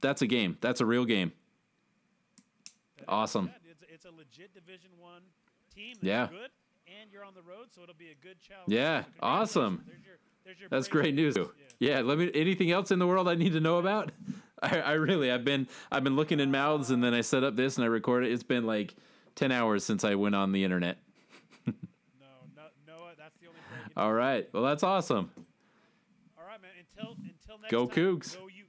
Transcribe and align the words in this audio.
That's 0.00 0.22
a 0.22 0.26
game. 0.26 0.56
That's 0.62 0.80
a 0.80 0.86
real 0.86 1.04
game. 1.04 1.32
Awesome. 3.08 3.46
Yeah, 3.46 3.70
it's, 3.70 3.82
it's 3.92 4.04
a 4.06 4.10
legit 4.10 4.54
Division 4.54 4.90
One 4.98 5.22
team. 5.74 5.94
That's 6.00 6.04
Yeah. 6.06 6.26
good, 6.28 6.50
and 7.00 7.12
you're 7.12 7.24
on 7.24 7.34
the 7.34 7.42
road, 7.42 7.66
so 7.74 7.82
it'll 7.82 7.94
be 7.94 8.10
a 8.10 8.14
good 8.22 8.40
challenge. 8.40 8.72
Yeah, 8.72 9.02
So 9.02 9.06
awesome. 9.22 9.82
There's 9.86 9.98
your, 10.04 10.16
there's 10.44 10.60
your 10.60 10.68
That's 10.68 10.88
great 10.88 11.14
news. 11.14 11.36
Yeah. 11.36 11.44
Yeah, 11.78 12.00
let 12.00 12.18
me. 12.18 12.30
Anything 12.34 12.70
else 12.70 12.90
in 12.90 12.98
the 12.98 13.06
world 13.06 13.28
I 13.28 13.34
need 13.34 13.52
to 13.54 13.60
know 13.60 13.78
about? 13.78 14.12
I, 14.62 14.80
I 14.80 14.92
really, 14.92 15.30
I've 15.30 15.44
been, 15.44 15.66
I've 15.90 16.04
been 16.04 16.16
looking 16.16 16.40
in 16.40 16.50
mouths, 16.50 16.90
and 16.90 17.02
then 17.02 17.14
I 17.14 17.22
set 17.22 17.42
up 17.42 17.56
this 17.56 17.76
and 17.76 17.84
I 17.84 17.88
record 17.88 18.24
it. 18.24 18.32
It's 18.32 18.42
been 18.42 18.66
like 18.66 18.94
ten 19.34 19.50
hours 19.50 19.84
since 19.84 20.04
I 20.04 20.14
went 20.14 20.34
on 20.34 20.52
the 20.52 20.64
internet. 20.64 20.98
No, 21.66 22.26
no, 22.86 22.94
that's 23.18 23.36
the 23.40 23.46
only. 23.48 23.60
All 23.96 24.12
right, 24.12 24.48
well 24.52 24.62
that's 24.62 24.82
awesome. 24.82 25.30
All 26.38 26.46
right, 26.46 26.60
man. 26.60 26.70
Until 26.96 27.12
until 27.12 27.58
next 27.58 27.70
Go 27.70 27.86
time, 27.86 27.96
Cougs. 27.96 28.36
Go 28.36 28.46
you. 28.48 28.64